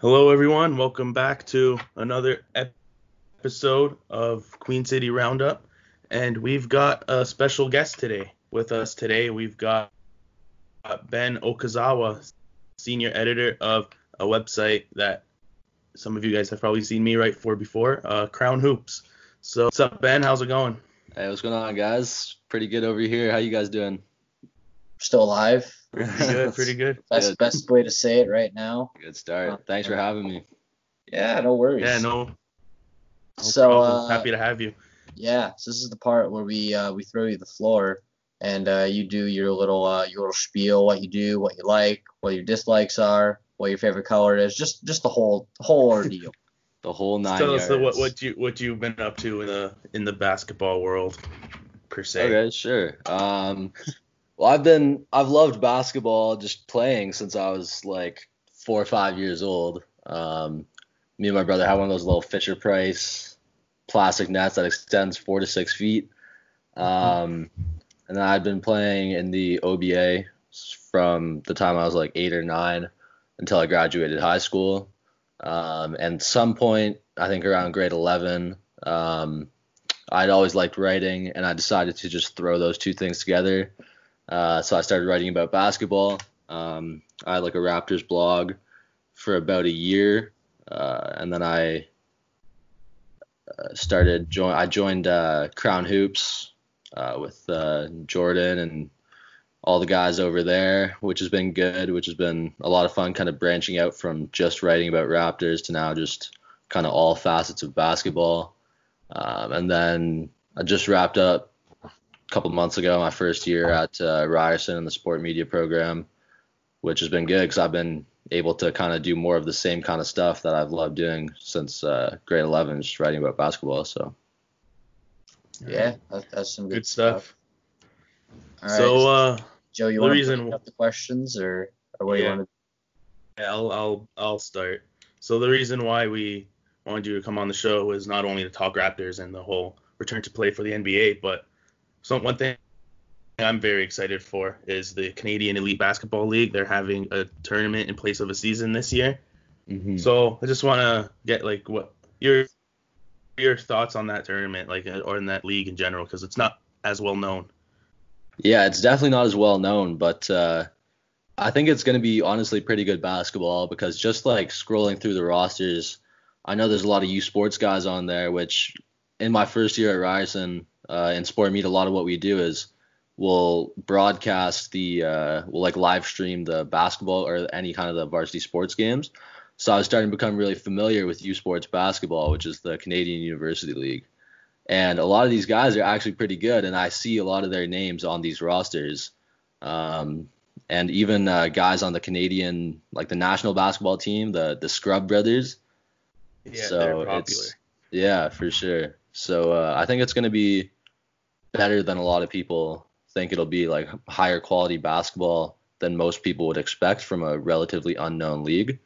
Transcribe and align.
Hello, 0.00 0.30
everyone. 0.30 0.76
Welcome 0.76 1.12
back 1.12 1.44
to 1.46 1.76
another 1.96 2.42
episode 2.54 3.96
of 4.08 4.48
Queen 4.60 4.84
City 4.84 5.10
Roundup. 5.10 5.66
And 6.08 6.38
we've 6.38 6.68
got 6.68 7.02
a 7.08 7.26
special 7.26 7.68
guest 7.68 7.98
today. 7.98 8.32
With 8.52 8.70
us 8.70 8.94
today, 8.94 9.30
we've 9.30 9.56
got 9.56 9.90
Ben 11.10 11.38
Okazawa, 11.38 12.32
senior 12.76 13.10
editor 13.12 13.56
of 13.60 13.88
a 14.20 14.24
website 14.24 14.84
that 14.94 15.24
some 15.96 16.16
of 16.16 16.24
you 16.24 16.32
guys 16.32 16.48
have 16.50 16.60
probably 16.60 16.82
seen 16.82 17.02
me 17.02 17.16
write 17.16 17.34
for 17.34 17.56
before, 17.56 18.00
uh, 18.04 18.28
Crown 18.28 18.60
Hoops. 18.60 19.02
So, 19.40 19.64
what's 19.64 19.80
up, 19.80 20.00
Ben? 20.00 20.22
How's 20.22 20.42
it 20.42 20.46
going? 20.46 20.76
Hey, 21.16 21.28
what's 21.28 21.40
going 21.40 21.56
on, 21.56 21.74
guys? 21.74 22.36
Pretty 22.48 22.68
good 22.68 22.84
over 22.84 23.00
here. 23.00 23.32
How 23.32 23.38
you 23.38 23.50
guys 23.50 23.68
doing? 23.68 24.00
Still 25.00 25.24
alive. 25.24 25.74
Pretty 26.06 26.32
good. 26.32 26.54
Pretty 26.54 26.74
good. 26.74 26.98
Best 27.10 27.30
Good. 27.30 27.38
best 27.38 27.70
way 27.70 27.82
to 27.82 27.90
say 27.90 28.20
it 28.20 28.28
right 28.28 28.52
now. 28.54 28.92
Good 29.00 29.16
start. 29.16 29.66
Thanks 29.66 29.88
for 29.88 29.96
having 29.96 30.24
me. 30.28 30.44
Yeah, 31.12 31.40
no 31.40 31.54
worries. 31.54 31.84
Yeah, 31.84 31.98
no. 31.98 32.24
no 32.24 32.34
So 33.38 33.78
uh, 33.80 34.08
happy 34.08 34.30
to 34.30 34.38
have 34.38 34.60
you. 34.60 34.74
yeah, 35.14 35.52
so 35.56 35.70
this 35.70 35.82
is 35.82 35.90
the 35.90 35.96
part 35.96 36.30
where 36.30 36.44
we 36.44 36.74
uh, 36.74 36.92
we 36.92 37.04
throw 37.04 37.24
you 37.26 37.38
the 37.38 37.46
floor 37.46 38.00
and 38.40 38.68
uh, 38.68 38.86
you 38.88 39.08
do 39.08 39.26
your 39.26 39.50
little 39.52 39.84
uh, 39.84 40.04
your 40.04 40.20
little 40.20 40.32
spiel, 40.32 40.84
what 40.86 41.02
you 41.02 41.08
do, 41.08 41.40
what 41.40 41.56
you 41.56 41.64
like, 41.64 42.02
what 42.20 42.34
your 42.34 42.44
dislikes 42.44 42.98
are, 42.98 43.40
what 43.56 43.68
your 43.70 43.78
favorite 43.78 44.04
color 44.04 44.36
is, 44.36 44.54
just 44.54 44.84
just 44.84 45.02
the 45.02 45.08
whole 45.08 45.48
whole 45.60 45.88
ordeal. 45.90 46.32
The 46.82 46.92
whole 46.92 47.18
nine 47.18 47.38
Tell 47.38 47.48
yards. 47.48 47.64
us 47.64 47.68
the, 47.70 47.78
what 47.78 47.96
what 47.96 48.22
you 48.22 48.34
what 48.36 48.60
you've 48.60 48.78
been 48.78 49.00
up 49.00 49.16
to 49.18 49.40
in 49.40 49.48
the 49.48 49.74
in 49.94 50.04
the 50.04 50.12
basketball 50.12 50.80
world 50.80 51.18
per 51.88 52.04
se. 52.04 52.22
Okay, 52.22 52.50
sure. 52.50 52.98
Um, 53.04 53.72
well, 54.38 54.50
I've 54.50 54.62
been 54.62 55.04
I've 55.12 55.28
loved 55.28 55.60
basketball 55.60 56.36
just 56.36 56.68
playing 56.68 57.12
since 57.12 57.34
I 57.34 57.50
was 57.50 57.84
like 57.84 58.28
four 58.54 58.80
or 58.80 58.86
five 58.86 59.18
years 59.18 59.42
old. 59.42 59.82
Um, 60.06 60.64
me 61.18 61.28
and 61.28 61.36
my 61.36 61.42
brother 61.42 61.66
had 61.66 61.74
one 61.74 61.84
of 61.84 61.90
those 61.90 62.04
little 62.04 62.22
Fisher 62.22 62.54
Price 62.54 63.36
plastic 63.88 64.30
nets 64.30 64.54
that 64.54 64.64
extends 64.64 65.16
four 65.16 65.40
to 65.40 65.46
six 65.46 65.74
feet. 65.74 66.10
Um, 66.76 67.50
and 68.08 68.18
I'd 68.18 68.44
been 68.44 68.60
playing 68.60 69.10
in 69.10 69.32
the 69.32 69.58
OBA 69.60 70.24
from 70.92 71.42
the 71.46 71.54
time 71.54 71.76
I 71.76 71.84
was 71.84 71.94
like 71.94 72.12
eight 72.14 72.32
or 72.32 72.44
nine 72.44 72.88
until 73.40 73.58
I 73.58 73.66
graduated 73.66 74.20
high 74.20 74.38
school. 74.38 74.88
Um, 75.40 75.96
and 75.98 76.22
some 76.22 76.54
point, 76.54 76.98
I 77.16 77.26
think 77.28 77.44
around 77.44 77.72
grade 77.72 77.92
11, 77.92 78.56
um, 78.84 79.48
I'd 80.10 80.30
always 80.30 80.54
liked 80.54 80.78
writing, 80.78 81.28
and 81.28 81.44
I 81.44 81.52
decided 81.52 81.96
to 81.96 82.08
just 82.08 82.36
throw 82.36 82.58
those 82.58 82.78
two 82.78 82.92
things 82.92 83.20
together. 83.20 83.72
Uh, 84.28 84.62
so 84.62 84.76
I 84.76 84.82
started 84.82 85.06
writing 85.06 85.28
about 85.28 85.52
basketball. 85.52 86.20
Um, 86.48 87.02
I 87.26 87.34
had 87.34 87.42
like 87.42 87.54
a 87.54 87.58
Raptors 87.58 88.06
blog 88.06 88.54
for 89.14 89.36
about 89.36 89.64
a 89.64 89.70
year, 89.70 90.32
uh, 90.70 91.12
and 91.16 91.32
then 91.32 91.42
I 91.42 91.86
uh, 93.48 93.74
started 93.74 94.30
join. 94.30 94.52
I 94.52 94.66
joined 94.66 95.06
uh, 95.06 95.48
Crown 95.54 95.84
Hoops 95.84 96.52
uh, 96.96 97.16
with 97.18 97.42
uh, 97.48 97.88
Jordan 98.06 98.58
and 98.58 98.90
all 99.64 99.80
the 99.80 99.86
guys 99.86 100.20
over 100.20 100.42
there, 100.42 100.96
which 101.00 101.18
has 101.18 101.28
been 101.28 101.52
good, 101.52 101.90
which 101.90 102.06
has 102.06 102.14
been 102.14 102.54
a 102.60 102.68
lot 102.68 102.86
of 102.86 102.92
fun, 102.92 103.12
kind 103.14 103.28
of 103.28 103.38
branching 103.38 103.78
out 103.78 103.94
from 103.94 104.28
just 104.32 104.62
writing 104.62 104.88
about 104.88 105.08
Raptors 105.08 105.64
to 105.64 105.72
now 105.72 105.94
just 105.94 106.38
kind 106.68 106.86
of 106.86 106.92
all 106.92 107.14
facets 107.14 107.62
of 107.62 107.74
basketball. 107.74 108.54
Um, 109.10 109.52
and 109.52 109.70
then 109.70 110.30
I 110.56 110.62
just 110.62 110.86
wrapped 110.88 111.18
up 111.18 111.47
couple 112.30 112.50
months 112.50 112.78
ago 112.78 112.98
my 112.98 113.10
first 113.10 113.46
year 113.46 113.70
at 113.70 114.00
uh, 114.00 114.26
Ryerson 114.28 114.76
in 114.76 114.84
the 114.84 114.90
sport 114.90 115.20
media 115.22 115.46
program, 115.46 116.06
which 116.82 117.00
has 117.00 117.08
been 117.08 117.26
good 117.26 117.42
because 117.42 117.58
I've 117.58 117.72
been 117.72 118.04
able 118.30 118.54
to 118.56 118.70
kind 118.70 118.92
of 118.92 119.02
do 119.02 119.16
more 119.16 119.36
of 119.36 119.44
the 119.46 119.52
same 119.52 119.80
kind 119.82 120.00
of 120.00 120.06
stuff 120.06 120.42
that 120.42 120.54
I've 120.54 120.70
loved 120.70 120.94
doing 120.96 121.30
since 121.38 121.82
uh, 121.82 122.18
grade 122.26 122.42
11, 122.44 122.82
just 122.82 123.00
writing 123.00 123.20
about 123.20 123.36
basketball. 123.38 123.84
So 123.84 124.14
Yeah, 125.66 125.94
that, 126.10 126.26
that's 126.30 126.54
some 126.54 126.68
good, 126.68 126.76
Good 126.76 126.86
stuff. 126.86 127.34
All 128.62 128.68
right, 128.68 128.76
So 128.76 129.08
uh, 129.08 129.38
Joe, 129.72 129.88
you 129.88 129.94
the 129.96 130.00
want 130.02 130.12
reason- 130.12 130.38
to 130.40 130.44
pick 130.46 130.54
up 130.54 130.64
the 130.64 130.72
questions 130.72 131.38
or 131.38 131.70
or 132.00 132.06
what 132.06 132.18
Yeah. 132.18 132.24
you 132.24 132.28
want 132.36 132.40
to? 132.42 133.42
Yeah, 133.42 133.52
I'll 133.52 133.72
I'll 133.72 134.08
I'll 134.16 134.38
start. 134.38 134.84
So 135.20 135.38
the 135.38 135.48
reason 135.48 135.84
why 135.84 136.06
we 136.06 136.48
wanted 136.84 137.06
you 137.06 137.16
to 137.16 137.22
come 137.22 137.38
on 137.38 137.48
the 137.48 137.54
show 137.54 137.90
is 137.92 138.06
not 138.06 138.24
only 138.24 138.42
to 138.44 138.50
talk 138.50 138.76
Raptors 138.76 139.18
and 139.22 139.34
the 139.34 139.42
whole 139.42 139.76
return 139.98 140.22
to 140.22 140.30
play 140.30 140.50
for 140.50 140.62
the 140.62 140.72
NBA, 140.72 141.20
but 141.20 141.46
some 142.02 142.22
one 142.22 142.36
thing 142.36 142.56
I'm 143.38 143.60
very 143.60 143.84
excited 143.84 144.22
for 144.22 144.58
is 144.66 144.94
the 144.94 145.12
Canadian 145.12 145.56
Elite 145.56 145.78
Basketball 145.78 146.26
League. 146.26 146.52
They're 146.52 146.64
having 146.64 147.08
a 147.12 147.26
tournament 147.42 147.88
in 147.88 147.94
place 147.94 148.20
of 148.20 148.30
a 148.30 148.34
season 148.34 148.72
this 148.72 148.92
year. 148.92 149.20
Mhm. 149.68 150.00
So 150.00 150.38
I 150.42 150.46
just 150.46 150.64
want 150.64 150.80
to 150.80 151.10
get 151.26 151.44
like 151.44 151.68
what 151.68 151.92
your 152.20 152.46
your 153.36 153.56
thoughts 153.56 153.94
on 153.94 154.08
that 154.08 154.24
tournament, 154.24 154.68
like 154.68 154.86
or 154.86 155.16
in 155.16 155.26
that 155.26 155.44
league 155.44 155.68
in 155.68 155.76
general, 155.76 156.04
because 156.04 156.22
it's 156.22 156.36
not 156.36 156.58
as 156.82 157.00
well 157.00 157.14
known. 157.14 157.46
Yeah, 158.38 158.66
it's 158.66 158.80
definitely 158.80 159.10
not 159.10 159.26
as 159.26 159.36
well 159.36 159.58
known, 159.58 159.96
but 159.96 160.28
uh, 160.30 160.64
I 161.36 161.50
think 161.50 161.68
it's 161.68 161.84
going 161.84 161.94
to 161.94 162.02
be 162.02 162.22
honestly 162.22 162.60
pretty 162.60 162.84
good 162.84 163.02
basketball 163.02 163.66
because 163.66 163.98
just 163.98 164.26
like 164.26 164.50
scrolling 164.50 165.00
through 165.00 165.14
the 165.14 165.24
rosters, 165.24 165.98
I 166.44 166.54
know 166.54 166.68
there's 166.68 166.84
a 166.84 166.88
lot 166.88 167.02
of 167.02 167.10
U 167.10 167.20
Sports 167.20 167.58
guys 167.58 167.86
on 167.86 168.06
there, 168.06 168.32
which 168.32 168.74
in 169.20 169.32
my 169.32 169.44
first 169.44 169.78
year 169.78 169.92
at 169.92 170.00
Ryerson 170.00 170.66
uh, 170.88 171.12
in 171.14 171.24
Sport 171.24 171.52
Meet, 171.52 171.64
a 171.64 171.68
lot 171.68 171.86
of 171.86 171.92
what 171.92 172.04
we 172.04 172.16
do 172.16 172.38
is 172.38 172.68
we'll 173.16 173.72
broadcast 173.76 174.72
the, 174.72 175.04
uh, 175.04 175.42
we'll 175.46 175.62
like 175.62 175.76
live 175.76 176.06
stream 176.06 176.44
the 176.44 176.64
basketball 176.64 177.26
or 177.26 177.48
any 177.52 177.72
kind 177.72 177.90
of 177.90 177.96
the 177.96 178.06
varsity 178.06 178.40
sports 178.40 178.74
games. 178.74 179.10
So 179.56 179.72
I 179.72 179.76
was 179.76 179.86
starting 179.86 180.10
to 180.10 180.16
become 180.16 180.36
really 180.36 180.54
familiar 180.54 181.04
with 181.04 181.24
U 181.24 181.34
Sports 181.34 181.66
basketball, 181.66 182.30
which 182.30 182.46
is 182.46 182.60
the 182.60 182.78
Canadian 182.78 183.20
University 183.20 183.74
League. 183.74 184.04
And 184.66 184.98
a 184.98 185.04
lot 185.04 185.24
of 185.24 185.30
these 185.30 185.46
guys 185.46 185.76
are 185.76 185.82
actually 185.82 186.12
pretty 186.12 186.36
good, 186.36 186.64
and 186.64 186.76
I 186.76 186.90
see 186.90 187.18
a 187.18 187.24
lot 187.24 187.42
of 187.42 187.50
their 187.50 187.66
names 187.66 188.04
on 188.04 188.20
these 188.20 188.40
rosters. 188.40 189.10
Um, 189.62 190.28
and 190.68 190.90
even 190.90 191.26
uh, 191.26 191.48
guys 191.48 191.82
on 191.82 191.92
the 191.92 192.00
Canadian, 192.00 192.82
like 192.92 193.08
the 193.08 193.16
national 193.16 193.54
basketball 193.54 193.96
team, 193.96 194.30
the 194.32 194.58
the 194.60 194.68
Scrubb 194.68 195.08
Brothers. 195.08 195.56
Yeah, 196.44 196.62
so 196.66 196.78
they're 196.78 196.94
popular. 196.94 197.20
it's 197.20 197.54
yeah, 197.90 198.28
for 198.28 198.50
sure. 198.50 198.96
So 199.12 199.52
uh, 199.52 199.74
I 199.76 199.86
think 199.86 200.02
it's 200.02 200.12
going 200.12 200.24
to 200.24 200.30
be 200.30 200.70
better 201.52 201.82
than 201.82 201.98
a 201.98 202.02
lot 202.02 202.22
of 202.22 202.30
people 202.30 202.86
think 203.12 203.32
it'll 203.32 203.46
be, 203.46 203.68
like 203.68 203.88
higher 204.08 204.40
quality 204.40 204.76
basketball 204.76 205.56
than 205.78 205.96
most 205.96 206.22
people 206.22 206.46
would 206.48 206.56
expect 206.56 207.02
from 207.02 207.22
a 207.22 207.38
relatively 207.38 207.94
unknown 207.94 208.44
league. 208.44 208.78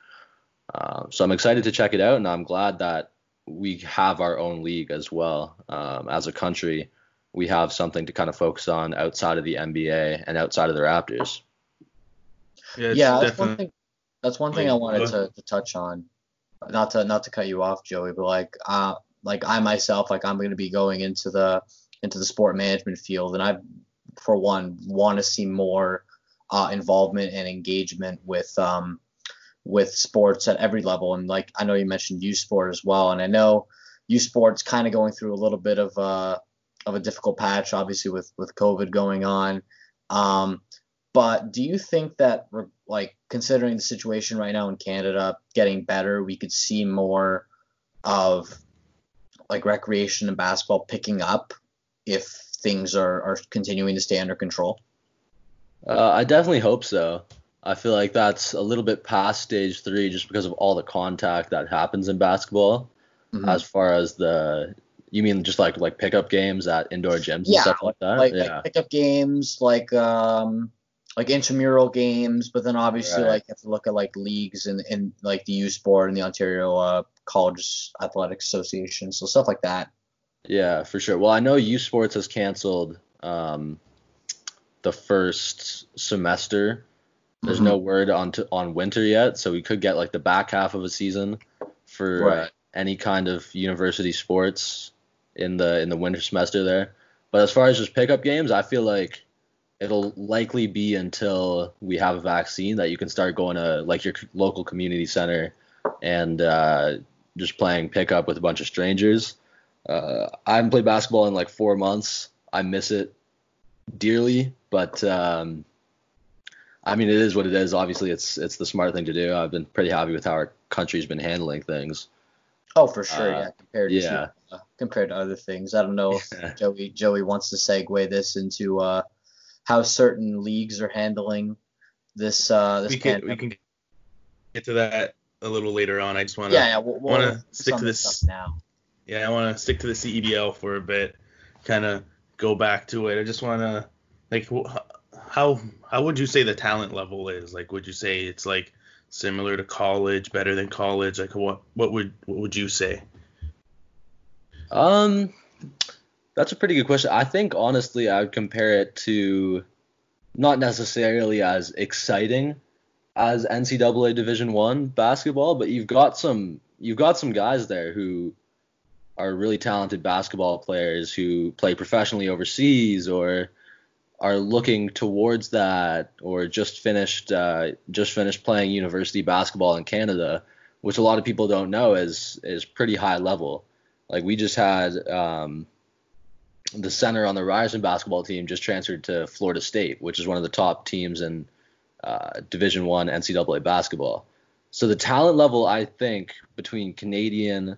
Um, 0.75 1.09
so 1.11 1.25
I'm 1.25 1.33
excited 1.33 1.65
to 1.65 1.73
check 1.73 1.95
it 1.95 2.01
out, 2.01 2.17
and 2.17 2.29
I'm 2.29 2.45
glad 2.45 2.79
that 2.79 3.11
we 3.47 3.79
have 3.79 4.21
our 4.21 4.39
own 4.39 4.63
league 4.63 4.91
as 4.91 5.11
well. 5.11 5.57
Um, 5.69 6.09
as 6.09 6.27
a 6.27 6.33
country, 6.33 6.91
we 7.33 7.49
have 7.49 7.73
something 7.73 8.07
to 8.07 8.13
kind 8.13 8.29
of 8.29 8.37
focus 8.37 8.69
on 8.69 8.95
outside 8.95 9.39
of 9.39 9.45
the 9.45 9.55
NBA 9.57 10.25
and 10.27 10.37
outside 10.37 10.69
of 10.69 10.77
the 10.77 10.83
Raptors. 10.83 11.41
Yeah, 12.77 12.93
Yeah, 12.93 13.21
that's 13.21 13.39
one 13.39 13.57
thing. 13.57 13.73
That's 14.23 14.39
one 14.39 14.53
thing 14.53 14.71
I 14.71 14.75
wanted 14.75 15.09
to, 15.09 15.31
to 15.35 15.43
touch 15.43 15.75
on. 15.75 16.05
Not 16.71 16.93
to 16.93 17.05
not 17.05 17.25
to 17.25 17.31
cut 17.31 17.49
you 17.49 17.63
off, 17.63 17.83
Joey, 17.83 18.13
but 18.13 18.25
like 18.25 18.57
uh 18.67 18.95
like 19.25 19.45
I 19.45 19.59
myself 19.59 20.11
like 20.11 20.25
I'm 20.25 20.37
going 20.37 20.51
to 20.51 20.57
be 20.57 20.71
going 20.71 21.01
into 21.01 21.31
the 21.31 21.63
into 22.03 22.19
the 22.19 22.25
sport 22.25 22.57
management 22.57 22.99
field, 22.99 23.35
and 23.35 23.43
I 23.43 23.59
for 24.21 24.37
one 24.37 24.79
want 24.87 25.19
to 25.19 25.23
see 25.23 25.47
more 25.47 26.05
uh, 26.51 26.71
involvement 26.73 27.33
and 27.33 27.49
engagement 27.49 28.21
with 28.25 28.59
um 28.59 29.01
with 29.65 29.95
sports 29.95 30.49
at 30.49 30.57
every 30.57 30.83
level. 30.83 31.15
And 31.15 31.29
like 31.29 31.51
I 31.59 31.65
know 31.65 31.75
you 31.75 31.87
mentioned 31.87 32.23
U 32.23 32.35
Sport 32.35 32.71
as 32.71 32.85
well, 32.85 33.13
and 33.13 33.23
I 33.23 33.27
know 33.27 33.67
U 34.09 34.19
Sport's 34.19 34.63
kind 34.63 34.87
of 34.87 34.93
going 34.93 35.13
through 35.13 35.35
a 35.35 35.43
little 35.43 35.59
bit 35.59 35.79
of 35.79 35.97
a 35.97 36.41
of 36.85 36.95
a 36.95 37.01
difficult 37.01 37.39
patch, 37.39 37.73
obviously 37.73 38.11
with 38.11 38.33
with 38.37 38.55
COVID 38.55 38.91
going 38.91 39.25
on. 39.25 39.63
Um, 40.11 40.61
but 41.15 41.53
do 41.53 41.63
you 41.63 41.79
think 41.79 42.17
that, 42.17 42.47
like, 42.87 43.17
considering 43.29 43.77
the 43.77 43.83
situation 43.83 44.39
right 44.39 44.53
now 44.53 44.71
in 44.71 44.77
Canada 44.77 45.37
getting 45.55 45.85
better, 45.85 46.25
we 46.25 46.37
could 46.37 46.53
see 46.53 46.85
more 46.87 47.47
of 48.03 48.49
like 49.51 49.67
recreation 49.67 50.29
and 50.29 50.37
basketball 50.37 50.87
picking 50.87 51.21
up 51.21 51.53
if 52.07 52.25
things 52.63 52.95
are, 52.95 53.23
are 53.23 53.39
continuing 53.51 53.95
to 53.95 54.01
stay 54.01 54.19
under 54.19 54.35
control? 54.35 54.81
Uh, 55.87 56.11
I 56.11 56.25
definitely 56.25 56.61
hope 56.61 56.85
so. 56.85 57.25
I 57.63 57.75
feel 57.75 57.93
like 57.93 58.13
that's 58.13 58.55
a 58.55 58.61
little 58.61 58.85
bit 58.85 59.05
past 59.05 59.43
stage 59.43 59.83
three 59.83 60.11
just 60.11 60.29
because 60.29 60.47
of 60.47 60.53
all 60.53 60.75
the 60.75 60.83
contact 60.83 61.51
that 61.51 61.69
happens 61.69 62.09
in 62.09 62.19
basketball. 62.19 62.91
Mhm. 63.33 63.49
As 63.49 63.63
far 63.63 63.95
as 63.95 64.15
the, 64.15 64.75
you 65.11 65.23
mean 65.23 65.43
just 65.45 65.59
like 65.59 65.77
like 65.79 65.99
pickup 65.99 66.29
games 66.29 66.67
at 66.67 66.89
indoor 66.91 67.17
gyms 67.17 67.35
and 67.35 67.47
Yeah, 67.49 67.63
stuff 67.63 67.83
like 67.83 67.99
that? 68.01 68.19
like, 68.19 68.33
yeah. 68.35 68.57
like 68.57 68.65
pickup 68.65 68.91
games, 68.91 69.59
like 69.61 69.93
um, 69.93 70.71
like 71.17 71.31
intramural 71.31 71.89
games, 71.89 72.51
but 72.51 72.65
then 72.65 72.77
obviously 72.77 73.23
Right. 73.23 73.31
like 73.31 73.43
you 73.49 73.53
have 73.53 73.61
to 73.61 73.69
look 73.69 73.87
at 73.87 73.95
like 73.95 74.17
leagues 74.17 74.67
and 74.67 74.83
in 74.91 75.13
like 75.23 75.45
the 75.45 75.53
U 75.55 75.71
Sport 75.71 76.11
and 76.11 76.17
the 76.17 76.23
Ontario 76.23 76.75
uh, 76.77 77.03
College 77.25 77.93
Athletic 78.01 78.41
Association, 78.41 79.13
so 79.13 79.27
stuff 79.27 79.47
like 79.49 79.63
that. 79.63 79.91
Yeah, 80.49 80.83
for 80.85 81.01
sure. 81.01 81.19
Well, 81.19 81.31
I 81.31 81.41
know 81.41 81.55
U 81.57 81.79
Sports 81.79 82.15
has 82.15 82.27
canceled 82.29 82.99
um, 83.23 83.79
the 84.83 84.93
first 84.93 85.87
semester 85.99 86.85
There's 87.45 87.59
Mm-hmm. 87.59 87.65
no 87.65 87.77
word 87.79 88.11
on 88.11 88.33
to, 88.33 88.49
on 88.53 88.75
winter 88.75 89.03
yet, 89.05 89.39
so 89.39 89.53
we 89.53 89.63
could 89.63 89.81
get 89.81 89.97
like 89.97 90.13
the 90.13 90.19
back 90.21 90.51
half 90.53 90.75
of 90.75 90.85
a 90.85 90.89
season 90.89 91.39
for 91.87 92.31
uh, 92.31 92.49
any 92.75 92.97
kind 92.97 93.29
of 93.29 93.53
university 93.55 94.13
sports 94.13 94.93
in 95.37 95.57
the 95.57 95.81
in 95.81 95.89
the 95.89 95.97
winter 95.97 96.21
semester 96.21 96.65
there. 96.65 96.95
But 97.33 97.43
as 97.43 97.51
far 97.53 97.67
as 97.67 97.79
just 97.79 97.95
pickup 97.95 98.23
games, 98.23 98.51
I 98.53 98.63
feel 98.63 98.83
like 98.83 99.25
it'll 99.81 100.13
likely 100.17 100.67
be 100.69 100.95
until 100.95 101.75
we 101.81 101.97
have 101.99 102.17
a 102.17 102.21
vaccine 102.21 102.77
that 102.77 102.91
you 102.91 102.97
can 102.97 103.09
start 103.09 103.35
going 103.35 103.57
to 103.57 103.83
like 103.83 104.05
your 104.05 104.15
c- 104.17 104.29
local 104.35 104.65
community 104.65 105.07
center 105.07 105.55
and 106.03 106.41
uh, 106.41 106.99
just 107.37 107.59
playing 107.59 107.89
pickup 107.89 108.29
with 108.29 108.37
a 108.39 108.41
bunch 108.41 108.61
of 108.61 108.67
strangers. 108.69 109.35
Uh, 109.89 110.29
I 110.47 110.57
haven't 110.57 110.71
played 110.71 110.85
basketball 110.85 111.27
in 111.27 111.35
like 111.35 111.49
four 111.49 111.77
months. 111.77 112.31
I 112.53 112.63
miss 112.63 112.91
it 112.91 113.15
dearly, 113.97 114.55
but 114.71 115.03
um, 115.05 115.65
I 116.85 116.97
mean, 116.97 117.09
it 117.09 117.17
is 117.17 117.35
what 117.35 117.47
it 117.47 117.55
is. 117.55 117.75
Obviously, 117.75 118.11
it's 118.11 118.39
it's 118.39 118.57
the 118.57 118.67
smart 118.67 118.95
thing 118.95 119.07
to 119.07 119.13
do. 119.13 119.35
I've 119.35 119.51
been 119.51 119.65
pretty 119.65 119.91
happy 119.91 120.13
with 120.13 120.25
how 120.25 120.33
our 120.33 120.53
country's 120.69 121.07
been 121.07 121.19
handling 121.19 121.63
things. 121.63 122.09
Oh, 122.75 122.87
for 122.87 123.05
sure. 123.05 123.35
Uh, 123.35 123.41
yeah, 123.41 123.51
compared 123.59 123.93
yeah. 123.93 124.11
to 124.11 124.33
uh, 124.53 124.59
compared 124.79 125.09
to 125.11 125.17
other 125.17 125.37
things. 125.37 125.75
I 125.75 125.83
don't 125.83 125.97
know 125.97 126.19
if 126.19 126.57
Joey 126.59 126.91
Joey 126.91 127.23
wants 127.23 127.51
to 127.51 127.57
segue 127.57 128.11
this 128.11 128.37
into 128.37 128.81
uh, 128.81 129.03
how 129.65 129.83
certain 129.83 130.43
leagues 130.43 130.81
are 130.81 130.89
handling 130.89 131.57
this 132.17 132.51
uh, 132.51 132.83
this 132.83 132.93
we 132.93 132.99
can 132.99 133.27
we 133.27 133.37
can 133.37 133.55
get 134.55 134.65
to 134.65 134.75
that 134.75 135.15
a 135.41 135.49
little 135.49 135.73
later 135.73 136.01
on. 136.01 136.17
I 136.17 136.23
just 136.23 136.39
want 136.39 136.53
to 136.53 136.59
yeah, 136.59 136.69
yeah. 136.69 136.79
We'll, 136.79 137.01
we'll 137.01 137.13
wanna 137.13 137.45
stick 137.53 137.77
to 137.77 137.85
this 137.85 138.03
this- 138.03 138.25
now. 138.25 138.57
Yeah, 139.07 139.27
I 139.27 139.31
want 139.31 139.55
to 139.55 139.63
stick 139.63 139.81
to 139.81 139.87
the 139.87 139.93
CEBL 139.93 140.57
for 140.57 140.77
a 140.77 140.81
bit, 140.81 141.17
kind 141.65 141.85
of 141.85 142.05
go 142.37 142.55
back 142.55 142.89
to 142.89 143.09
it. 143.09 143.21
I 143.21 143.25
just 143.25 143.43
want 143.43 143.61
to 143.61 143.89
like 144.31 144.49
how 145.29 145.61
how 145.91 146.03
would 146.03 146.19
you 146.19 146.27
say 146.27 146.43
the 146.43 146.55
talent 146.55 146.93
level 146.93 147.29
is? 147.29 147.53
Like, 147.55 147.73
would 147.73 147.87
you 147.87 147.93
say 147.93 148.23
it's 148.23 148.47
like 148.47 148.73
similar 149.09 149.57
to 149.57 149.65
college, 149.65 150.33
better 150.33 150.55
than 150.55 150.69
college? 150.69 151.19
Like, 151.19 151.35
what 151.35 151.61
what 151.75 151.93
would 151.93 152.13
what 152.27 152.39
would 152.39 152.57
you 152.57 152.69
say? 152.69 153.03
Um, 154.71 155.33
that's 156.35 156.53
a 156.53 156.57
pretty 156.57 156.75
good 156.75 156.87
question. 156.87 157.11
I 157.13 157.25
think 157.25 157.55
honestly, 157.55 158.09
I 158.09 158.21
would 158.21 158.33
compare 158.33 158.81
it 158.81 158.97
to 158.97 159.65
not 160.35 160.59
necessarily 160.59 161.43
as 161.43 161.71
exciting 161.73 162.57
as 163.15 163.45
NCAA 163.45 164.15
Division 164.15 164.53
One 164.53 164.87
basketball, 164.87 165.57
but 165.57 165.69
you've 165.69 165.87
got 165.87 166.17
some 166.17 166.61
you've 166.79 166.97
got 166.97 167.19
some 167.19 167.33
guys 167.33 167.69
there 167.69 167.93
who 167.93 168.35
are 169.17 169.35
really 169.35 169.59
talented 169.59 170.03
basketball 170.03 170.59
players 170.59 171.13
who 171.13 171.53
play 171.53 171.75
professionally 171.75 172.29
overseas 172.29 173.09
or 173.09 173.51
are 174.19 174.37
looking 174.37 174.89
towards 174.89 175.51
that 175.51 176.13
or 176.23 176.47
just 176.47 176.81
finished 176.81 177.33
uh, 177.33 177.73
just 177.91 178.13
finished 178.13 178.45
playing 178.45 178.71
university 178.71 179.23
basketball 179.23 179.77
in 179.77 179.85
Canada, 179.85 180.45
which 180.81 180.99
a 180.99 181.03
lot 181.03 181.19
of 181.19 181.25
people 181.25 181.49
don't 181.49 181.71
know 181.71 181.95
is 181.95 182.39
is 182.43 182.65
pretty 182.65 182.95
high 182.95 183.19
level. 183.19 183.65
Like 184.09 184.25
we 184.25 184.37
just 184.37 184.55
had 184.55 185.09
um, 185.09 185.67
the 186.73 186.91
center 186.91 187.27
on 187.27 187.35
the 187.35 187.45
Ryerson 187.45 187.81
basketball 187.81 188.23
team 188.23 188.47
just 188.47 188.63
transferred 188.63 189.05
to 189.05 189.27
Florida 189.27 189.61
State, 189.61 190.01
which 190.01 190.19
is 190.19 190.27
one 190.27 190.37
of 190.37 190.43
the 190.43 190.49
top 190.49 190.87
teams 190.87 191.21
in 191.21 191.47
uh, 192.05 192.41
Division 192.49 192.87
One 192.87 193.09
NCAA 193.09 193.63
basketball. 193.63 194.27
So 194.71 194.87
the 194.87 194.97
talent 194.97 195.37
level, 195.37 195.67
I 195.67 195.85
think, 195.85 196.35
between 196.57 196.95
Canadian 196.95 197.77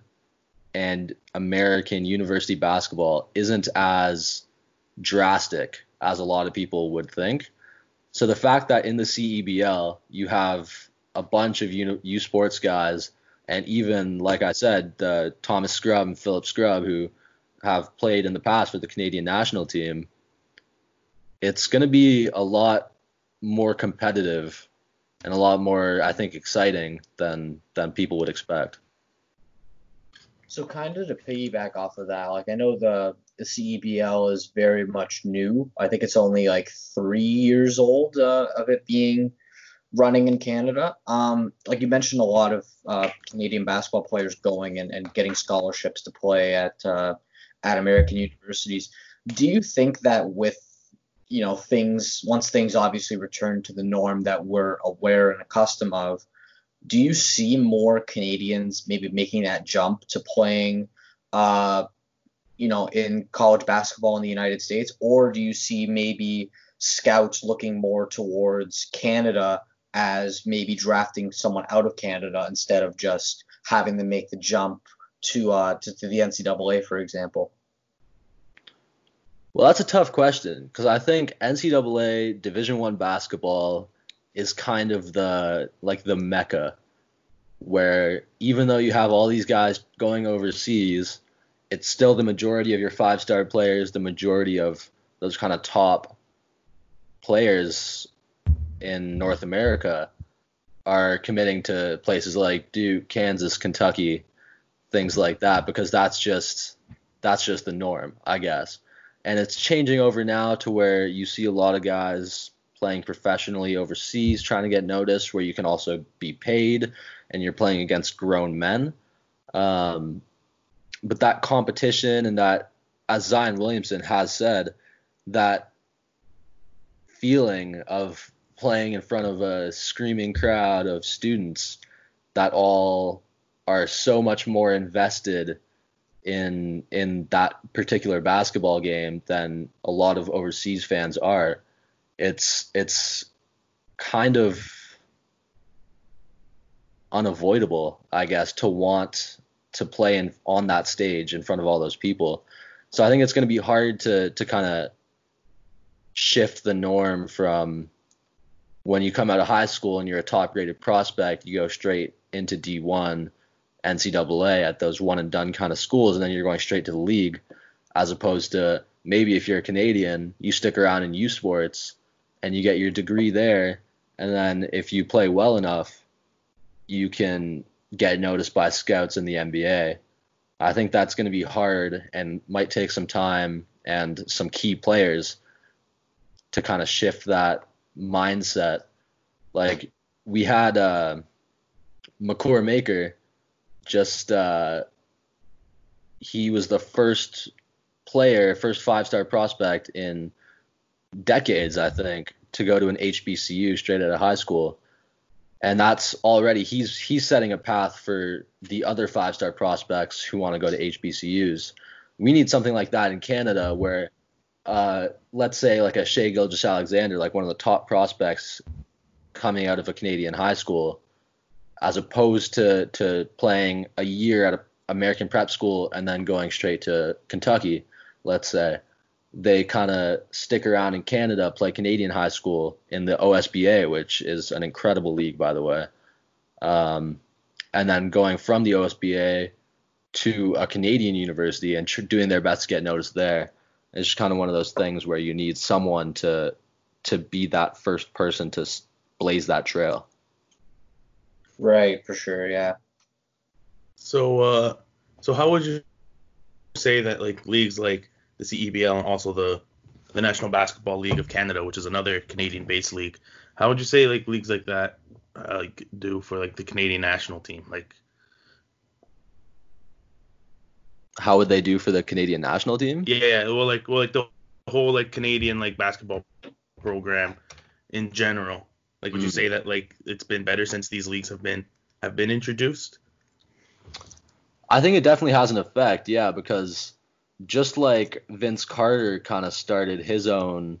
and 0.75 1.15
American 1.33 2.03
university 2.03 2.55
basketball 2.55 3.29
isn't 3.33 3.69
as 3.77 4.43
drastic 4.99 5.85
as 6.01 6.19
a 6.19 6.25
lot 6.25 6.47
of 6.47 6.53
people 6.53 6.91
would 6.91 7.09
think. 7.09 7.49
So 8.11 8.27
the 8.27 8.35
fact 8.35 8.67
that 8.67 8.85
in 8.85 8.97
the 8.97 9.03
CEBL 9.03 9.99
you 10.09 10.27
have 10.27 10.89
a 11.15 11.23
bunch 11.23 11.61
of 11.61 11.71
U, 11.71 12.19
Sports 12.19 12.59
guys, 12.59 13.11
and 13.47 13.65
even 13.67 14.19
like 14.19 14.41
I 14.41 14.51
said, 14.51 14.95
uh, 15.01 15.29
Thomas 15.41 15.71
Scrubb 15.71 16.07
and 16.07 16.19
Philip 16.19 16.45
Scrubb, 16.45 16.83
who 16.83 17.09
have 17.63 17.95
played 17.95 18.25
in 18.25 18.33
the 18.33 18.41
past 18.41 18.73
for 18.73 18.77
the 18.77 18.87
Canadian 18.87 19.23
national 19.23 19.65
team, 19.65 20.09
it's 21.39 21.67
going 21.67 21.83
to 21.83 21.87
be 21.87 22.27
a 22.27 22.43
lot 22.43 22.91
more 23.41 23.73
competitive 23.73 24.67
and 25.23 25.33
a 25.33 25.37
lot 25.37 25.61
more, 25.61 26.01
I 26.03 26.11
think, 26.11 26.35
exciting 26.35 26.99
than 27.15 27.61
than 27.75 27.93
people 27.93 28.19
would 28.19 28.29
expect. 28.29 28.79
So 30.55 30.65
kind 30.65 30.95
of 30.95 31.09
to 31.09 31.15
piggyback 31.15 31.75
off 31.75 31.97
of 31.97 32.07
that, 32.07 32.27
like 32.27 32.47
I 32.47 32.55
know 32.55 32.79
the 32.79 33.13
the 33.37 33.43
CEBL 33.43 34.31
is 34.31 34.53
very 34.55 34.87
much 34.87 35.23
new. 35.25 35.69
I 35.77 35.89
think 35.89 36.01
it's 36.01 36.15
only 36.15 36.47
like 36.47 36.71
three 36.95 37.19
years 37.19 37.77
old 37.77 38.15
uh, 38.15 38.47
of 38.55 38.69
it 38.69 38.85
being 38.85 39.33
running 39.93 40.29
in 40.29 40.37
Canada. 40.37 40.95
Um, 41.07 41.51
like 41.67 41.81
you 41.81 41.87
mentioned, 41.87 42.21
a 42.21 42.23
lot 42.23 42.53
of 42.53 42.65
uh, 42.87 43.09
Canadian 43.29 43.65
basketball 43.65 44.03
players 44.03 44.35
going 44.35 44.79
and, 44.79 44.91
and 44.91 45.13
getting 45.13 45.35
scholarships 45.35 46.03
to 46.03 46.11
play 46.11 46.55
at 46.55 46.85
uh, 46.85 47.15
at 47.63 47.77
American 47.77 48.15
universities. 48.15 48.91
Do 49.27 49.45
you 49.45 49.61
think 49.61 49.99
that 49.99 50.29
with 50.29 50.57
you 51.27 51.41
know 51.41 51.57
things 51.57 52.23
once 52.25 52.49
things 52.49 52.77
obviously 52.77 53.17
return 53.17 53.61
to 53.63 53.73
the 53.73 53.83
norm 53.83 54.21
that 54.21 54.45
we're 54.45 54.77
aware 54.85 55.31
and 55.31 55.41
accustomed 55.41 55.93
of, 55.93 56.25
do 56.85 56.99
you 56.99 57.13
see 57.13 57.57
more 57.57 57.99
Canadians 57.99 58.85
maybe 58.87 59.09
making 59.09 59.43
that 59.43 59.65
jump 59.65 60.01
to 60.09 60.19
playing, 60.19 60.87
uh, 61.33 61.85
you 62.57 62.67
know, 62.67 62.87
in 62.87 63.27
college 63.31 63.65
basketball 63.65 64.17
in 64.17 64.23
the 64.23 64.29
United 64.29 64.61
States, 64.61 64.93
or 64.99 65.31
do 65.31 65.41
you 65.41 65.53
see 65.53 65.87
maybe 65.87 66.51
scouts 66.77 67.43
looking 67.43 67.79
more 67.79 68.07
towards 68.07 68.87
Canada 68.91 69.61
as 69.93 70.43
maybe 70.45 70.75
drafting 70.75 71.31
someone 71.31 71.65
out 71.69 71.85
of 71.85 71.95
Canada 71.95 72.45
instead 72.47 72.83
of 72.83 72.97
just 72.97 73.45
having 73.65 73.97
them 73.97 74.09
make 74.09 74.29
the 74.29 74.37
jump 74.37 74.81
to 75.21 75.51
uh, 75.51 75.75
to, 75.75 75.95
to 75.95 76.07
the 76.07 76.19
NCAA, 76.19 76.83
for 76.83 76.97
example? 76.97 77.51
Well, 79.53 79.67
that's 79.67 79.79
a 79.79 79.85
tough 79.85 80.11
question 80.11 80.65
because 80.65 80.85
I 80.85 80.99
think 80.99 81.33
NCAA 81.41 82.41
Division 82.41 82.77
One 82.77 82.97
basketball 82.97 83.89
is 84.35 84.53
kind 84.53 84.91
of 84.91 85.13
the 85.13 85.71
like 85.81 86.03
the 86.03 86.15
mecca 86.15 86.75
where 87.59 88.23
even 88.39 88.67
though 88.67 88.77
you 88.77 88.91
have 88.91 89.11
all 89.11 89.27
these 89.27 89.45
guys 89.45 89.83
going 89.97 90.27
overseas, 90.27 91.19
it's 91.71 91.87
still 91.87 92.13
the 92.13 92.23
majority 92.23 92.73
of 92.73 92.79
your 92.79 92.91
five 92.91 93.21
star 93.21 93.45
players, 93.45 93.91
the 93.91 93.99
majority 93.99 94.59
of 94.59 94.89
those 95.19 95.37
kind 95.37 95.53
of 95.53 95.63
top 95.63 96.17
players 97.21 98.07
in 98.81 99.17
North 99.17 99.41
America 99.41 100.09
are 100.85 101.17
committing 101.17 101.63
to 101.63 101.99
places 102.03 102.35
like 102.35 102.71
Duke, 102.71 103.07
Kansas, 103.07 103.57
Kentucky, 103.57 104.25
things 104.91 105.17
like 105.17 105.39
that 105.39 105.65
because 105.65 105.89
that's 105.89 106.19
just 106.19 106.77
that's 107.21 107.43
just 107.43 107.65
the 107.65 107.73
norm, 107.73 108.15
I 108.25 108.37
guess. 108.37 108.79
And 109.23 109.39
it's 109.39 109.55
changing 109.55 109.99
over 109.99 110.23
now 110.23 110.55
to 110.55 110.69
where 110.69 111.07
you 111.07 111.25
see 111.25 111.45
a 111.45 111.51
lot 111.51 111.73
of 111.73 111.81
guys 111.81 112.51
playing 112.85 113.01
professionally 113.01 113.77
overseas 113.77 114.43
trying 114.43 114.61
to 114.61 114.69
get 114.69 114.83
noticed 114.83 115.33
where 115.33 115.41
you 115.41 115.55
can 115.55 115.65
also 115.65 116.05
be 116.19 116.31
paid 116.31 116.93
and 117.31 117.41
you're 117.41 117.51
playing 117.51 117.81
against 117.81 118.15
grown 118.15 118.59
men. 118.59 118.93
Um, 119.55 120.21
but 121.01 121.21
that 121.21 121.41
competition 121.41 122.27
and 122.27 122.37
that, 122.37 122.69
as 123.09 123.25
Zion 123.25 123.55
Williamson 123.55 124.01
has 124.01 124.35
said, 124.35 124.75
that 125.25 125.71
feeling 127.07 127.81
of 127.87 128.31
playing 128.55 128.93
in 128.93 129.01
front 129.01 129.25
of 129.25 129.41
a 129.41 129.71
screaming 129.71 130.33
crowd 130.33 130.85
of 130.85 131.03
students 131.03 131.79
that 132.35 132.53
all 132.53 133.23
are 133.67 133.87
so 133.87 134.21
much 134.21 134.45
more 134.45 134.75
invested 134.75 135.57
in 136.23 136.83
in 136.91 137.25
that 137.31 137.55
particular 137.73 138.21
basketball 138.21 138.79
game 138.79 139.23
than 139.25 139.69
a 139.83 139.89
lot 139.89 140.19
of 140.19 140.29
overseas 140.29 140.85
fans 140.85 141.17
are. 141.17 141.63
It's 142.17 142.69
it's 142.73 143.25
kind 143.97 144.37
of 144.37 144.65
unavoidable, 147.11 147.99
I 148.11 148.25
guess, 148.25 148.53
to 148.53 148.67
want 148.67 149.37
to 149.73 149.85
play 149.85 150.17
in 150.17 150.33
on 150.45 150.67
that 150.67 150.87
stage 150.87 151.33
in 151.33 151.43
front 151.43 151.61
of 151.61 151.67
all 151.67 151.79
those 151.79 151.95
people. 151.95 152.45
So 152.89 153.03
I 153.03 153.09
think 153.09 153.23
it's 153.23 153.33
going 153.33 153.43
to 153.43 153.47
be 153.47 153.57
hard 153.57 154.01
to 154.01 154.29
to 154.31 154.45
kind 154.45 154.65
of 154.65 154.91
shift 156.13 156.63
the 156.63 156.73
norm 156.73 157.27
from 157.27 157.89
when 158.83 159.01
you 159.01 159.11
come 159.11 159.29
out 159.29 159.39
of 159.39 159.47
high 159.47 159.65
school 159.65 159.99
and 159.99 160.07
you're 160.07 160.19
a 160.19 160.23
top 160.23 160.55
rated 160.55 160.79
prospect, 160.79 161.45
you 161.45 161.59
go 161.59 161.67
straight 161.67 162.13
into 162.31 162.55
D1 162.55 163.31
NCAA 163.83 164.63
at 164.63 164.79
those 164.79 165.01
one 165.01 165.19
and 165.19 165.31
done 165.31 165.53
kind 165.53 165.71
of 165.71 165.79
schools, 165.79 166.15
and 166.15 166.23
then 166.23 166.31
you're 166.31 166.43
going 166.43 166.59
straight 166.59 166.85
to 166.85 166.91
the 166.91 166.97
league, 166.97 167.41
as 167.95 168.11
opposed 168.11 168.51
to 168.51 168.83
maybe 169.03 169.35
if 169.35 169.47
you're 169.47 169.57
a 169.57 169.63
Canadian, 169.63 170.33
you 170.39 170.51
stick 170.51 170.77
around 170.77 171.03
in 171.03 171.13
U 171.13 171.29
Sports 171.29 171.93
and 172.45 172.55
you 172.55 172.61
get 172.61 172.77
your 172.77 172.91
degree 172.91 173.31
there, 173.31 173.79
and 174.19 174.31
then 174.31 174.69
if 174.71 174.93
you 174.93 175.03
play 175.03 175.27
well 175.27 175.57
enough, 175.57 176.03
you 176.85 177.09
can 177.09 177.63
get 177.97 178.19
noticed 178.19 178.53
by 178.53 178.69
scouts 178.69 179.17
in 179.17 179.25
the 179.25 179.33
NBA. 179.33 179.97
I 180.59 180.73
think 180.73 180.91
that's 180.91 181.15
going 181.15 181.25
to 181.25 181.31
be 181.31 181.41
hard 181.41 182.07
and 182.13 182.41
might 182.47 182.69
take 182.69 182.91
some 182.91 183.07
time 183.07 183.65
and 183.83 184.29
some 184.29 184.51
key 184.51 184.75
players 184.75 185.37
to 186.51 186.61
kind 186.61 186.83
of 186.83 186.87
shift 186.87 187.25
that 187.25 187.63
mindset 187.97 188.81
Like 189.53 189.91
we 190.25 190.43
had 190.43 190.77
uh, 190.77 191.21
Makur 192.21 192.63
Maker, 192.63 193.15
just 193.87 194.31
uh, 194.31 194.83
he 196.19 196.51
was 196.51 196.67
the 196.67 196.77
first 196.77 197.49
player, 198.05 198.53
first 198.53 198.83
five 198.83 199.07
star 199.07 199.25
prospect 199.25 199.89
in 199.89 200.31
decades, 201.23 201.77
I 201.77 201.89
think, 201.89 202.33
to 202.53 202.63
go 202.63 202.79
to 202.79 202.87
an 202.89 202.97
HBCU 202.97 203.77
straight 203.77 204.01
out 204.01 204.11
of 204.11 204.19
high 204.19 204.35
school. 204.35 204.79
And 205.61 205.79
that's 205.79 206.13
already 206.23 206.63
he's 206.63 206.97
he's 206.97 207.25
setting 207.27 207.51
a 207.51 207.57
path 207.57 207.99
for 207.99 208.45
the 208.61 208.83
other 208.83 209.07
five 209.07 209.35
star 209.35 209.51
prospects 209.51 210.23
who 210.23 210.37
want 210.37 210.53
to 210.53 210.59
go 210.59 210.69
to 210.69 210.77
HBCUs. 210.77 211.73
We 212.17 212.33
need 212.33 212.49
something 212.49 212.73
like 212.73 212.91
that 212.91 213.11
in 213.11 213.19
Canada 213.19 213.73
where 213.73 214.11
uh, 214.65 215.07
let's 215.31 215.57
say 215.57 215.81
like 215.81 215.95
a 215.95 216.05
Shai 216.05 216.29
Gilgeous-Alexander, 216.29 217.17
like 217.17 217.33
one 217.33 217.43
of 217.43 217.47
the 217.47 217.55
top 217.55 217.87
prospects 217.87 218.61
coming 219.33 219.67
out 219.67 219.79
of 219.79 219.87
a 219.87 219.93
Canadian 219.93 220.33
high 220.33 220.53
school, 220.53 221.01
as 221.81 221.97
opposed 221.97 222.53
to 222.55 222.87
to 222.87 223.27
playing 223.37 223.87
a 223.97 224.03
year 224.03 224.45
at 224.45 224.53
an 224.53 224.59
American 224.89 225.27
prep 225.27 225.49
school 225.49 225.91
and 225.91 226.07
then 226.07 226.25
going 226.25 226.51
straight 226.51 226.81
to 226.81 227.17
Kentucky, 227.27 227.85
let's 228.23 228.49
say 228.49 228.79
they 229.35 229.65
kind 229.65 229.91
of 229.91 230.21
stick 230.31 230.65
around 230.65 230.93
in 230.93 231.03
Canada, 231.03 231.51
play 231.51 231.71
Canadian 231.71 232.09
high 232.09 232.29
school 232.29 232.77
in 232.89 233.03
the 233.03 233.17
OSBA, 233.17 233.89
which 233.89 234.21
is 234.21 234.51
an 234.51 234.63
incredible 234.63 235.13
league, 235.13 235.37
by 235.37 235.53
the 235.53 235.61
way. 235.61 235.85
Um, 236.61 237.19
and 237.73 237.89
then 237.89 238.09
going 238.09 238.37
from 238.37 238.63
the 238.63 238.71
OSBA 238.71 239.51
to 240.13 240.53
a 240.53 240.65
Canadian 240.65 241.15
university 241.15 241.75
and 241.75 241.85
tr- 241.85 242.01
doing 242.01 242.29
their 242.29 242.39
best 242.39 242.63
to 242.63 242.67
get 242.69 242.83
noticed 242.83 243.13
there. 243.13 243.51
It's 243.93 244.07
just 244.07 244.17
kind 244.17 244.31
of 244.31 244.39
one 244.39 244.47
of 244.47 244.55
those 244.55 244.71
things 244.71 245.05
where 245.05 245.17
you 245.17 245.33
need 245.33 245.57
someone 245.57 246.13
to 246.15 246.55
to 247.03 247.17
be 247.17 247.47
that 247.47 247.77
first 247.77 248.13
person 248.13 248.49
to 248.51 248.67
blaze 249.19 249.47
that 249.47 249.65
trail. 249.65 250.07
Right, 251.59 252.03
for 252.05 252.15
sure, 252.15 252.49
yeah. 252.49 252.75
So, 253.95 254.39
uh, 254.39 254.73
so 255.21 255.33
how 255.33 255.51
would 255.51 255.65
you 255.65 255.81
say 256.75 257.01
that 257.01 257.21
like 257.21 257.45
leagues 257.45 257.77
like 257.77 258.09
the 258.37 258.43
CEBL 258.43 258.97
and 258.97 259.05
also 259.05 259.33
the 259.33 259.61
the 260.13 260.21
National 260.21 260.49
Basketball 260.49 260.99
League 260.99 261.19
of 261.19 261.27
Canada, 261.27 261.63
which 261.63 261.77
is 261.77 261.85
another 261.85 262.21
Canadian-based 262.21 262.93
league. 262.93 263.19
How 263.55 263.67
would 263.67 263.79
you 263.79 263.85
say 263.85 264.07
like 264.07 264.27
leagues 264.27 264.49
like 264.49 264.65
that 264.65 264.99
uh, 265.35 265.57
like 265.59 265.87
do 265.97 266.21
for 266.21 266.39
like 266.39 266.55
the 266.55 266.63
Canadian 266.63 267.01
national 267.01 267.39
team? 267.41 267.65
Like, 267.69 267.93
how 271.19 271.37
would 271.37 271.49
they 271.49 271.61
do 271.61 271.79
for 271.79 271.91
the 271.91 272.03
Canadian 272.03 272.41
national 272.41 272.77
team? 272.77 273.03
Yeah, 273.05 273.45
well, 273.45 273.65
like 273.65 273.87
well, 273.87 273.99
like 273.99 274.13
the 274.13 274.25
whole 274.67 274.93
like 274.93 275.11
Canadian 275.11 275.59
like 275.59 275.77
basketball 275.77 276.25
program 276.81 277.35
in 277.89 278.11
general. 278.11 278.67
Like, 279.01 279.11
would 279.11 279.21
mm. 279.21 279.25
you 279.25 279.29
say 279.29 279.49
that 279.49 279.67
like 279.67 279.95
it's 280.05 280.23
been 280.23 280.43
better 280.43 280.65
since 280.65 280.87
these 280.87 281.07
leagues 281.07 281.29
have 281.29 281.43
been 281.43 281.65
have 282.01 282.15
been 282.15 282.31
introduced? 282.31 282.99
I 284.69 284.81
think 284.81 284.97
it 284.97 285.03
definitely 285.03 285.33
has 285.33 285.51
an 285.51 285.57
effect, 285.57 286.09
yeah, 286.09 286.31
because 286.31 286.94
just 287.45 287.77
like 287.77 288.23
Vince 288.29 288.65
Carter 288.65 289.19
kind 289.19 289.45
of 289.45 289.53
started 289.53 289.99
his 289.99 290.27
own 290.27 290.79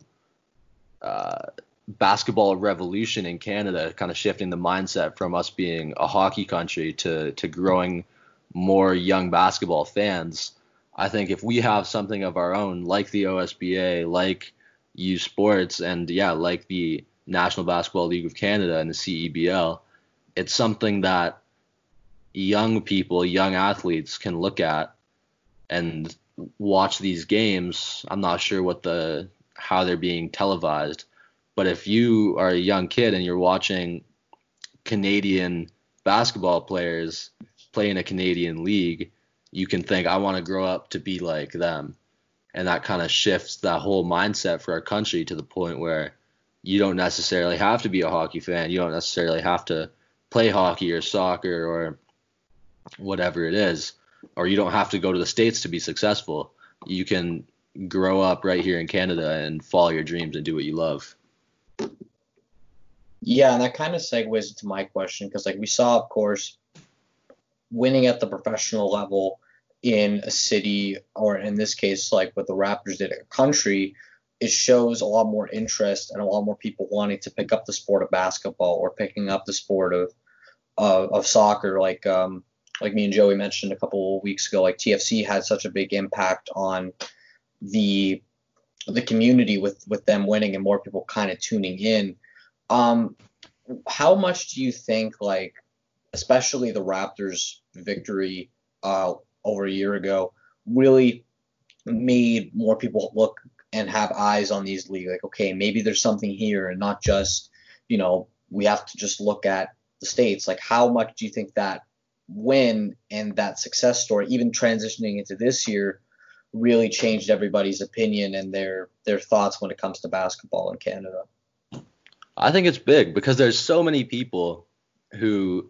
uh, 1.01 1.47
basketball 1.87 2.55
revolution 2.55 3.25
in 3.25 3.39
Canada, 3.39 3.93
kind 3.93 4.09
of 4.09 4.17
shifting 4.17 4.49
the 4.49 4.57
mindset 4.57 5.17
from 5.17 5.35
us 5.35 5.49
being 5.49 5.93
a 5.97 6.07
hockey 6.07 6.45
country 6.45 6.93
to 6.93 7.31
to 7.33 7.47
growing 7.47 8.05
more 8.53 8.93
young 8.93 9.29
basketball 9.29 9.85
fans. 9.85 10.53
I 10.95 11.09
think 11.09 11.29
if 11.29 11.43
we 11.43 11.57
have 11.57 11.87
something 11.87 12.23
of 12.23 12.37
our 12.37 12.55
own, 12.55 12.85
like 12.85 13.11
the 13.11 13.23
OSBA, 13.23 14.09
like 14.09 14.53
U 14.95 15.19
Sports, 15.19 15.81
and 15.81 16.09
yeah, 16.09 16.31
like 16.31 16.67
the 16.67 17.03
National 17.27 17.65
Basketball 17.65 18.07
League 18.07 18.25
of 18.25 18.33
Canada 18.33 18.79
and 18.79 18.89
the 18.89 18.93
CEBL, 18.93 19.79
it's 20.37 20.53
something 20.53 21.01
that 21.01 21.39
young 22.33 22.81
people, 22.81 23.25
young 23.25 23.55
athletes 23.55 24.17
can 24.17 24.39
look 24.39 24.61
at 24.61 24.95
and 25.69 26.15
watch 26.57 26.99
these 26.99 27.25
games, 27.25 28.05
I'm 28.09 28.21
not 28.21 28.41
sure 28.41 28.61
what 28.61 28.83
the 28.83 29.29
how 29.53 29.83
they're 29.83 29.97
being 29.97 30.29
televised, 30.29 31.05
but 31.55 31.67
if 31.67 31.87
you 31.87 32.37
are 32.37 32.49
a 32.49 32.55
young 32.55 32.87
kid 32.87 33.13
and 33.13 33.23
you're 33.23 33.37
watching 33.37 34.03
Canadian 34.83 35.69
basketball 36.03 36.61
players 36.61 37.31
play 37.71 37.89
in 37.89 37.97
a 37.97 38.03
Canadian 38.03 38.63
league, 38.63 39.11
you 39.51 39.65
can 39.65 39.81
think 39.81 40.07
I 40.07 40.17
want 40.17 40.37
to 40.37 40.43
grow 40.43 40.65
up 40.65 40.89
to 40.89 40.99
be 40.99 41.19
like 41.19 41.51
them. 41.51 41.95
And 42.53 42.67
that 42.67 42.83
kind 42.83 43.01
of 43.01 43.11
shifts 43.11 43.57
that 43.57 43.81
whole 43.81 44.05
mindset 44.05 44.61
for 44.61 44.73
our 44.73 44.81
country 44.81 45.25
to 45.25 45.35
the 45.35 45.43
point 45.43 45.79
where 45.79 46.13
you 46.61 46.79
don't 46.79 46.95
necessarily 46.95 47.57
have 47.57 47.83
to 47.83 47.89
be 47.89 48.01
a 48.01 48.09
hockey 48.09 48.39
fan. 48.39 48.71
You 48.71 48.79
don't 48.79 48.91
necessarily 48.91 49.41
have 49.41 49.65
to 49.65 49.89
play 50.29 50.49
hockey 50.49 50.91
or 50.91 51.01
soccer 51.01 51.65
or 51.65 51.97
whatever 52.97 53.45
it 53.45 53.53
is 53.53 53.93
or 54.35 54.47
you 54.47 54.55
don't 54.55 54.71
have 54.71 54.89
to 54.91 54.99
go 54.99 55.11
to 55.11 55.19
the 55.19 55.25
states 55.25 55.61
to 55.61 55.67
be 55.67 55.79
successful. 55.79 56.51
You 56.85 57.05
can 57.05 57.45
grow 57.87 58.21
up 58.21 58.45
right 58.45 58.63
here 58.63 58.79
in 58.79 58.87
Canada 58.87 59.31
and 59.31 59.63
follow 59.63 59.89
your 59.89 60.03
dreams 60.03 60.35
and 60.35 60.45
do 60.45 60.55
what 60.55 60.63
you 60.63 60.75
love. 60.75 61.15
Yeah, 63.21 63.53
and 63.53 63.61
that 63.63 63.73
kind 63.73 63.95
of 63.95 64.01
segues 64.01 64.49
into 64.49 64.67
my 64.67 64.83
question 64.83 65.27
because, 65.27 65.45
like, 65.45 65.57
we 65.57 65.65
saw, 65.65 65.99
of 65.99 66.09
course, 66.09 66.57
winning 67.71 68.05
at 68.05 68.19
the 68.19 68.27
professional 68.27 68.91
level 68.91 69.39
in 69.81 70.21
a 70.23 70.31
city, 70.31 70.97
or 71.15 71.37
in 71.37 71.55
this 71.55 71.75
case, 71.75 72.11
like 72.11 72.31
what 72.35 72.47
the 72.47 72.53
Raptors 72.53 72.97
did, 72.97 73.11
a 73.11 73.23
country, 73.25 73.95
it 74.39 74.49
shows 74.49 75.01
a 75.01 75.05
lot 75.05 75.25
more 75.25 75.47
interest 75.47 76.11
and 76.11 76.21
a 76.21 76.25
lot 76.25 76.41
more 76.41 76.55
people 76.55 76.87
wanting 76.91 77.19
to 77.19 77.31
pick 77.31 77.51
up 77.51 77.65
the 77.65 77.73
sport 77.73 78.03
of 78.03 78.11
basketball 78.11 78.75
or 78.75 78.91
picking 78.91 79.29
up 79.29 79.45
the 79.45 79.53
sport 79.53 79.93
of 79.93 80.13
of, 80.77 81.11
of 81.11 81.27
soccer. 81.27 81.79
Like, 81.79 82.05
um, 82.05 82.43
like 82.81 82.93
me 82.93 83.05
and 83.05 83.13
Joey 83.13 83.35
mentioned 83.35 83.71
a 83.71 83.77
couple 83.77 84.21
weeks 84.21 84.47
ago, 84.47 84.61
like 84.61 84.77
TFC 84.77 85.25
had 85.25 85.43
such 85.43 85.65
a 85.65 85.69
big 85.69 85.93
impact 85.93 86.49
on 86.55 86.91
the 87.61 88.21
the 88.87 89.01
community 89.01 89.57
with 89.57 89.83
with 89.87 90.05
them 90.05 90.27
winning 90.27 90.55
and 90.55 90.63
more 90.63 90.79
people 90.79 91.05
kind 91.07 91.31
of 91.31 91.39
tuning 91.39 91.79
in. 91.79 92.15
Um, 92.69 93.15
how 93.87 94.15
much 94.15 94.51
do 94.51 94.61
you 94.61 94.71
think, 94.71 95.15
like, 95.21 95.55
especially 96.13 96.71
the 96.71 96.83
Raptors' 96.83 97.59
victory 97.73 98.51
uh, 98.83 99.13
over 99.43 99.65
a 99.65 99.71
year 99.71 99.95
ago, 99.95 100.33
really 100.65 101.25
made 101.85 102.55
more 102.55 102.75
people 102.75 103.11
look 103.15 103.41
and 103.73 103.89
have 103.89 104.11
eyes 104.11 104.51
on 104.51 104.65
these 104.65 104.89
leagues? 104.89 105.11
Like, 105.11 105.23
okay, 105.23 105.53
maybe 105.53 105.81
there's 105.81 106.01
something 106.01 106.31
here, 106.31 106.69
and 106.69 106.79
not 106.79 107.01
just, 107.01 107.49
you 107.87 107.97
know, 107.97 108.27
we 108.49 108.65
have 108.65 108.85
to 108.85 108.97
just 108.97 109.19
look 109.19 109.45
at 109.45 109.69
the 109.99 110.05
states. 110.05 110.47
Like, 110.47 110.59
how 110.59 110.89
much 110.89 111.15
do 111.17 111.25
you 111.25 111.31
think 111.31 111.53
that 111.55 111.83
win 112.27 112.95
and 113.11 113.35
that 113.35 113.59
success 113.59 114.03
story, 114.03 114.27
even 114.27 114.51
transitioning 114.51 115.19
into 115.19 115.35
this 115.35 115.67
year, 115.67 116.01
really 116.53 116.89
changed 116.89 117.29
everybody's 117.29 117.81
opinion 117.81 118.33
and 118.33 118.53
their 118.53 118.89
their 119.03 119.19
thoughts 119.19 119.61
when 119.61 119.71
it 119.71 119.77
comes 119.77 119.99
to 119.99 120.07
basketball 120.07 120.71
in 120.71 120.77
Canada. 120.77 121.23
I 122.37 122.51
think 122.51 122.67
it's 122.67 122.77
big 122.77 123.13
because 123.13 123.37
there's 123.37 123.59
so 123.59 123.83
many 123.83 124.03
people 124.03 124.65
who 125.13 125.69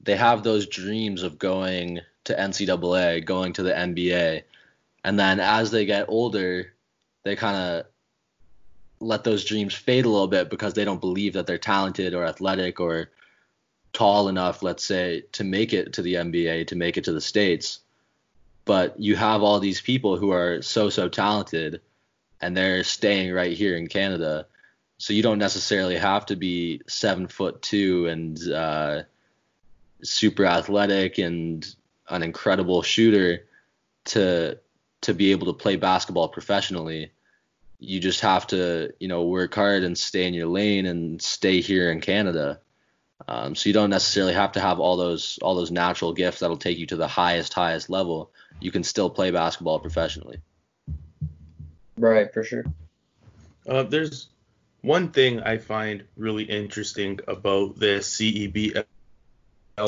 they 0.00 0.16
have 0.16 0.42
those 0.42 0.66
dreams 0.66 1.22
of 1.22 1.38
going 1.38 2.00
to 2.24 2.34
NCAA, 2.34 3.24
going 3.24 3.52
to 3.54 3.62
the 3.62 3.72
NBA, 3.72 4.42
and 5.04 5.18
then 5.18 5.40
as 5.40 5.70
they 5.70 5.86
get 5.86 6.06
older, 6.08 6.72
they 7.24 7.36
kind 7.36 7.56
of 7.56 7.86
let 9.00 9.24
those 9.24 9.44
dreams 9.44 9.74
fade 9.74 10.04
a 10.04 10.08
little 10.08 10.28
bit 10.28 10.48
because 10.48 10.74
they 10.74 10.84
don't 10.84 11.00
believe 11.00 11.34
that 11.34 11.46
they're 11.46 11.58
talented 11.58 12.14
or 12.14 12.24
athletic 12.24 12.80
or 12.80 13.10
tall 13.96 14.28
enough, 14.28 14.62
let's 14.62 14.84
say, 14.84 15.22
to 15.32 15.42
make 15.42 15.72
it 15.72 15.94
to 15.94 16.02
the 16.02 16.14
NBA, 16.14 16.66
to 16.66 16.76
make 16.76 16.98
it 16.98 17.04
to 17.04 17.12
the 17.12 17.20
States. 17.20 17.80
But 18.66 19.00
you 19.00 19.16
have 19.16 19.42
all 19.42 19.58
these 19.58 19.80
people 19.80 20.18
who 20.18 20.32
are 20.32 20.60
so, 20.60 20.90
so 20.90 21.08
talented 21.08 21.80
and 22.42 22.54
they're 22.54 22.84
staying 22.84 23.32
right 23.32 23.56
here 23.56 23.74
in 23.74 23.86
Canada. 23.86 24.48
So 24.98 25.14
you 25.14 25.22
don't 25.22 25.38
necessarily 25.38 25.96
have 25.96 26.26
to 26.26 26.36
be 26.36 26.82
seven 26.86 27.26
foot 27.26 27.62
two 27.62 28.06
and 28.06 28.38
uh, 28.52 29.02
super 30.02 30.44
athletic 30.44 31.16
and 31.16 31.66
an 32.10 32.22
incredible 32.22 32.82
shooter 32.82 33.46
to 34.06 34.58
to 35.00 35.14
be 35.14 35.30
able 35.30 35.46
to 35.46 35.54
play 35.54 35.76
basketball 35.76 36.28
professionally. 36.28 37.12
You 37.78 37.98
just 37.98 38.20
have 38.20 38.46
to, 38.48 38.92
you 39.00 39.08
know, 39.08 39.24
work 39.24 39.54
hard 39.54 39.84
and 39.84 39.96
stay 39.96 40.26
in 40.26 40.34
your 40.34 40.48
lane 40.48 40.84
and 40.84 41.22
stay 41.22 41.62
here 41.62 41.90
in 41.90 42.02
Canada. 42.02 42.60
Um, 43.28 43.54
so 43.54 43.68
you 43.68 43.72
don't 43.72 43.90
necessarily 43.90 44.34
have 44.34 44.52
to 44.52 44.60
have 44.60 44.78
all 44.78 44.96
those 44.96 45.38
all 45.42 45.54
those 45.54 45.70
natural 45.70 46.12
gifts 46.12 46.40
that'll 46.40 46.58
take 46.58 46.78
you 46.78 46.86
to 46.86 46.96
the 46.96 47.08
highest 47.08 47.54
highest 47.54 47.88
level. 47.88 48.30
You 48.60 48.70
can 48.70 48.84
still 48.84 49.10
play 49.10 49.30
basketball 49.30 49.80
professionally. 49.80 50.38
Right, 51.98 52.32
for 52.32 52.44
sure. 52.44 52.64
Uh, 53.66 53.82
there's 53.84 54.28
one 54.82 55.10
thing 55.10 55.40
I 55.40 55.58
find 55.58 56.04
really 56.16 56.44
interesting 56.44 57.18
about 57.26 57.78
the 57.78 57.98
CEBL 58.00 58.84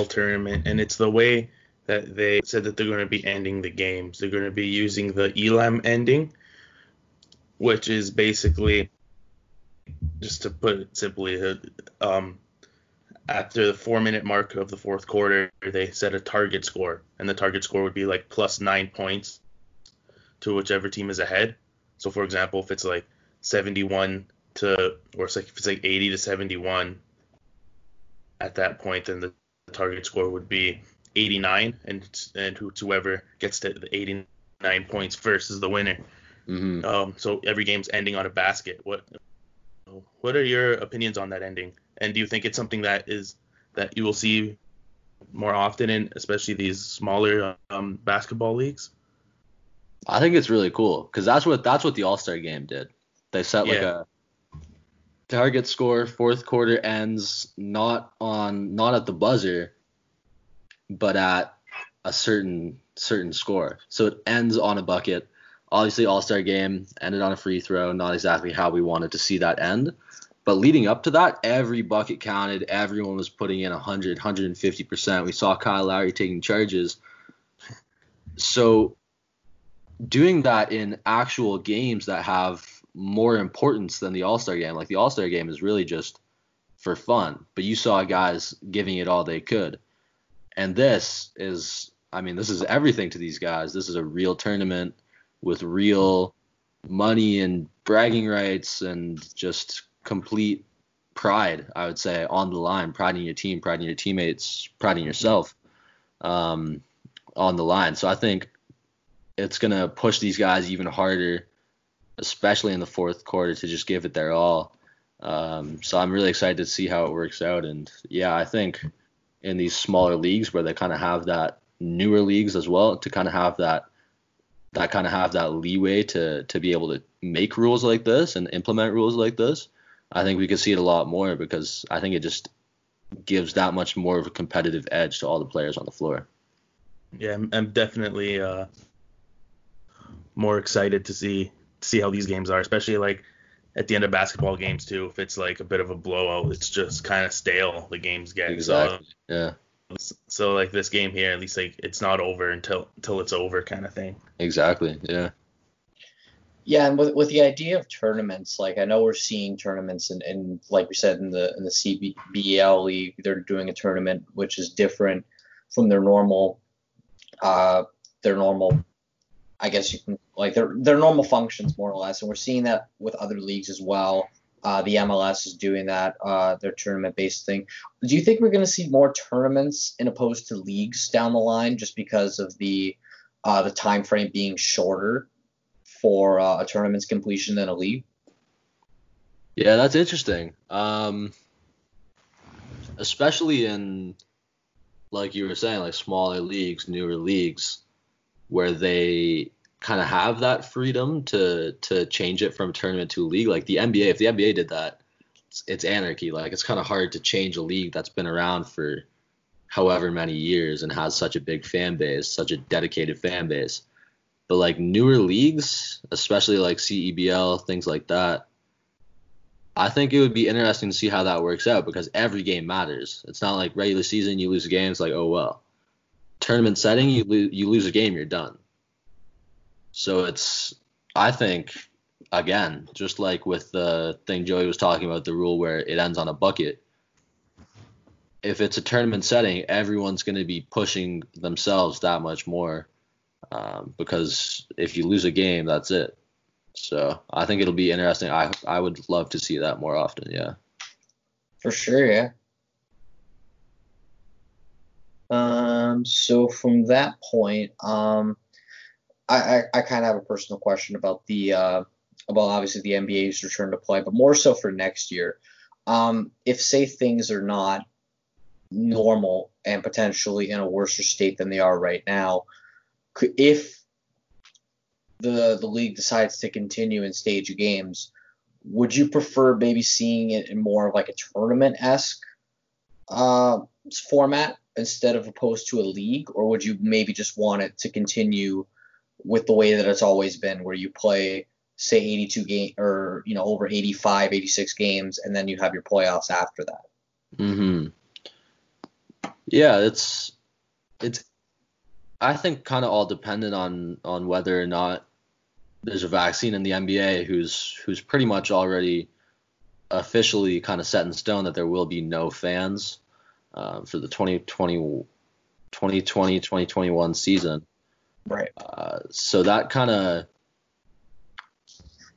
tournament, 0.09 0.67
and 0.67 0.81
it's 0.81 0.97
the 0.97 1.11
way 1.11 1.51
that 1.87 2.17
they 2.17 2.41
said 2.45 2.65
that 2.65 2.77
they're 2.77 2.87
going 2.87 2.99
to 2.99 3.07
be 3.07 3.25
ending 3.25 3.63
the 3.63 3.71
games. 3.71 4.19
They're 4.19 4.31
going 4.31 4.45
to 4.45 4.51
be 4.51 4.67
using 4.67 5.13
the 5.13 5.33
Elam 5.37 5.81
ending, 5.85 6.33
which 7.59 7.89
is 7.89 8.11
basically, 8.11 8.91
just 10.21 10.43
to 10.43 10.51
put 10.51 10.81
it 10.81 10.97
simply, 10.97 11.61
um, 12.01 12.39
after 13.29 13.67
the 13.67 13.75
four 13.75 14.01
minute 14.01 14.25
mark 14.25 14.55
of 14.55 14.71
the 14.71 14.77
fourth 14.77 15.07
quarter, 15.07 15.51
they 15.61 15.91
set 15.91 16.15
a 16.15 16.21
target 16.21 16.65
score, 16.65 17.03
and 17.19 17.29
the 17.29 17.35
target 17.35 17.63
score 17.63 17.83
would 17.83 17.95
be 17.95 18.07
like 18.07 18.29
plus 18.29 18.61
nine 18.61 18.89
points 18.89 19.41
to 20.41 20.55
whichever 20.55 20.89
team 20.89 21.11
is 21.11 21.19
ahead. 21.19 21.57
So, 21.99 22.11
for 22.11 22.25
example, 22.25 22.61
if 22.61 22.71
it's 22.71 22.85
like 22.85 23.07
71 23.43 24.27
to, 24.55 24.97
or 25.17 25.27
it's 25.27 25.37
like 25.37 25.47
if 25.47 25.57
it's 25.57 25.67
like 25.67 25.81
80 25.85 26.11
to 26.11 26.19
71, 26.19 26.99
at 28.41 28.55
that 28.55 28.79
point, 28.79 29.07
then 29.07 29.21
the 29.21 29.33
target 29.73 30.07
score 30.07 30.29
would 30.31 30.49
be 30.49 30.81
89, 31.17 31.75
and 31.85 32.31
and 32.35 32.57
whoever 32.57 33.25
gets 33.39 33.61
to 33.61 33.73
the 33.75 33.95
89 33.95 34.85
points 34.89 35.17
first 35.17 35.51
is 35.51 35.61
the 35.61 35.69
winner. 35.69 35.99
hmm 36.47 36.85
Um, 36.85 37.15
so 37.19 37.41
every 37.45 37.65
game's 37.65 37.91
ending 37.93 38.17
on 38.17 38.27
a 38.27 38.31
basket. 38.31 38.81
What 38.85 39.03
what 40.21 40.37
are 40.37 40.45
your 40.45 40.75
opinions 40.75 41.19
on 41.19 41.31
that 41.31 41.43
ending? 41.43 41.73
And 41.99 42.14
do 42.14 42.21
you 42.21 42.26
think 42.26 42.45
it's 42.45 42.57
something 42.57 42.83
that 42.83 43.09
is 43.09 43.37
that 43.75 43.97
you 43.97 44.05
will 44.05 44.12
see 44.12 44.57
more 45.33 45.55
often 45.55 45.90
in 45.90 46.12
especially 46.17 46.55
these 46.55 46.81
smaller 46.85 47.57
um, 47.71 47.99
basketball 48.05 48.55
leagues? 48.55 48.90
I 50.07 50.21
think 50.21 50.35
it's 50.35 50.50
really 50.50 50.71
cool 50.71 51.05
because 51.05 51.25
that's 51.25 51.45
what 51.45 51.64
that's 51.64 51.85
what 51.85 51.95
the 51.95 52.05
All 52.05 52.17
Star 52.17 52.38
game 52.38 52.67
did. 52.67 52.88
They 53.31 53.43
set 53.43 53.67
like 53.67 53.81
Yeah. 53.81 54.02
a 54.52 54.59
target 55.28 55.67
score, 55.67 56.07
fourth 56.07 56.47
quarter 56.47 56.78
ends 56.78 57.52
not 57.57 58.12
on 58.21 58.75
not 58.75 58.95
at 58.95 59.07
the 59.07 59.12
buzzer, 59.12 59.75
but 60.88 61.17
at 61.17 61.55
a 62.05 62.12
certain 62.12 62.78
certain 62.97 63.33
score. 63.33 63.78
So 63.88 64.07
it 64.07 64.23
ends 64.26 64.57
on 64.57 64.78
a 64.78 64.83
bucket. 64.83 65.28
Obviously, 65.71 66.07
All 66.07 66.23
Star 66.23 66.43
game 66.43 66.87
ended 67.00 67.21
on 67.21 67.33
a 67.33 67.37
free 67.37 67.61
throw. 67.61 67.93
Not 67.93 68.14
exactly 68.14 68.52
how 68.52 68.71
we 68.71 68.81
wanted 68.81 69.12
to 69.12 69.19
see 69.19 69.38
that 69.38 69.61
end. 69.61 69.93
But 70.49 70.57
leading 70.57 70.87
up 70.87 71.02
to 71.02 71.11
that, 71.11 71.40
every 71.45 71.83
bucket 71.83 72.21
counted. 72.21 72.62
Everyone 72.71 73.17
was 73.17 73.28
putting 73.28 73.61
in 73.61 73.71
100, 73.71 74.19
150%. 74.19 75.26
We 75.26 75.33
saw 75.33 75.55
Kyle 75.55 75.85
Lowry 75.85 76.11
taking 76.11 76.40
charges. 76.40 76.97
So 78.37 78.97
doing 80.09 80.40
that 80.43 80.73
in 80.73 81.00
actual 81.05 81.59
games 81.59 82.07
that 82.07 82.25
have 82.25 82.67
more 82.95 83.37
importance 83.37 83.99
than 83.99 84.14
the 84.14 84.23
All 84.23 84.38
Star 84.38 84.57
game. 84.57 84.75
Like 84.75 84.88
the 84.88 84.95
All 84.95 85.11
Star 85.11 85.28
game 85.28 85.50
is 85.50 85.61
really 85.61 85.85
just 85.85 86.19
for 86.78 86.97
fun, 86.97 87.45
but 87.55 87.64
you 87.64 87.76
saw 87.76 88.02
guys 88.05 88.55
giving 88.71 88.97
it 88.97 89.07
all 89.07 89.25
they 89.25 89.43
could. 89.43 89.78
And 90.57 90.75
this 90.75 91.28
is, 91.37 91.90
I 92.11 92.23
mean, 92.23 92.37
this 92.37 92.49
is 92.49 92.62
everything 92.62 93.11
to 93.11 93.19
these 93.19 93.38
guys. 93.38 93.75
This 93.75 93.90
is 93.90 93.97
a 93.97 94.02
real 94.02 94.35
tournament 94.35 94.95
with 95.43 95.62
real 95.62 96.35
money 96.88 97.40
and 97.40 97.69
bragging 97.85 98.26
rights 98.26 98.81
and 98.81 99.23
just 99.35 99.83
complete 100.09 100.65
pride, 101.15 101.67
I 101.77 101.87
would 101.87 101.99
say, 101.99 102.25
on 102.25 102.50
the 102.50 102.59
line. 102.59 102.93
Pride 102.93 103.17
in 103.17 103.23
your 103.23 103.35
team, 103.35 103.61
pride 103.61 103.81
in 103.81 103.87
your 103.87 103.95
teammates, 103.95 104.69
pride 104.79 104.99
in 104.99 105.05
yourself 105.05 105.55
um, 106.23 106.83
on 107.37 107.57
the 107.57 107.65
line. 107.65 107.95
So 107.95 108.09
I 108.09 108.15
think 108.15 108.49
it's 109.37 109.59
going 109.59 109.71
to 109.71 109.87
push 109.87 110.19
these 110.19 110.38
guys 110.38 110.71
even 110.71 110.87
harder, 110.87 111.47
especially 112.17 112.73
in 112.73 112.81
the 112.81 112.87
fourth 112.87 113.25
quarter, 113.25 113.55
to 113.55 113.67
just 113.67 113.87
give 113.87 114.05
it 114.07 114.15
their 114.15 114.33
all. 114.33 114.75
Um, 115.21 115.83
so 115.83 115.99
I'm 115.99 116.12
really 116.12 116.31
excited 116.31 116.57
to 116.57 116.67
see 116.67 116.87
how 116.87 117.05
it 117.05 117.12
works 117.12 117.43
out. 117.43 117.65
And 117.65 117.91
yeah, 118.09 118.35
I 118.35 118.45
think 118.45 118.85
in 119.43 119.57
these 119.57 119.77
smaller 119.77 120.17
leagues 120.17 120.55
where 120.55 120.62
they 120.62 120.73
kind 120.73 120.93
of 120.93 121.00
have 121.00 121.27
that 121.27 121.59
newer 121.81 122.21
leagues 122.23 122.57
as 122.57 122.69
well 122.69 122.97
to 122.97 123.11
kind 123.11 123.29
of 123.29 123.35
have 123.35 123.59
that 123.59 123.85
that 124.73 124.91
kind 124.91 125.07
of 125.07 125.12
have 125.12 125.33
that 125.33 125.53
leeway 125.53 126.03
to 126.03 126.45
to 126.45 126.61
be 126.61 126.73
able 126.73 126.88
to 126.88 127.03
make 127.23 127.57
rules 127.57 127.85
like 127.85 128.05
this 128.05 128.37
and 128.37 128.49
implement 128.53 128.95
rules 128.95 129.15
like 129.15 129.37
this. 129.37 129.69
I 130.11 130.25
think 130.25 130.38
we 130.38 130.49
could 130.49 130.61
see 130.61 130.73
it 130.73 130.79
a 130.79 130.83
lot 130.83 131.07
more 131.07 131.37
because 131.37 131.85
I 131.91 132.00
think 132.00 132.15
it 132.15 132.21
just 132.21 132.49
gives 133.25 133.55
that 133.55 133.75
much 133.75 133.97
more 133.97 134.19
of 134.19 134.27
a 134.27 134.31
competitive 134.31 134.87
edge 134.91 135.21
to 135.21 135.27
all 135.27 135.38
the 135.38 135.45
players 135.45 135.77
on 135.77 135.85
the 135.85 135.91
floor. 135.91 136.27
Yeah, 137.17 137.35
I'm, 137.35 137.49
I'm 137.53 137.71
definitely 137.71 138.41
uh, 138.41 138.67
more 140.35 140.59
excited 140.59 141.07
to 141.07 141.14
see 141.14 141.53
see 141.81 142.01
how 142.01 142.11
these 142.11 142.27
games 142.27 142.51
are, 142.51 142.61
especially 142.61 142.99
like 142.99 143.23
at 143.77 143.88
the 143.88 143.94
end 143.94 144.05
of 144.05 144.11
basketball 144.11 144.57
games 144.57 144.85
too. 144.85 145.07
If 145.07 145.18
it's 145.18 145.38
like 145.38 145.61
a 145.61 145.64
bit 145.64 145.81
of 145.81 145.90
a 145.90 145.94
blowout, 145.94 146.53
it's 146.53 146.68
just 146.68 147.05
kind 147.05 147.25
of 147.25 147.33
stale. 147.33 147.87
The 147.90 147.99
games 147.99 148.33
get 148.33 148.51
Exactly. 148.51 149.07
Yeah. 149.29 149.53
So, 149.97 150.14
so 150.29 150.53
like 150.53 150.71
this 150.71 150.90
game 150.90 151.12
here, 151.12 151.33
at 151.33 151.40
least 151.40 151.57
like 151.57 151.77
it's 151.79 152.01
not 152.01 152.21
over 152.21 152.51
until 152.51 152.88
until 152.97 153.21
it's 153.21 153.33
over, 153.33 153.62
kind 153.62 153.87
of 153.87 153.94
thing. 153.94 154.16
Exactly. 154.38 154.99
Yeah. 155.03 155.31
Yeah, 156.68 156.87
and 156.87 156.98
with 156.98 157.14
with 157.14 157.31
the 157.31 157.40
idea 157.40 157.78
of 157.78 157.88
tournaments, 157.88 158.59
like 158.59 158.76
I 158.76 158.85
know 158.85 159.02
we're 159.02 159.14
seeing 159.14 159.57
tournaments, 159.57 160.11
and, 160.11 160.61
like 160.68 160.87
we 160.90 160.94
said 160.94 161.18
in 161.18 161.31
the 161.31 161.54
in 161.57 161.64
the 161.64 161.70
CBL 161.70 162.85
league, 162.85 163.14
they're 163.24 163.40
doing 163.40 163.70
a 163.70 163.72
tournament 163.72 164.24
which 164.35 164.59
is 164.59 164.68
different 164.68 165.24
from 165.70 165.88
their 165.88 166.02
normal, 166.02 166.61
uh, 167.40 167.85
their 168.20 168.37
normal, 168.37 168.85
I 169.59 169.70
guess 169.70 169.94
you 169.94 170.00
can 170.00 170.18
like 170.37 170.52
their 170.52 170.74
their 170.76 170.98
normal 170.98 171.24
functions 171.24 171.78
more 171.78 171.90
or 171.90 171.96
less, 171.96 172.20
and 172.20 172.28
we're 172.28 172.35
seeing 172.35 172.64
that 172.64 172.88
with 172.98 173.14
other 173.14 173.40
leagues 173.40 173.70
as 173.70 173.81
well. 173.81 174.28
Uh, 174.62 174.83
the 174.83 174.96
MLS 174.96 175.46
is 175.46 175.54
doing 175.54 175.87
that, 175.87 176.16
uh, 176.22 176.57
their 176.57 176.72
tournament 176.72 177.16
based 177.16 177.46
thing. 177.46 177.66
Do 178.02 178.14
you 178.14 178.20
think 178.20 178.42
we're 178.42 178.50
going 178.50 178.66
to 178.66 178.70
see 178.70 178.90
more 178.90 179.14
tournaments 179.14 179.94
in 179.98 180.07
opposed 180.07 180.48
to 180.48 180.57
leagues 180.57 181.09
down 181.09 181.33
the 181.33 181.38
line, 181.38 181.78
just 181.78 181.96
because 181.96 182.38
of 182.38 182.59
the 182.59 182.94
uh, 183.42 183.62
the 183.62 183.70
time 183.70 184.04
frame 184.04 184.31
being 184.35 184.57
shorter? 184.57 185.31
For 186.01 186.41
uh, 186.41 186.61
a 186.61 186.67
tournament's 186.67 187.07
completion 187.07 187.55
than 187.55 187.69
a 187.69 187.75
league. 187.75 188.05
Yeah, 189.57 189.77
that's 189.77 189.95
interesting. 189.95 190.55
Um, 190.71 191.33
especially 192.97 193.67
in, 193.67 194.15
like 195.11 195.35
you 195.35 195.49
were 195.49 195.55
saying, 195.55 195.81
like 195.81 195.95
smaller 195.95 196.41
leagues, 196.41 196.89
newer 196.89 197.17
leagues, 197.17 197.79
where 198.49 198.73
they 198.73 199.51
kind 199.81 200.01
of 200.01 200.07
have 200.07 200.41
that 200.41 200.73
freedom 200.73 201.23
to 201.23 201.73
to 201.81 202.05
change 202.07 202.43
it 202.43 202.55
from 202.55 202.73
tournament 202.73 203.11
to 203.13 203.27
league. 203.27 203.49
Like 203.49 203.67
the 203.67 203.77
NBA, 203.77 204.07
if 204.07 204.19
the 204.19 204.27
NBA 204.27 204.55
did 204.55 204.69
that, 204.69 205.01
it's, 205.49 205.65
it's 205.67 205.85
anarchy. 205.85 206.31
Like 206.31 206.53
it's 206.53 206.63
kind 206.63 206.81
of 206.81 206.87
hard 206.87 207.13
to 207.13 207.21
change 207.21 207.57
a 207.57 207.63
league 207.63 207.93
that's 207.93 208.09
been 208.09 208.27
around 208.27 208.65
for 208.65 209.05
however 209.67 210.11
many 210.11 210.35
years 210.35 210.83
and 210.83 210.93
has 210.93 211.15
such 211.15 211.37
a 211.37 211.41
big 211.41 211.65
fan 211.65 211.97
base, 211.97 212.29
such 212.29 212.51
a 212.51 212.57
dedicated 212.57 213.19
fan 213.19 213.49
base. 213.49 213.83
But 214.49 214.57
like 214.57 214.79
newer 214.79 215.19
leagues, 215.19 216.01
especially 216.11 216.59
like 216.59 216.79
CEBL, 216.79 217.67
things 217.67 217.87
like 217.87 218.07
that, 218.09 218.47
I 219.77 219.91
think 219.91 220.13
it 220.13 220.21
would 220.21 220.35
be 220.35 220.49
interesting 220.49 220.91
to 220.91 220.97
see 220.97 221.09
how 221.09 221.23
that 221.25 221.43
works 221.43 221.67
out 221.67 221.87
because 221.87 222.09
every 222.13 222.43
game 222.43 222.67
matters. 222.67 223.25
It's 223.29 223.43
not 223.43 223.57
like 223.57 223.77
regular 223.77 224.03
season 224.03 224.39
you 224.39 224.51
lose 224.51 224.67
a 224.67 224.71
game, 224.71 224.91
it's 224.91 225.01
like 225.01 225.13
oh 225.13 225.27
well. 225.27 225.63
Tournament 226.41 226.79
setting, 226.79 227.11
you 227.11 227.25
lo- 227.25 227.51
you 227.53 227.69
lose 227.69 227.87
a 227.87 227.93
game, 227.93 228.15
you're 228.15 228.25
done. 228.25 228.59
So 229.93 230.25
it's 230.25 230.75
I 231.15 231.31
think 231.31 231.73
again, 232.33 232.89
just 232.95 233.19
like 233.19 233.47
with 233.47 233.71
the 233.71 234.19
thing 234.27 234.47
Joey 234.47 234.67
was 234.67 234.77
talking 234.77 235.09
about, 235.09 235.25
the 235.25 235.35
rule 235.35 235.59
where 235.59 235.79
it 235.79 235.99
ends 235.99 236.19
on 236.19 236.29
a 236.29 236.35
bucket. 236.35 236.83
If 238.43 238.61
it's 238.61 238.79
a 238.79 238.83
tournament 238.83 239.25
setting, 239.25 239.65
everyone's 239.65 240.23
going 240.23 240.37
to 240.37 240.45
be 240.45 240.67
pushing 240.71 241.23
themselves 241.35 242.01
that 242.01 242.23
much 242.23 242.47
more 242.47 242.89
um, 243.51 243.95
because 243.99 244.67
if 244.77 244.97
you 244.97 245.07
lose 245.07 245.25
a 245.25 245.31
game, 245.31 245.67
that's 245.67 245.91
it. 245.91 246.17
So 246.75 247.21
I 247.31 247.45
think 247.45 247.61
it'll 247.61 247.75
be 247.75 247.91
interesting. 247.91 248.31
I 248.31 248.53
I 248.67 248.81
would 248.81 249.09
love 249.09 249.31
to 249.31 249.39
see 249.39 249.59
that 249.59 249.81
more 249.81 249.97
often. 249.97 250.31
Yeah. 250.31 250.55
For 251.59 251.71
sure, 251.71 252.07
yeah. 252.07 252.31
Um, 255.31 256.05
so 256.05 256.49
from 256.49 256.87
that 256.87 257.17
point, 257.21 257.73
um, 257.83 258.37
I, 259.29 259.37
I, 259.37 259.63
I 259.75 259.83
kind 259.83 260.05
of 260.05 260.09
have 260.09 260.17
a 260.17 260.27
personal 260.27 260.59
question 260.59 260.97
about 260.97 261.27
the 261.27 261.53
uh, 261.55 261.85
about 262.29 262.49
obviously 262.49 262.83
the 262.83 262.93
NBA's 262.93 263.43
return 263.43 263.73
to 263.73 263.77
play, 263.77 264.01
but 264.01 264.15
more 264.15 264.35
so 264.35 264.55
for 264.55 264.71
next 264.73 265.11
year. 265.11 265.39
Um, 265.87 266.33
if 266.45 266.61
say 266.61 266.87
things 266.87 267.31
are 267.31 267.43
not 267.43 267.87
normal 268.71 269.51
and 269.65 269.83
potentially 269.83 270.51
in 270.51 270.61
a 270.61 270.69
worse 270.69 270.97
state 270.97 271.39
than 271.39 271.49
they 271.49 271.61
are 271.61 271.79
right 271.79 272.03
now, 272.07 272.45
if 273.22 273.78
the 275.20 275.59
the 275.61 275.66
league 275.66 275.96
decides 275.96 276.38
to 276.38 276.50
continue 276.50 277.02
in 277.02 277.12
stage 277.12 277.54
games, 277.57 278.12
would 278.64 278.94
you 278.94 279.09
prefer 279.09 279.57
maybe 279.57 279.83
seeing 279.83 280.31
it 280.31 280.48
in 280.48 280.61
more 280.61 280.88
of 280.88 280.94
like 280.94 281.09
a 281.09 281.14
tournament 281.35 281.76
esque 281.81 282.20
uh, 283.09 283.59
format 284.09 284.57
instead 284.76 285.16
of 285.16 285.26
opposed 285.26 285.68
to 285.68 285.81
a 285.81 285.83
league, 285.83 286.28
or 286.35 286.48
would 286.48 286.64
you 286.64 286.76
maybe 286.81 287.12
just 287.12 287.37
want 287.37 287.62
it 287.62 287.76
to 287.78 287.88
continue 287.88 288.64
with 289.24 289.46
the 289.46 289.52
way 289.52 289.74
that 289.74 289.87
it's 289.87 290.02
always 290.02 290.37
been, 290.37 290.62
where 290.62 290.74
you 290.74 290.90
play 290.90 291.46
say 291.76 291.98
82 291.98 292.44
game 292.44 292.74
or 292.76 293.22
you 293.24 293.35
know 293.35 293.44
over 293.44 293.66
85, 293.66 294.33
86 294.33 294.74
games, 294.74 295.18
and 295.18 295.35
then 295.35 295.48
you 295.48 295.57
have 295.59 295.74
your 295.74 295.83
playoffs 295.83 296.31
after 296.31 296.64
that? 296.64 296.83
hmm 297.37 297.87
Yeah, 299.46 299.81
it's 299.81 300.33
it's 301.00 301.24
I 302.20 302.37
think 302.37 302.64
kind 302.64 302.85
of 302.85 302.90
all 302.90 303.07
dependent 303.07 303.54
on 303.54 303.98
on 304.04 304.26
whether 304.26 304.61
or 304.61 304.66
not 304.66 305.07
there's 305.83 306.04
a 306.04 306.09
vaccine 306.09 306.54
in 306.54 306.62
the 306.62 306.72
NBA 306.72 307.24
who's 307.24 307.81
who's 307.85 308.00
pretty 308.00 308.24
much 308.24 308.50
already 308.50 309.09
officially 309.90 310.61
kind 310.61 310.81
of 310.81 310.87
set 310.87 311.07
in 311.07 311.12
stone 311.12 311.44
that 311.44 311.54
there 311.54 311.66
will 311.66 311.87
be 311.87 312.00
no 312.00 312.31
fans 312.31 312.98
uh, 313.54 313.83
for 313.83 313.98
the 313.98 314.09
2020 314.09 315.07
2020 315.70 316.40
2021 316.40 317.14
season. 317.14 317.64
Right. 318.26 318.50
Uh, 318.57 319.00
so 319.11 319.44
that 319.44 319.70
kind 319.70 319.90
of 319.90 320.26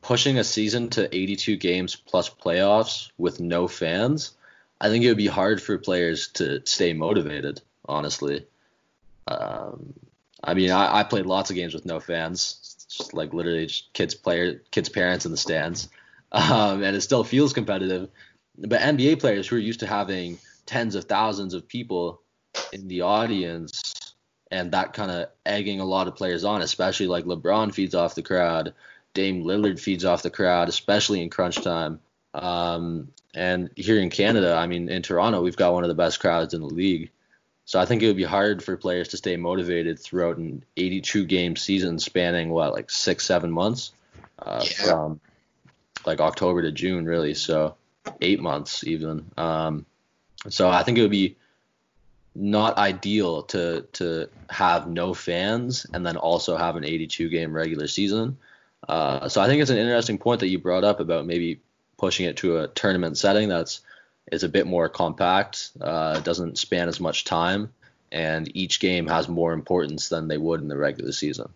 pushing 0.01 0.39
a 0.39 0.43
season 0.43 0.89
to 0.89 1.15
82 1.15 1.55
games 1.57 1.95
plus 1.95 2.29
playoffs 2.29 3.11
with 3.17 3.39
no 3.39 3.67
fans, 3.67 4.33
I 4.79 4.89
think 4.89 5.05
it 5.05 5.09
would 5.09 5.17
be 5.17 5.27
hard 5.27 5.61
for 5.61 5.77
players 5.77 6.29
to 6.29 6.65
stay 6.65 6.93
motivated, 6.93 7.61
honestly. 7.85 8.45
Um, 9.27 9.93
I 10.43 10.53
mean, 10.53 10.71
I, 10.71 10.99
I 10.99 11.03
played 11.03 11.25
lots 11.25 11.49
of 11.49 11.55
games 11.55 11.73
with 11.73 11.85
no 11.85 11.99
fans, 11.99 12.85
just 12.89 13.13
like 13.13 13.33
literally 13.33 13.67
just 13.67 13.93
kids 13.93 14.15
player, 14.15 14.61
kids 14.71 14.89
parents 14.89 15.25
in 15.25 15.31
the 15.31 15.37
stands, 15.37 15.89
um, 16.31 16.83
and 16.83 16.95
it 16.95 17.01
still 17.01 17.23
feels 17.23 17.53
competitive. 17.53 18.09
But 18.57 18.81
NBA 18.81 19.19
players 19.19 19.47
who 19.47 19.55
are 19.55 19.59
used 19.59 19.79
to 19.81 19.87
having 19.87 20.37
tens 20.65 20.95
of 20.95 21.05
thousands 21.05 21.53
of 21.53 21.67
people 21.67 22.21
in 22.73 22.87
the 22.87 23.01
audience 23.01 23.93
and 24.51 24.71
that 24.73 24.93
kind 24.93 25.09
of 25.09 25.29
egging 25.45 25.79
a 25.79 25.85
lot 25.85 26.07
of 26.07 26.15
players 26.15 26.43
on, 26.43 26.61
especially 26.61 27.07
like 27.07 27.25
LeBron 27.25 27.73
feeds 27.73 27.95
off 27.95 28.15
the 28.15 28.21
crowd, 28.21 28.73
Dame 29.13 29.43
Lillard 29.43 29.79
feeds 29.79 30.05
off 30.05 30.23
the 30.23 30.29
crowd, 30.29 30.69
especially 30.69 31.21
in 31.21 31.29
crunch 31.29 31.55
time. 31.55 31.99
Um, 32.33 33.09
and 33.33 33.69
here 33.75 33.99
in 33.99 34.09
Canada, 34.09 34.55
I 34.55 34.67
mean, 34.67 34.89
in 34.89 35.01
Toronto, 35.01 35.41
we've 35.41 35.55
got 35.55 35.73
one 35.73 35.83
of 35.83 35.87
the 35.87 35.95
best 35.95 36.19
crowds 36.19 36.53
in 36.53 36.61
the 36.61 36.67
league. 36.67 37.11
So 37.71 37.79
I 37.79 37.85
think 37.85 38.03
it 38.03 38.07
would 38.07 38.17
be 38.17 38.25
hard 38.25 38.61
for 38.61 38.75
players 38.75 39.07
to 39.07 39.17
stay 39.17 39.37
motivated 39.37 39.97
throughout 39.97 40.35
an 40.35 40.65
82 40.75 41.23
game 41.23 41.55
season 41.55 41.99
spanning 41.99 42.49
what 42.49 42.73
like 42.73 42.89
six 42.89 43.25
seven 43.25 43.49
months, 43.49 43.93
uh, 44.39 44.61
yeah. 44.61 44.85
from 44.87 45.21
like 46.05 46.19
October 46.19 46.63
to 46.63 46.73
June 46.73 47.05
really. 47.05 47.33
So 47.33 47.75
eight 48.19 48.41
months 48.41 48.83
even. 48.83 49.31
Um, 49.37 49.85
so 50.49 50.69
I 50.69 50.83
think 50.83 50.97
it 50.97 51.01
would 51.01 51.11
be 51.11 51.37
not 52.35 52.77
ideal 52.77 53.43
to 53.43 53.87
to 53.93 54.27
have 54.49 54.89
no 54.89 55.13
fans 55.13 55.87
and 55.93 56.05
then 56.05 56.17
also 56.17 56.57
have 56.57 56.75
an 56.75 56.83
82 56.83 57.29
game 57.29 57.53
regular 57.53 57.87
season. 57.87 58.37
Uh, 58.85 59.29
so 59.29 59.39
I 59.39 59.47
think 59.47 59.61
it's 59.61 59.71
an 59.71 59.77
interesting 59.77 60.17
point 60.17 60.41
that 60.41 60.49
you 60.49 60.59
brought 60.59 60.83
up 60.83 60.99
about 60.99 61.25
maybe 61.25 61.61
pushing 61.97 62.25
it 62.25 62.35
to 62.37 62.57
a 62.57 62.67
tournament 62.67 63.17
setting 63.17 63.47
that's 63.47 63.79
is 64.31 64.43
a 64.43 64.49
bit 64.49 64.67
more 64.67 64.89
compact, 64.89 65.71
uh, 65.81 66.19
doesn't 66.19 66.57
span 66.57 66.87
as 66.87 66.99
much 66.99 67.25
time, 67.25 67.71
and 68.11 68.55
each 68.55 68.79
game 68.79 69.07
has 69.07 69.27
more 69.27 69.53
importance 69.53 70.09
than 70.09 70.27
they 70.27 70.37
would 70.37 70.61
in 70.61 70.67
the 70.67 70.77
regular 70.77 71.11
season. 71.11 71.51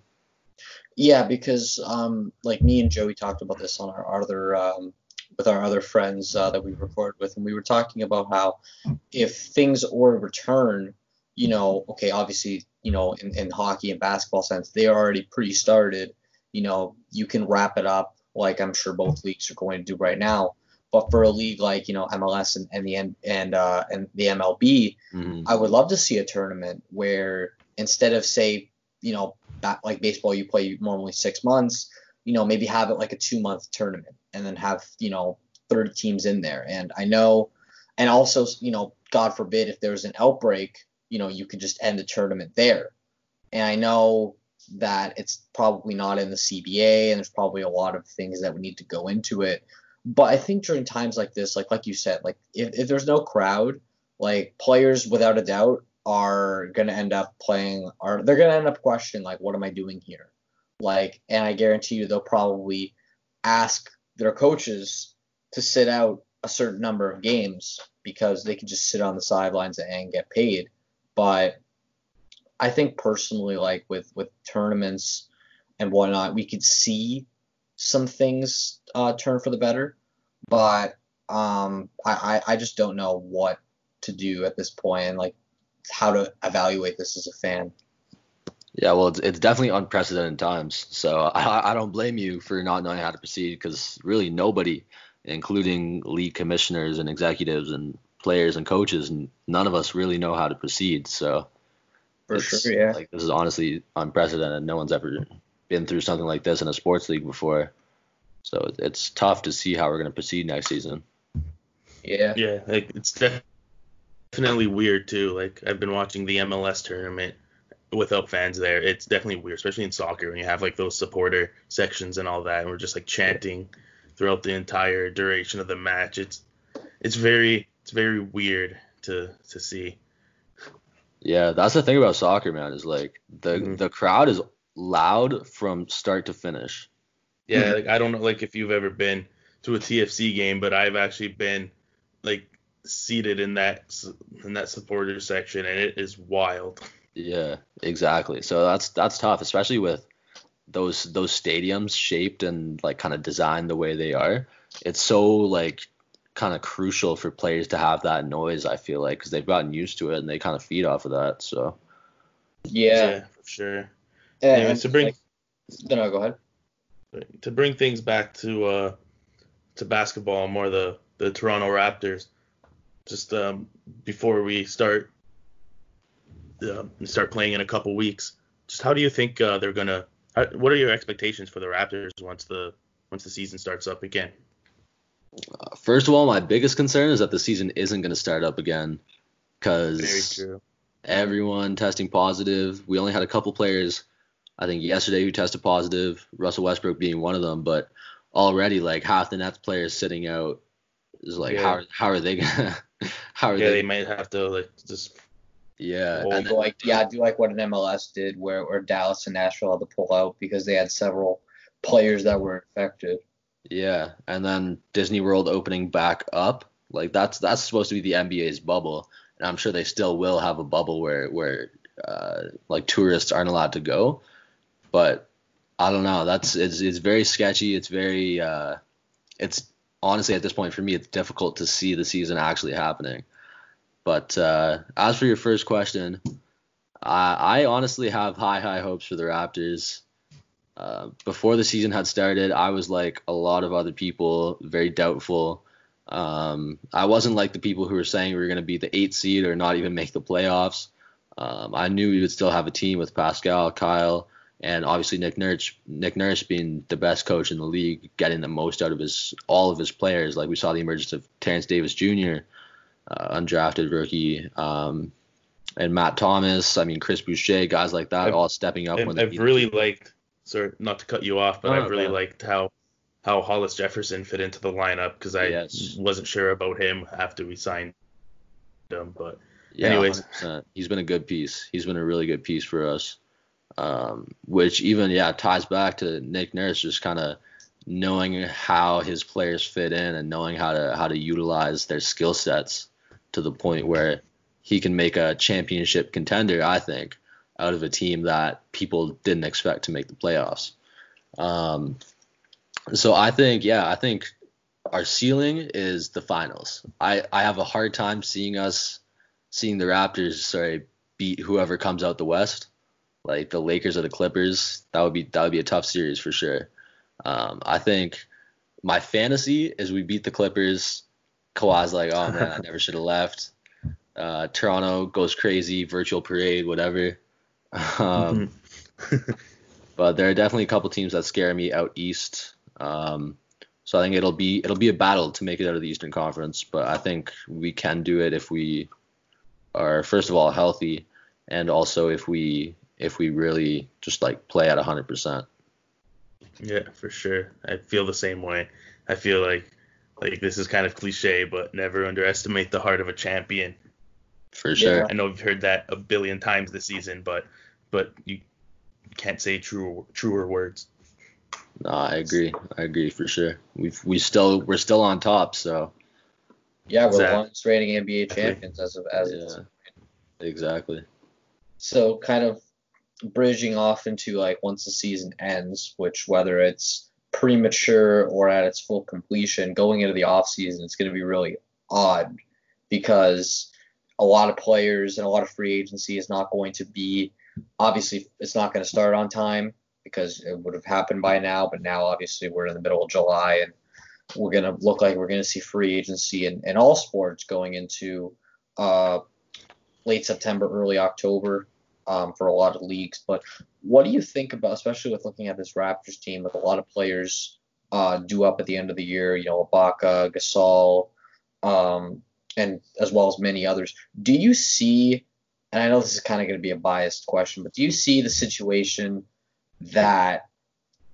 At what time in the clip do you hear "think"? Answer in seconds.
50.37-50.63, 72.69-72.97, 179.09-179.39, 194.67-194.83, 296.79-297.17, 303.31-303.63, 303.95-304.31, 317.79-318.25, 334.03-334.15, 336.97-337.31, 404.21-404.53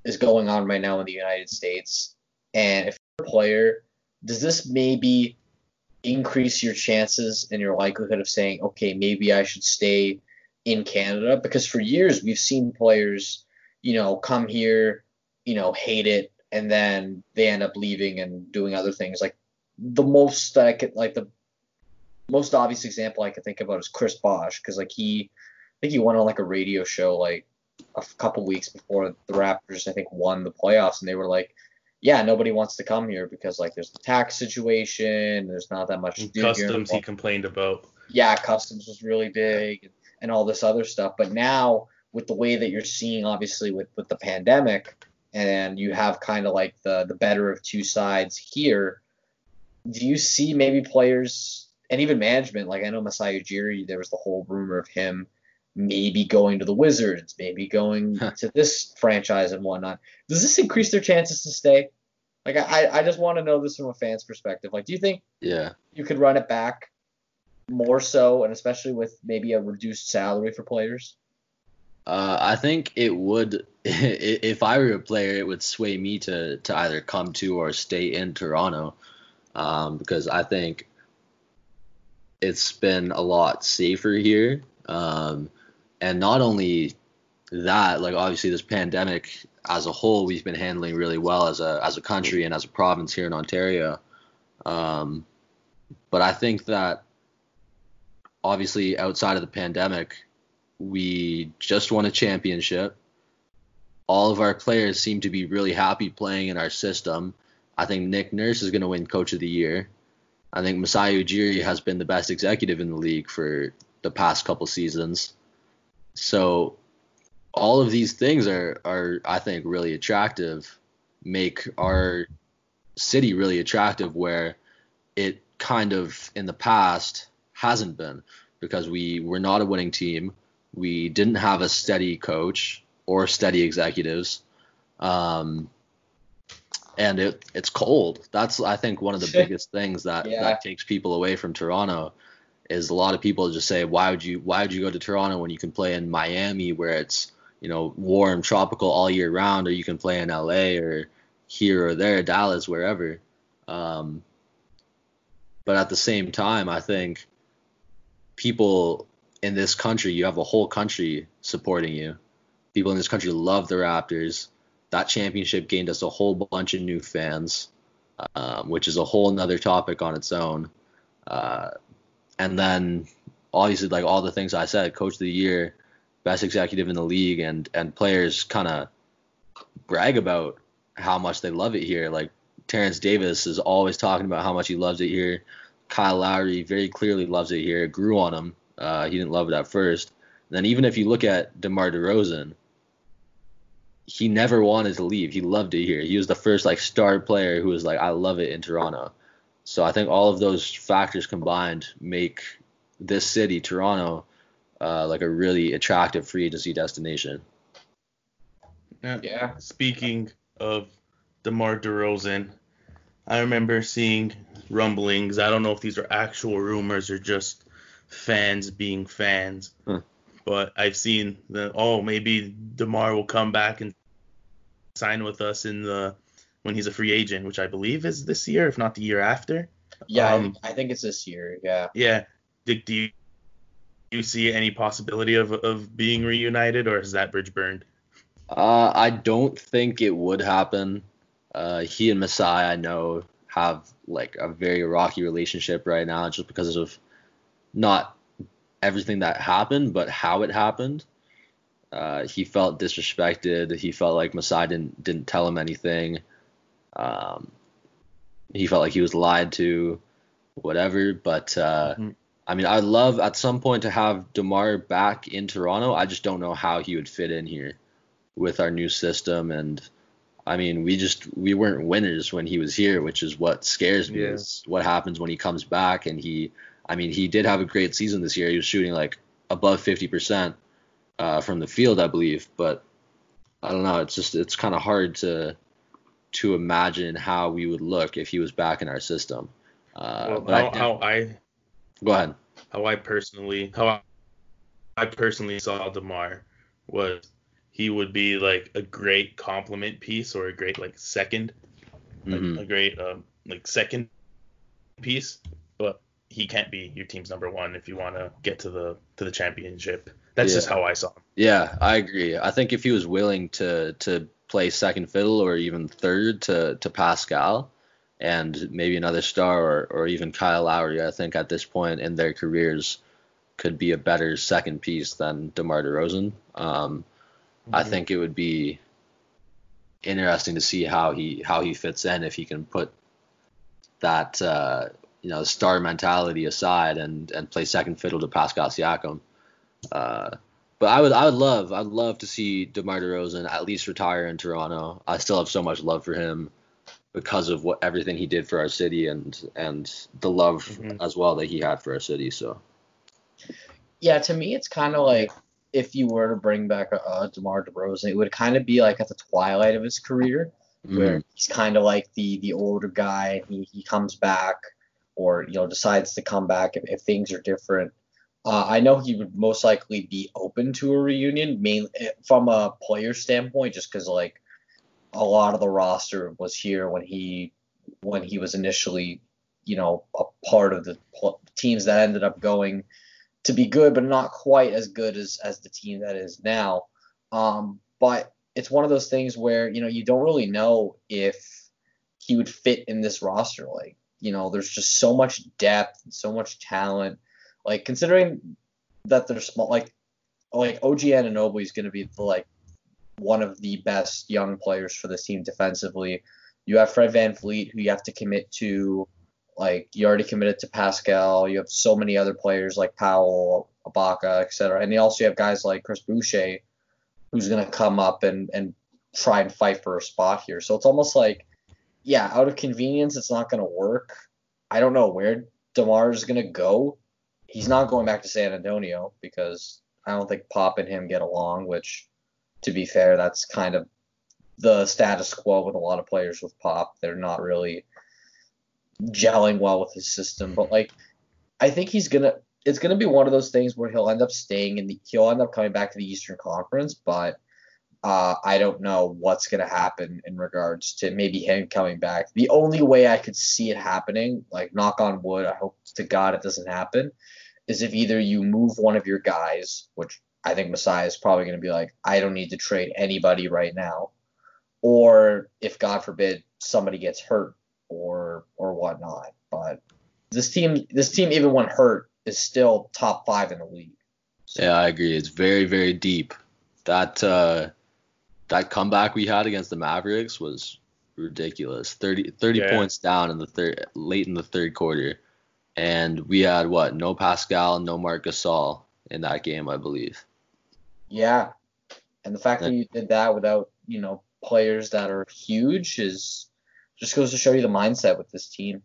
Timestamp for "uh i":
72.05-72.55, 238.49-239.09, 368.43-368.79, 448.03-448.57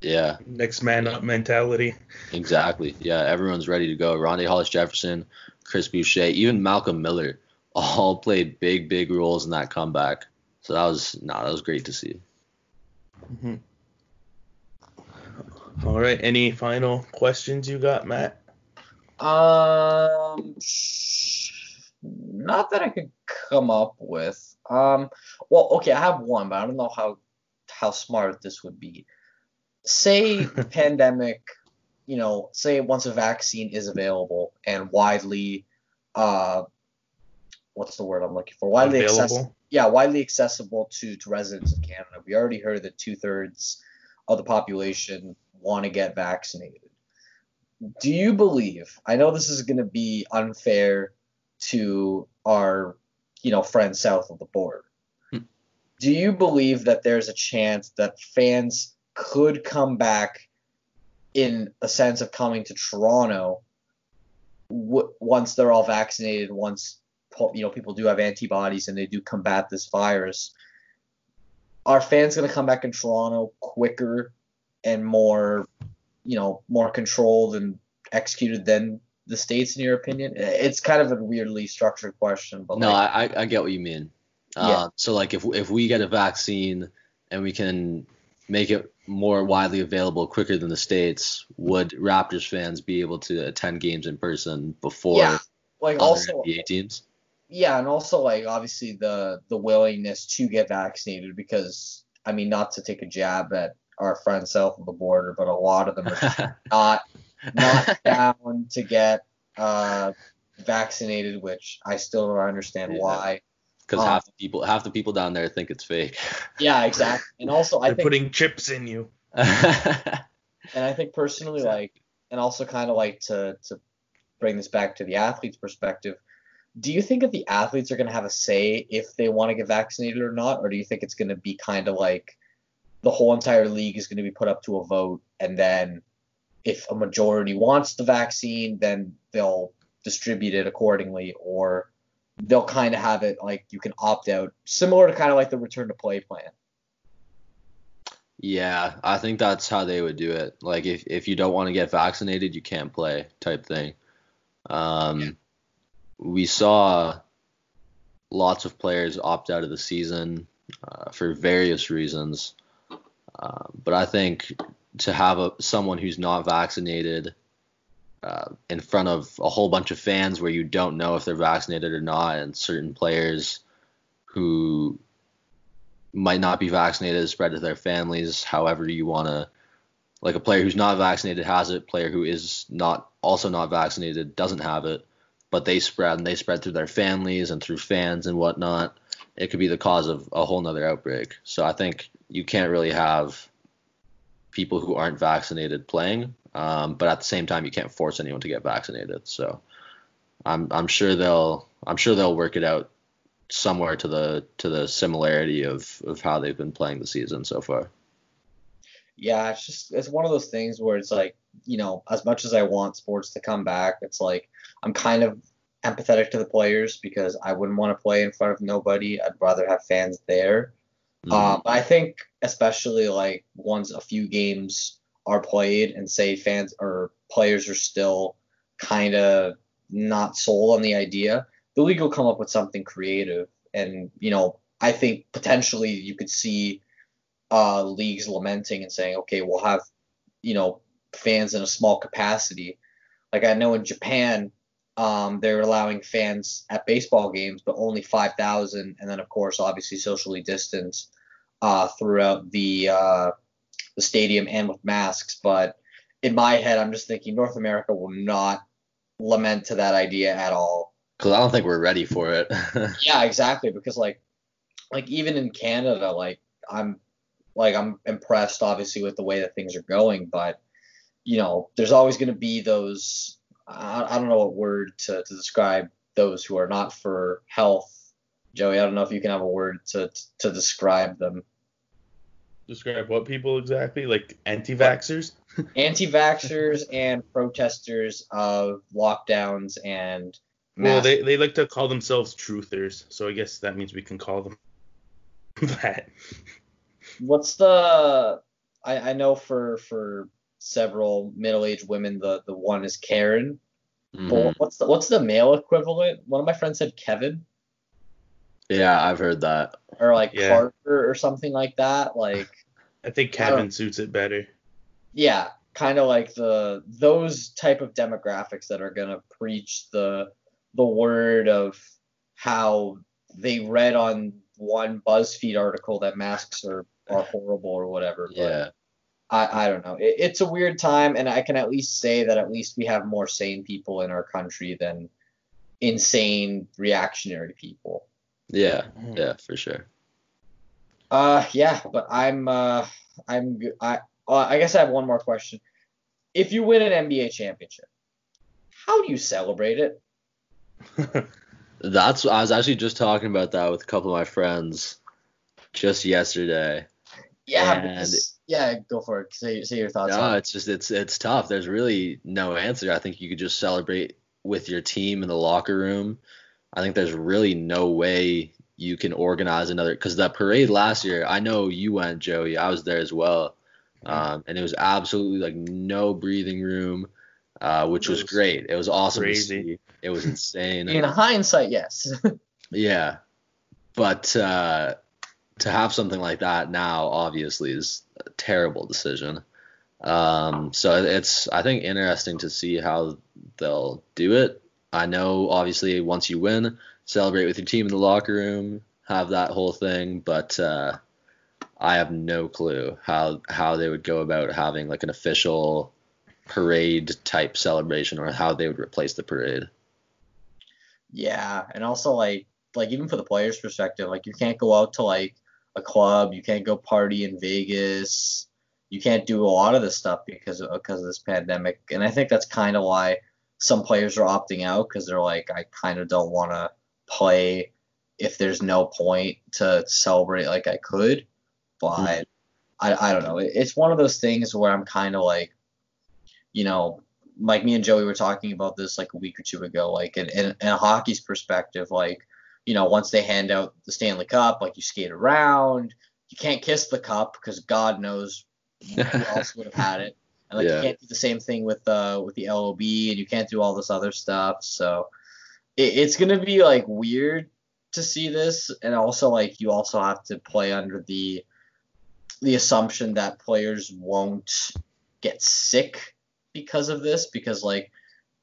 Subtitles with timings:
[0.00, 1.94] Yeah, Next man up mentality.
[2.32, 2.96] exactly.
[3.00, 4.16] Yeah, everyone's ready to go.
[4.16, 5.26] Rondae Hollis Jefferson,
[5.64, 7.38] Chris Boucher, even Malcolm Miller,
[7.74, 10.24] all played big, big roles in that comeback.
[10.62, 12.18] So that was no, that was great to see.
[15.86, 16.18] All right.
[16.22, 18.40] Any final questions you got, Matt?
[19.20, 20.56] Um,
[22.02, 23.10] not that I could
[23.48, 24.56] come up with.
[24.68, 25.10] Um,
[25.50, 27.18] well, okay, I have one, but I don't know how
[27.80, 29.06] how smart this would be.
[29.86, 31.42] Say pandemic,
[32.06, 35.64] you know, say once a vaccine is available and widely,
[36.14, 36.64] uh,
[37.72, 38.68] what's the word I'm looking for?
[38.68, 39.56] Widely accessible.
[39.70, 42.22] Yeah, widely accessible to to residents of Canada.
[42.26, 43.82] We already heard that two thirds
[44.28, 46.90] of the population want to get vaccinated.
[48.02, 49.00] Do you believe?
[49.06, 51.12] I know this is going to be unfair
[51.70, 52.96] to our,
[53.42, 54.84] you know, friends south of the border.
[56.00, 60.40] Do you believe that there's a chance that fans could come back
[61.34, 63.60] in a sense of coming to Toronto
[64.70, 69.06] w- once they're all vaccinated, once po- you know people do have antibodies and they
[69.06, 70.54] do combat this virus?
[71.84, 74.32] Are fans going to come back in Toronto quicker
[74.82, 75.68] and more,
[76.24, 77.78] you know, more controlled and
[78.12, 80.32] executed than the states, in your opinion?
[80.36, 83.80] It's kind of a weirdly structured question, but No, like, I I get what you
[83.80, 84.10] mean.
[84.58, 84.84] Yeah.
[84.84, 86.90] Uh, so like if if we get a vaccine
[87.30, 88.06] and we can
[88.48, 93.46] make it more widely available quicker than the states, would Raptors fans be able to
[93.46, 95.38] attend games in person before yeah,
[95.80, 97.02] like other also NBA teams?
[97.48, 102.72] yeah, and also like obviously the the willingness to get vaccinated because I mean not
[102.72, 105.96] to take a jab at our friends south of the border, but a lot of
[105.96, 106.22] them are
[106.70, 107.02] not
[107.54, 109.22] not down to get
[109.56, 110.12] uh,
[110.58, 112.98] vaccinated, which I still don't understand Yeah.
[112.98, 113.40] why.
[113.90, 116.16] Because Uh, half the people half the people down there think it's fake.
[116.60, 117.26] Yeah, exactly.
[117.40, 119.10] And also I They're think putting chips in you.
[119.34, 119.44] and
[120.74, 121.92] I think personally like
[122.30, 123.80] and also kind of like to to
[124.38, 126.16] bring this back to the athlete's perspective.
[126.78, 129.50] Do you think that the athletes are going to have a say if they want
[129.50, 131.96] to get vaccinated or not, or do you think it's going to be kind of
[131.96, 132.38] like
[133.02, 136.02] the whole entire league is going to be put up to a vote, and then
[136.64, 139.72] if a majority wants the vaccine, then they'll
[140.04, 141.89] distribute it accordingly, or
[142.42, 145.50] they'll kind of have it like you can opt out, similar to kind of like
[145.50, 146.50] the return to play plan.
[148.38, 150.56] Yeah, I think that's how they would do it.
[150.62, 153.94] Like if if you don't want to get vaccinated, you can't play type thing.
[154.68, 155.36] Um,
[156.18, 157.20] we saw
[158.30, 160.46] lots of players opt out of the season
[160.86, 162.54] uh, for various reasons.
[163.38, 164.58] Uh, but I think
[164.98, 167.34] to have a someone who's not vaccinated
[168.22, 171.34] uh, in front of a whole bunch of fans where you don't know if they're
[171.34, 173.60] vaccinated or not, and certain players
[174.26, 174.98] who
[176.12, 179.48] might not be vaccinated spread to their families, however you want to.
[180.22, 184.36] Like a player who's not vaccinated has it, player who is not also not vaccinated
[184.36, 185.06] doesn't have it,
[185.50, 188.98] but they spread and they spread through their families and through fans and whatnot.
[189.36, 191.36] It could be the cause of a whole nother outbreak.
[191.42, 193.48] So I think you can't really have
[194.50, 196.34] people who aren't vaccinated playing.
[196.54, 199.28] Um, but at the same time, you can't force anyone to get vaccinated.
[199.28, 199.60] So
[200.44, 202.90] I'm I'm sure they'll I'm sure they'll work it out
[203.50, 207.60] somewhere to the to the similarity of of how they've been playing the season so
[207.60, 207.90] far.
[209.16, 211.36] Yeah, it's just it's one of those things where it's like,
[211.66, 214.48] you know, as much as I want sports to come back, it's like
[214.82, 215.40] I'm kind of
[215.84, 219.20] empathetic to the players because I wouldn't want to play in front of nobody.
[219.20, 220.72] I'd rather have fans there.
[221.26, 221.32] Mm-hmm.
[221.32, 226.74] Uh, but I think especially like once a few games are played and say fans
[226.78, 228.36] or players are still
[228.78, 229.54] kind of
[229.90, 231.46] not sold on the idea,
[231.76, 233.48] the league will come up with something creative.
[233.74, 236.82] And you know, I think potentially you could see
[237.50, 239.82] uh, leagues lamenting and saying, okay, we'll have
[240.42, 240.80] you know
[241.12, 242.78] fans in a small capacity.
[243.32, 244.52] Like I know in Japan,
[245.00, 249.96] um, they're allowing fans at baseball games, but only 5,000, and then of course, obviously
[249.96, 251.14] socially distanced
[251.62, 253.30] uh, throughout the uh,
[253.96, 255.40] the stadium and with masks.
[255.42, 255.76] But
[256.22, 258.60] in my head, I'm just thinking North America will not
[259.18, 260.92] lament to that idea at all.
[261.16, 262.48] Because I don't think we're ready for it.
[263.00, 263.70] yeah, exactly.
[263.70, 264.20] Because like,
[264.92, 266.40] like even in Canada, like
[266.70, 267.00] I'm
[267.54, 270.60] like I'm impressed, obviously, with the way that things are going, but
[271.24, 273.38] you know, there's always going to be those
[273.70, 277.96] I, I don't know what word to, to describe those who are not for health.
[278.54, 280.10] Joey, I don't know if you can have a word to
[280.40, 281.44] to describe them.
[282.66, 284.06] Describe what people exactly?
[284.06, 285.32] Like anti-vaxxers?
[285.76, 290.38] anti-vaxxers and protesters of lockdowns and
[290.76, 294.16] well, they, they like to call themselves truthers, so I guess that means we can
[294.16, 294.58] call them
[295.82, 296.08] that.
[297.18, 298.40] What's the
[298.82, 300.28] I, I know for for
[300.60, 302.20] several middle-aged women.
[302.20, 303.58] The the one is Karen.
[304.14, 304.28] Mm-hmm.
[304.28, 306.20] But what's the what's the male equivalent?
[306.26, 307.44] One of my friends said Kevin.
[308.68, 309.74] Yeah, I've heard that.
[309.98, 310.48] Or like yeah.
[310.48, 312.16] Carter or something like that.
[312.16, 312.48] Like
[313.04, 314.46] I think Kevin I suits it better.
[315.12, 320.30] Yeah, kind of like the those type of demographics that are gonna preach the
[320.74, 321.82] the word of
[322.36, 322.98] how
[323.36, 328.28] they read on one BuzzFeed article that masks are are horrible or whatever.
[328.28, 328.68] But yeah.
[329.30, 329.94] I, I don't know.
[329.94, 332.86] It, it's a weird time, and I can at least say that at least we
[332.86, 335.08] have more sane people in our country than
[335.80, 338.06] insane reactionary people.
[338.48, 339.16] Yeah, mm.
[339.16, 339.86] yeah, for sure.
[341.10, 342.86] Uh, yeah, but I'm uh,
[343.26, 345.60] I'm I uh, I guess I have one more question.
[346.34, 347.86] If you win an NBA championship,
[348.86, 350.00] how do you celebrate it?
[351.80, 354.98] That's I was actually just talking about that with a couple of my friends
[355.72, 356.86] just yesterday.
[357.50, 359.34] Yeah, and because yeah, go for it.
[359.34, 360.14] Say say your thoughts.
[360.14, 361.48] No, it's just it's it's tough.
[361.48, 362.92] There's really no answer.
[362.92, 366.18] I think you could just celebrate with your team in the locker room.
[366.72, 371.24] I think there's really no way you can organize another because that parade last year.
[371.26, 372.56] I know you went, Joey.
[372.56, 373.56] I was there as well,
[374.06, 377.06] um, and it was absolutely like no breathing room,
[377.60, 378.66] uh, which was, was, great.
[378.68, 379.80] It was awesome crazy.
[380.02, 380.88] It was insane.
[380.88, 382.12] in hindsight, yes.
[382.70, 383.16] yeah,
[383.94, 384.94] but uh,
[385.60, 389.42] to have something like that now obviously is a terrible decision.
[390.00, 393.18] Um, so it's I think interesting to see how
[393.58, 394.62] they'll do it.
[394.92, 399.30] I know obviously once you win, celebrate with your team in the locker room, have
[399.30, 400.98] that whole thing, but uh,
[401.78, 405.92] I have no clue how how they would go about having like an official
[406.48, 409.64] parade type celebration or how they would replace the parade.
[411.12, 414.94] Yeah, and also like like even for the players' perspective, like you can't go out
[414.94, 415.34] to like
[415.76, 416.34] a club.
[416.34, 418.46] You can't go party in Vegas.
[418.88, 421.80] You can't do a lot of this stuff because of, because of this pandemic.
[421.90, 423.18] And I think that's kind of why
[423.58, 426.70] some players are opting out because they're like, I kind of don't want to
[427.08, 427.72] play
[428.18, 431.26] if there's no point to celebrate like I could.
[431.80, 432.22] But mm-hmm.
[432.80, 433.38] I, I don't know.
[433.38, 435.54] It's one of those things where I'm kind of like,
[436.52, 437.02] you know,
[437.40, 439.92] like me and Joey were talking about this like a week or two ago.
[439.92, 442.26] Like in, in, in a hockey's perspective, like
[442.66, 445.94] you know, once they hand out the Stanley Cup, like you skate around.
[446.28, 448.44] You can't kiss the cup because God knows
[448.94, 449.02] who
[449.34, 450.16] else would have had it.
[450.50, 450.76] And like yeah.
[450.76, 453.62] you can't do the same thing with uh with the LOB, and you can't do
[453.62, 454.58] all this other stuff.
[454.60, 455.08] So
[455.76, 457.50] it, it's gonna be like weird
[457.92, 461.44] to see this, and also like you also have to play under the
[462.42, 464.72] the assumption that players won't
[465.20, 466.14] get sick
[466.52, 467.90] because of this, because like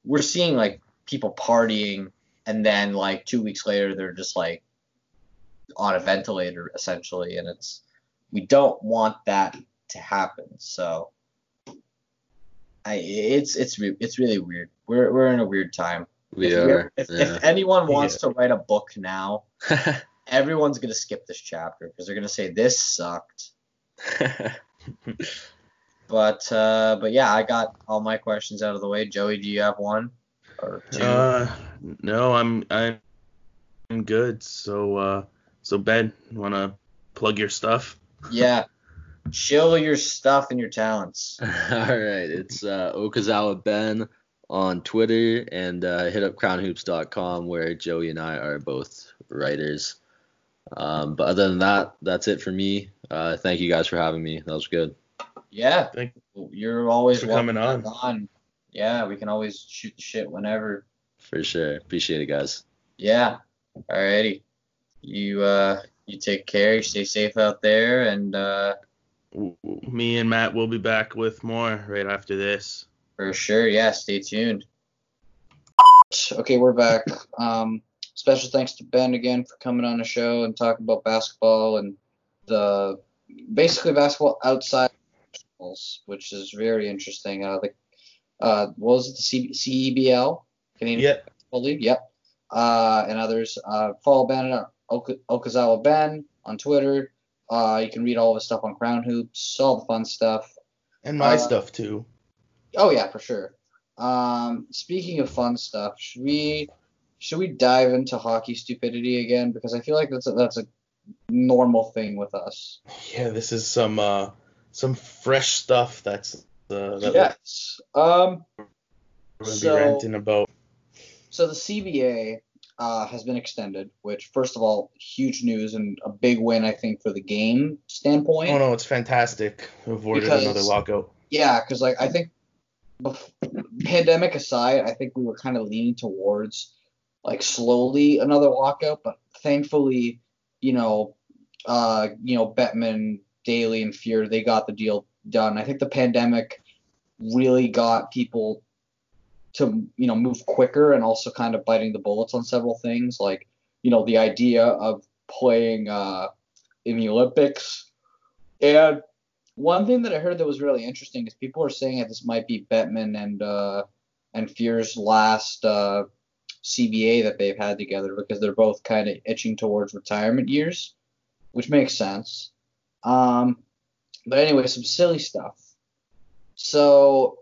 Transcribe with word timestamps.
we're 0.06 0.22
seeing 0.22 0.56
like 0.56 0.82
people 1.06 1.34
partying 1.34 2.12
and 2.48 2.66
then 2.66 2.94
like 2.94 3.26
two 3.26 3.44
weeks 3.44 3.68
later 3.68 3.94
they're 3.94 4.14
just 4.14 4.36
like 4.36 4.64
on 5.76 5.94
a 5.94 6.00
ventilator 6.00 6.72
essentially, 6.74 7.38
and 7.38 7.48
it's 7.48 7.82
we 8.32 8.42
don't 8.42 8.82
want 8.82 9.18
that 9.26 9.56
to 9.90 10.00
happen. 10.00 10.46
So 10.58 11.12
I 12.86 12.96
it's 12.96 13.56
it's 13.56 13.80
it's 13.80 14.18
really 14.18 14.40
weird. 14.40 14.70
We're 14.88 15.12
we're 15.14 15.28
in 15.28 15.40
a 15.40 15.46
weird 15.46 15.74
time. 15.74 16.08
We 16.34 16.48
if 16.48 16.68
are. 16.68 16.92
If, 16.98 17.10
yeah. 17.10 17.36
if 17.36 17.44
anyone 17.44 17.86
wants 17.92 18.16
yeah. 18.16 18.30
to 18.30 18.36
write 18.36 18.52
a 18.52 18.58
book 18.58 18.90
now, 18.96 19.44
everyone's 20.28 20.80
gonna 20.80 20.96
skip 20.96 21.28
this 21.28 21.40
chapter 21.40 21.88
because 21.88 22.08
they're 22.08 22.16
gonna 22.16 22.28
say 22.30 22.50
this 22.50 22.80
sucked. 22.80 23.52
But 26.08 26.50
uh, 26.52 26.98
but 27.02 27.12
yeah, 27.12 27.34
I 27.34 27.44
got 27.44 27.76
all 27.88 28.00
my 28.00 28.18
questions 28.18 28.64
out 28.64 28.76
of 28.76 28.82
the 28.82 28.88
way. 28.88 29.06
Joey, 29.06 29.38
do 29.38 29.50
you 29.50 29.62
have 29.62 29.78
one 29.78 30.10
or 30.62 30.84
two? 30.92 31.04
Uh, 31.04 31.50
no, 32.02 32.34
I'm 32.34 32.64
I'm 32.70 33.00
I'm 33.90 34.04
good. 34.04 34.44
So 34.44 34.98
uh, 34.98 35.24
so 35.62 35.78
Ben, 35.78 36.14
wanna 36.32 36.76
plug 37.16 37.40
your 37.40 37.50
stuff? 37.50 37.98
yeah. 38.32 38.66
Chill 39.32 39.78
your 39.78 39.98
stuff 39.98 40.52
and 40.52 40.60
your 40.60 40.70
talents. 40.70 41.38
All 41.42 41.48
right, 41.50 42.30
it's 42.30 42.64
uh, 42.64 42.94
Okazawa 42.96 43.62
Ben 43.62 44.08
on 44.50 44.82
Twitter 44.84 45.46
and 45.52 45.84
uh, 45.84 46.06
hit 46.06 46.24
up 46.24 46.36
crownhoops.com 46.36 47.46
where 47.46 47.74
Joey 47.76 48.10
and 48.10 48.20
I 48.20 48.38
are 48.38 48.58
both 48.58 49.12
writers. 49.28 49.96
Um, 50.78 51.16
but 51.16 51.28
other 51.28 51.50
than 51.50 51.60
that, 51.60 51.96
that's 52.02 52.30
it 52.30 52.42
for 52.42 52.52
me. 52.54 52.90
Uh, 53.12 53.36
thank 53.36 53.60
you 53.60 53.70
guys 53.70 53.88
for 53.88 53.98
having 53.98 54.24
me. 54.24 54.42
That 54.46 54.54
was 54.54 54.68
good. 54.68 54.96
Yeah. 55.50 55.88
Thank 55.94 56.14
You're 56.52 56.90
always 56.90 57.20
Thanks 57.20 57.34
for 57.34 57.38
coming 57.38 57.58
on. 57.58 57.84
on. 57.86 58.30
Yeah, 58.78 59.08
we 59.08 59.16
can 59.16 59.28
always 59.28 59.66
shoot 59.68 59.96
the 59.96 60.04
shit 60.04 60.30
whenever. 60.30 60.86
For 61.18 61.44
sure. 61.44 61.78
Appreciate 61.78 62.22
it, 62.22 62.28
guys. 62.28 62.64
Yeah. 63.00 63.38
Alrighty. 63.92 64.44
You 65.02 65.42
uh 65.42 65.82
you 66.06 66.20
take 66.20 66.46
care, 66.46 66.76
you 66.76 66.84
stay 66.84 67.04
safe 67.04 67.38
out 67.38 67.64
there 67.64 68.04
and 68.04 68.36
uh 68.36 68.76
W- 69.34 69.56
w- 69.64 69.92
Me 69.92 70.20
and 70.20 70.30
Matt 70.30 70.54
will 70.54 70.68
be 70.68 70.78
back 70.78 71.16
with 71.16 71.44
more 71.44 71.84
right 71.88 72.06
after 72.06 72.38
this. 72.38 72.86
for 73.16 73.34
sure, 73.34 73.68
yeah, 73.68 73.90
stay 73.92 74.20
tuned. 74.20 74.64
Okay, 76.32 76.58
we're 76.58 76.74
back. 76.74 77.04
Um 77.40 77.82
special 78.14 78.52
thanks 78.52 78.74
to 78.74 78.84
Ben 78.84 79.16
again 79.16 79.44
for 79.44 79.58
coming 79.58 79.86
on 79.86 79.98
the 79.98 80.04
show 80.04 80.44
and 80.44 80.56
talking 80.56 80.84
about 80.86 81.04
basketball 81.04 81.78
and 81.78 81.96
the 82.46 83.00
basically 83.56 83.94
basketball 83.94 84.38
outside 84.44 84.92
which 86.06 86.32
is 86.32 86.54
very 86.56 86.88
interesting. 86.88 87.44
Uh 87.44 87.58
the 87.60 87.72
uh 88.40 88.68
what 88.78 88.96
was 88.96 89.10
it 89.10 89.16
the 89.18 89.22
C- 89.54 89.94
CEBL? 89.96 90.44
Canadian 90.78 91.00
Yeah. 91.02 91.14
Basketball 91.26 91.64
League, 91.64 91.84
yep. 91.84 92.12
Uh, 92.52 93.06
and 93.10 93.18
others. 93.20 93.58
Uh, 93.66 93.94
follow 94.04 94.28
Ben 94.28 94.64
Ok- 94.90 95.20
Okazawa 95.30 95.84
Ben 95.84 96.24
on 96.46 96.58
Twitter. 96.58 97.12
Uh, 97.50 97.82
you 97.84 97.90
can 97.92 98.04
read 98.04 98.18
all 98.18 98.32
of 98.32 98.36
his 98.36 98.46
stuff 98.46 98.62
on 98.64 98.76
Crown 98.76 99.04
Hoops, 99.04 99.60
all 99.60 99.80
the 99.80 99.86
fun 99.86 100.06
stuff. 100.06 100.54
And 101.04 101.18
my 101.18 101.34
Uh, 101.36 101.38
stuff 101.38 101.72
too. 101.72 102.06
Oh 102.76 102.92
yeah, 102.92 103.08
for 103.10 103.20
sure. 103.20 103.56
Um, 103.98 104.68
speaking 104.72 105.20
of 105.20 105.30
fun 105.30 105.58
stuff, 105.58 105.96
should 106.00 106.24
we 106.24 106.70
should 107.20 107.40
we 107.40 107.48
dive 107.48 107.94
into 107.94 108.18
hockey 108.18 108.54
stupidity 108.54 109.22
again? 109.26 109.52
Because 109.52 109.74
I 109.74 109.80
feel 109.80 109.96
like 109.96 110.10
that's 110.12 110.28
a, 110.28 110.34
that's 110.34 110.58
a 110.58 110.68
normal 111.30 111.92
thing 111.92 112.16
with 112.18 112.36
us. 112.36 112.80
Yeah, 113.14 113.30
this 113.30 113.52
is 113.52 113.66
some 113.68 113.98
uh 114.00 114.30
some 114.72 114.94
fresh 114.94 115.54
stuff 115.54 116.04
that's 116.04 116.46
uh, 116.70 117.00
that 117.00 117.14
Yes. 117.14 117.80
Um. 117.96 118.46
we're 119.40 119.46
So- 119.46 119.76
be 119.76 119.82
ranting 119.84 120.16
about. 120.16 120.50
So 121.30 121.48
the 121.48 121.54
CBA 121.54 122.40
uh, 122.80 123.06
has 123.08 123.24
been 123.24 123.36
extended, 123.38 123.90
which 124.02 124.28
first 124.34 124.56
of 124.56 124.62
all, 124.62 124.92
huge 125.00 125.44
news 125.44 125.74
and 125.76 125.98
a 126.04 126.10
big 126.10 126.40
win 126.40 126.64
I 126.66 126.72
think 126.72 127.02
for 127.02 127.12
the 127.14 127.22
game 127.22 127.78
standpoint. 127.88 128.52
Oh 128.52 128.58
no, 128.58 128.74
it's 128.74 128.86
fantastic. 128.86 129.70
Avoided 129.86 130.24
Because- 130.24 130.44
another 130.44 130.62
lockout. 130.62 131.12
Yeah, 131.30 131.60
because 131.60 131.82
like 131.82 131.96
I 132.00 132.08
think, 132.08 132.30
bef- 133.04 133.32
pandemic 133.84 134.34
aside, 134.36 134.82
I 134.86 134.94
think 134.94 135.14
we 135.18 135.24
were 135.24 135.36
kind 135.36 135.58
of 135.58 135.68
leaning 135.68 135.96
towards 135.96 136.74
like 137.24 137.42
slowly 137.44 138.20
another 138.20 138.50
lockout, 138.50 139.02
but 139.04 139.20
thankfully, 139.44 140.22
you 140.62 140.74
know, 140.74 141.16
uh, 141.66 142.08
you 142.24 142.36
know, 142.38 142.48
Bettman, 142.52 143.20
Daly, 143.44 143.82
and 143.84 143.94
Fehr 143.94 144.30
they 144.30 144.42
got 144.44 144.66
the 144.68 144.74
deal 144.74 145.06
done. 145.30 145.58
I 145.58 145.64
think 145.64 145.80
the 145.80 145.90
pandemic 145.90 146.62
really 147.20 147.68
got 147.68 148.12
people 148.12 148.62
to 149.54 149.88
you 149.96 150.08
know 150.08 150.16
move 150.16 150.46
quicker 150.46 150.94
and 150.94 151.04
also 151.04 151.32
kind 151.32 151.56
of 151.56 151.66
biting 151.66 151.94
the 151.94 152.00
bullets 152.00 152.34
on 152.34 152.44
several 152.44 152.78
things, 152.78 153.20
like 153.20 153.48
you 153.82 153.92
know 153.92 154.06
the 154.06 154.18
idea 154.18 154.66
of 154.66 155.04
playing 155.28 155.90
uh, 155.90 156.28
in 156.86 156.98
the 156.98 157.10
Olympics 157.10 157.88
and 158.62 159.02
one 159.56 159.86
thing 159.86 160.04
that 160.04 160.14
I 160.14 160.20
heard 160.20 160.38
that 160.38 160.48
was 160.48 160.62
really 160.62 160.86
interesting 160.86 161.26
is 161.28 161.34
people 161.34 161.64
are 161.64 161.70
saying 161.70 162.00
that 162.00 162.08
this 162.08 162.26
might 162.26 162.48
be 162.48 162.68
Bettman 162.70 163.22
and 163.22 163.42
uh, 163.42 163.84
and 164.34 164.50
Fehr's 164.50 164.98
last 164.98 165.66
uh, 165.66 166.04
CBA 166.64 167.24
that 167.24 167.38
they've 167.40 167.58
had 167.58 167.78
together 167.78 168.16
because 168.16 168.40
they're 168.40 168.54
both 168.54 168.84
kind 168.84 169.08
of 169.08 169.18
itching 169.26 169.58
towards 169.58 169.94
retirement 169.94 170.50
years, 170.50 170.94
which 171.52 171.70
makes 171.70 171.98
sense. 171.98 172.52
Um, 173.04 173.64
but 174.28 174.40
anyway, 174.40 174.68
some 174.68 174.84
silly 174.84 175.20
stuff. 175.20 175.56
So 176.56 177.40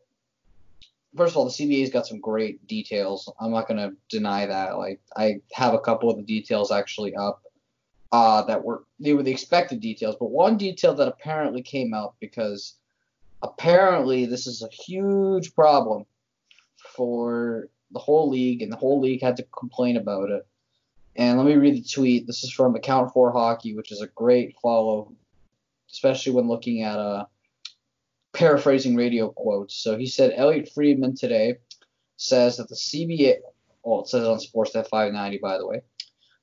first 1.18 1.34
of 1.34 1.38
all, 1.38 1.46
the 1.46 1.52
CBA's 1.52 1.90
got 1.90 2.08
some 2.08 2.20
great 2.20 2.66
details. 2.68 3.32
I'm 3.40 3.52
not 3.52 3.68
gonna 3.68 3.94
deny 4.10 4.46
that. 4.46 4.78
Like 4.78 5.02
I 5.18 5.42
have 5.52 5.74
a 5.74 5.80
couple 5.80 6.10
of 6.10 6.18
the 6.18 6.24
details 6.24 6.72
actually 6.72 7.16
up 7.16 7.42
uh, 8.12 8.44
that 8.44 8.64
were 8.64 8.84
they 9.00 9.14
were 9.14 9.24
the 9.24 9.32
expected 9.32 9.82
details, 9.82 10.16
but 10.20 10.30
one 10.30 10.58
detail 10.58 10.94
that 10.94 11.08
apparently 11.08 11.62
came 11.62 11.94
out 11.94 12.16
because 12.20 12.76
apparently 13.42 14.26
this 14.26 14.48
is 14.48 14.62
a 14.62 14.70
huge 14.70 15.54
problem 15.56 16.06
for 16.96 17.70
the 17.92 18.00
whole 18.00 18.30
league, 18.30 18.62
and 18.62 18.72
the 18.72 18.78
whole 18.78 19.00
league 19.00 19.22
had 19.22 19.38
to 19.38 19.44
complain 19.58 19.98
about 19.98 20.30
it. 20.30 20.46
And 21.16 21.38
let 21.38 21.48
me 21.48 21.56
read 21.56 21.76
the 21.76 21.88
tweet. 21.88 22.28
This 22.28 22.44
is 22.44 22.52
from 22.52 22.76
Account 22.76 23.14
for 23.14 23.32
Hockey, 23.32 23.74
which 23.74 23.92
is 23.92 24.02
a 24.02 24.08
great 24.08 24.56
follow, 24.62 25.14
especially 25.92 26.34
when 26.34 26.48
looking 26.48 26.82
at 26.82 26.98
uh, 26.98 27.26
paraphrasing 28.34 28.96
radio 28.96 29.30
quotes. 29.30 29.76
So 29.76 29.98
he 29.98 30.06
said 30.06 30.34
Elliotte 30.36 30.72
Friedman 30.74 31.16
today 31.16 31.58
says 32.18 32.58
that 32.58 32.70
the 32.70 32.76
CBA, 32.76 33.38
well, 33.84 34.02
it 34.02 34.08
says 34.08 34.28
on 34.28 34.40
Sportsnet 34.40 34.88
590, 34.88 35.38
by 35.40 35.58
the 35.58 35.68
way, 35.68 35.82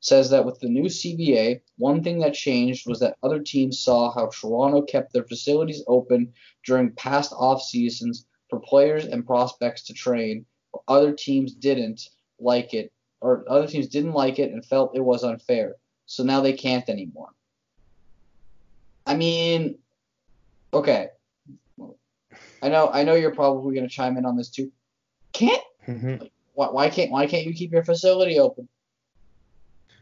says 0.00 0.30
that 0.30 0.44
with 0.44 0.58
the 0.58 0.68
new 0.68 0.84
CBA, 0.84 1.60
one 1.78 2.02
thing 2.02 2.18
that 2.18 2.34
changed 2.34 2.88
was 2.88 2.98
that 3.00 3.16
other 3.22 3.40
teams 3.40 3.78
saw 3.78 4.12
how 4.12 4.26
Toronto 4.28 4.82
kept 4.82 5.12
their 5.12 5.24
facilities 5.24 5.84
open 5.86 6.32
during 6.66 6.92
past 6.92 7.32
off 7.36 7.62
seasons 7.62 8.26
for 8.50 8.58
players 8.60 9.04
and 9.04 9.26
prospects 9.26 9.82
to 9.84 9.94
train. 9.94 10.44
Other 10.88 11.12
teams 11.12 11.54
didn't 11.54 12.08
like 12.40 12.74
it, 12.74 12.92
or 13.20 13.44
other 13.48 13.68
teams 13.68 13.86
didn't 13.86 14.12
like 14.12 14.38
it 14.38 14.50
and 14.50 14.64
felt 14.64 14.96
it 14.96 15.04
was 15.04 15.22
unfair. 15.22 15.76
So 16.06 16.24
now 16.24 16.40
they 16.40 16.52
can't 16.52 16.88
anymore. 16.88 17.30
I 19.06 19.16
mean, 19.16 19.78
okay. 20.72 21.08
I 22.62 22.68
know, 22.68 22.88
I 22.92 23.02
know 23.02 23.14
you're 23.14 23.34
probably 23.34 23.74
going 23.74 23.88
to 23.88 23.92
chime 23.94 24.16
in 24.16 24.24
on 24.24 24.36
this 24.36 24.48
too. 24.50 24.70
Can't 25.32 25.62
Mhm. 25.88 26.30
why, 26.54 26.68
why 26.68 26.88
can't 26.90 27.10
why 27.10 27.26
can't 27.26 27.44
you 27.46 27.54
keep 27.54 27.72
your 27.72 27.82
facility 27.84 28.38
open? 28.38 28.68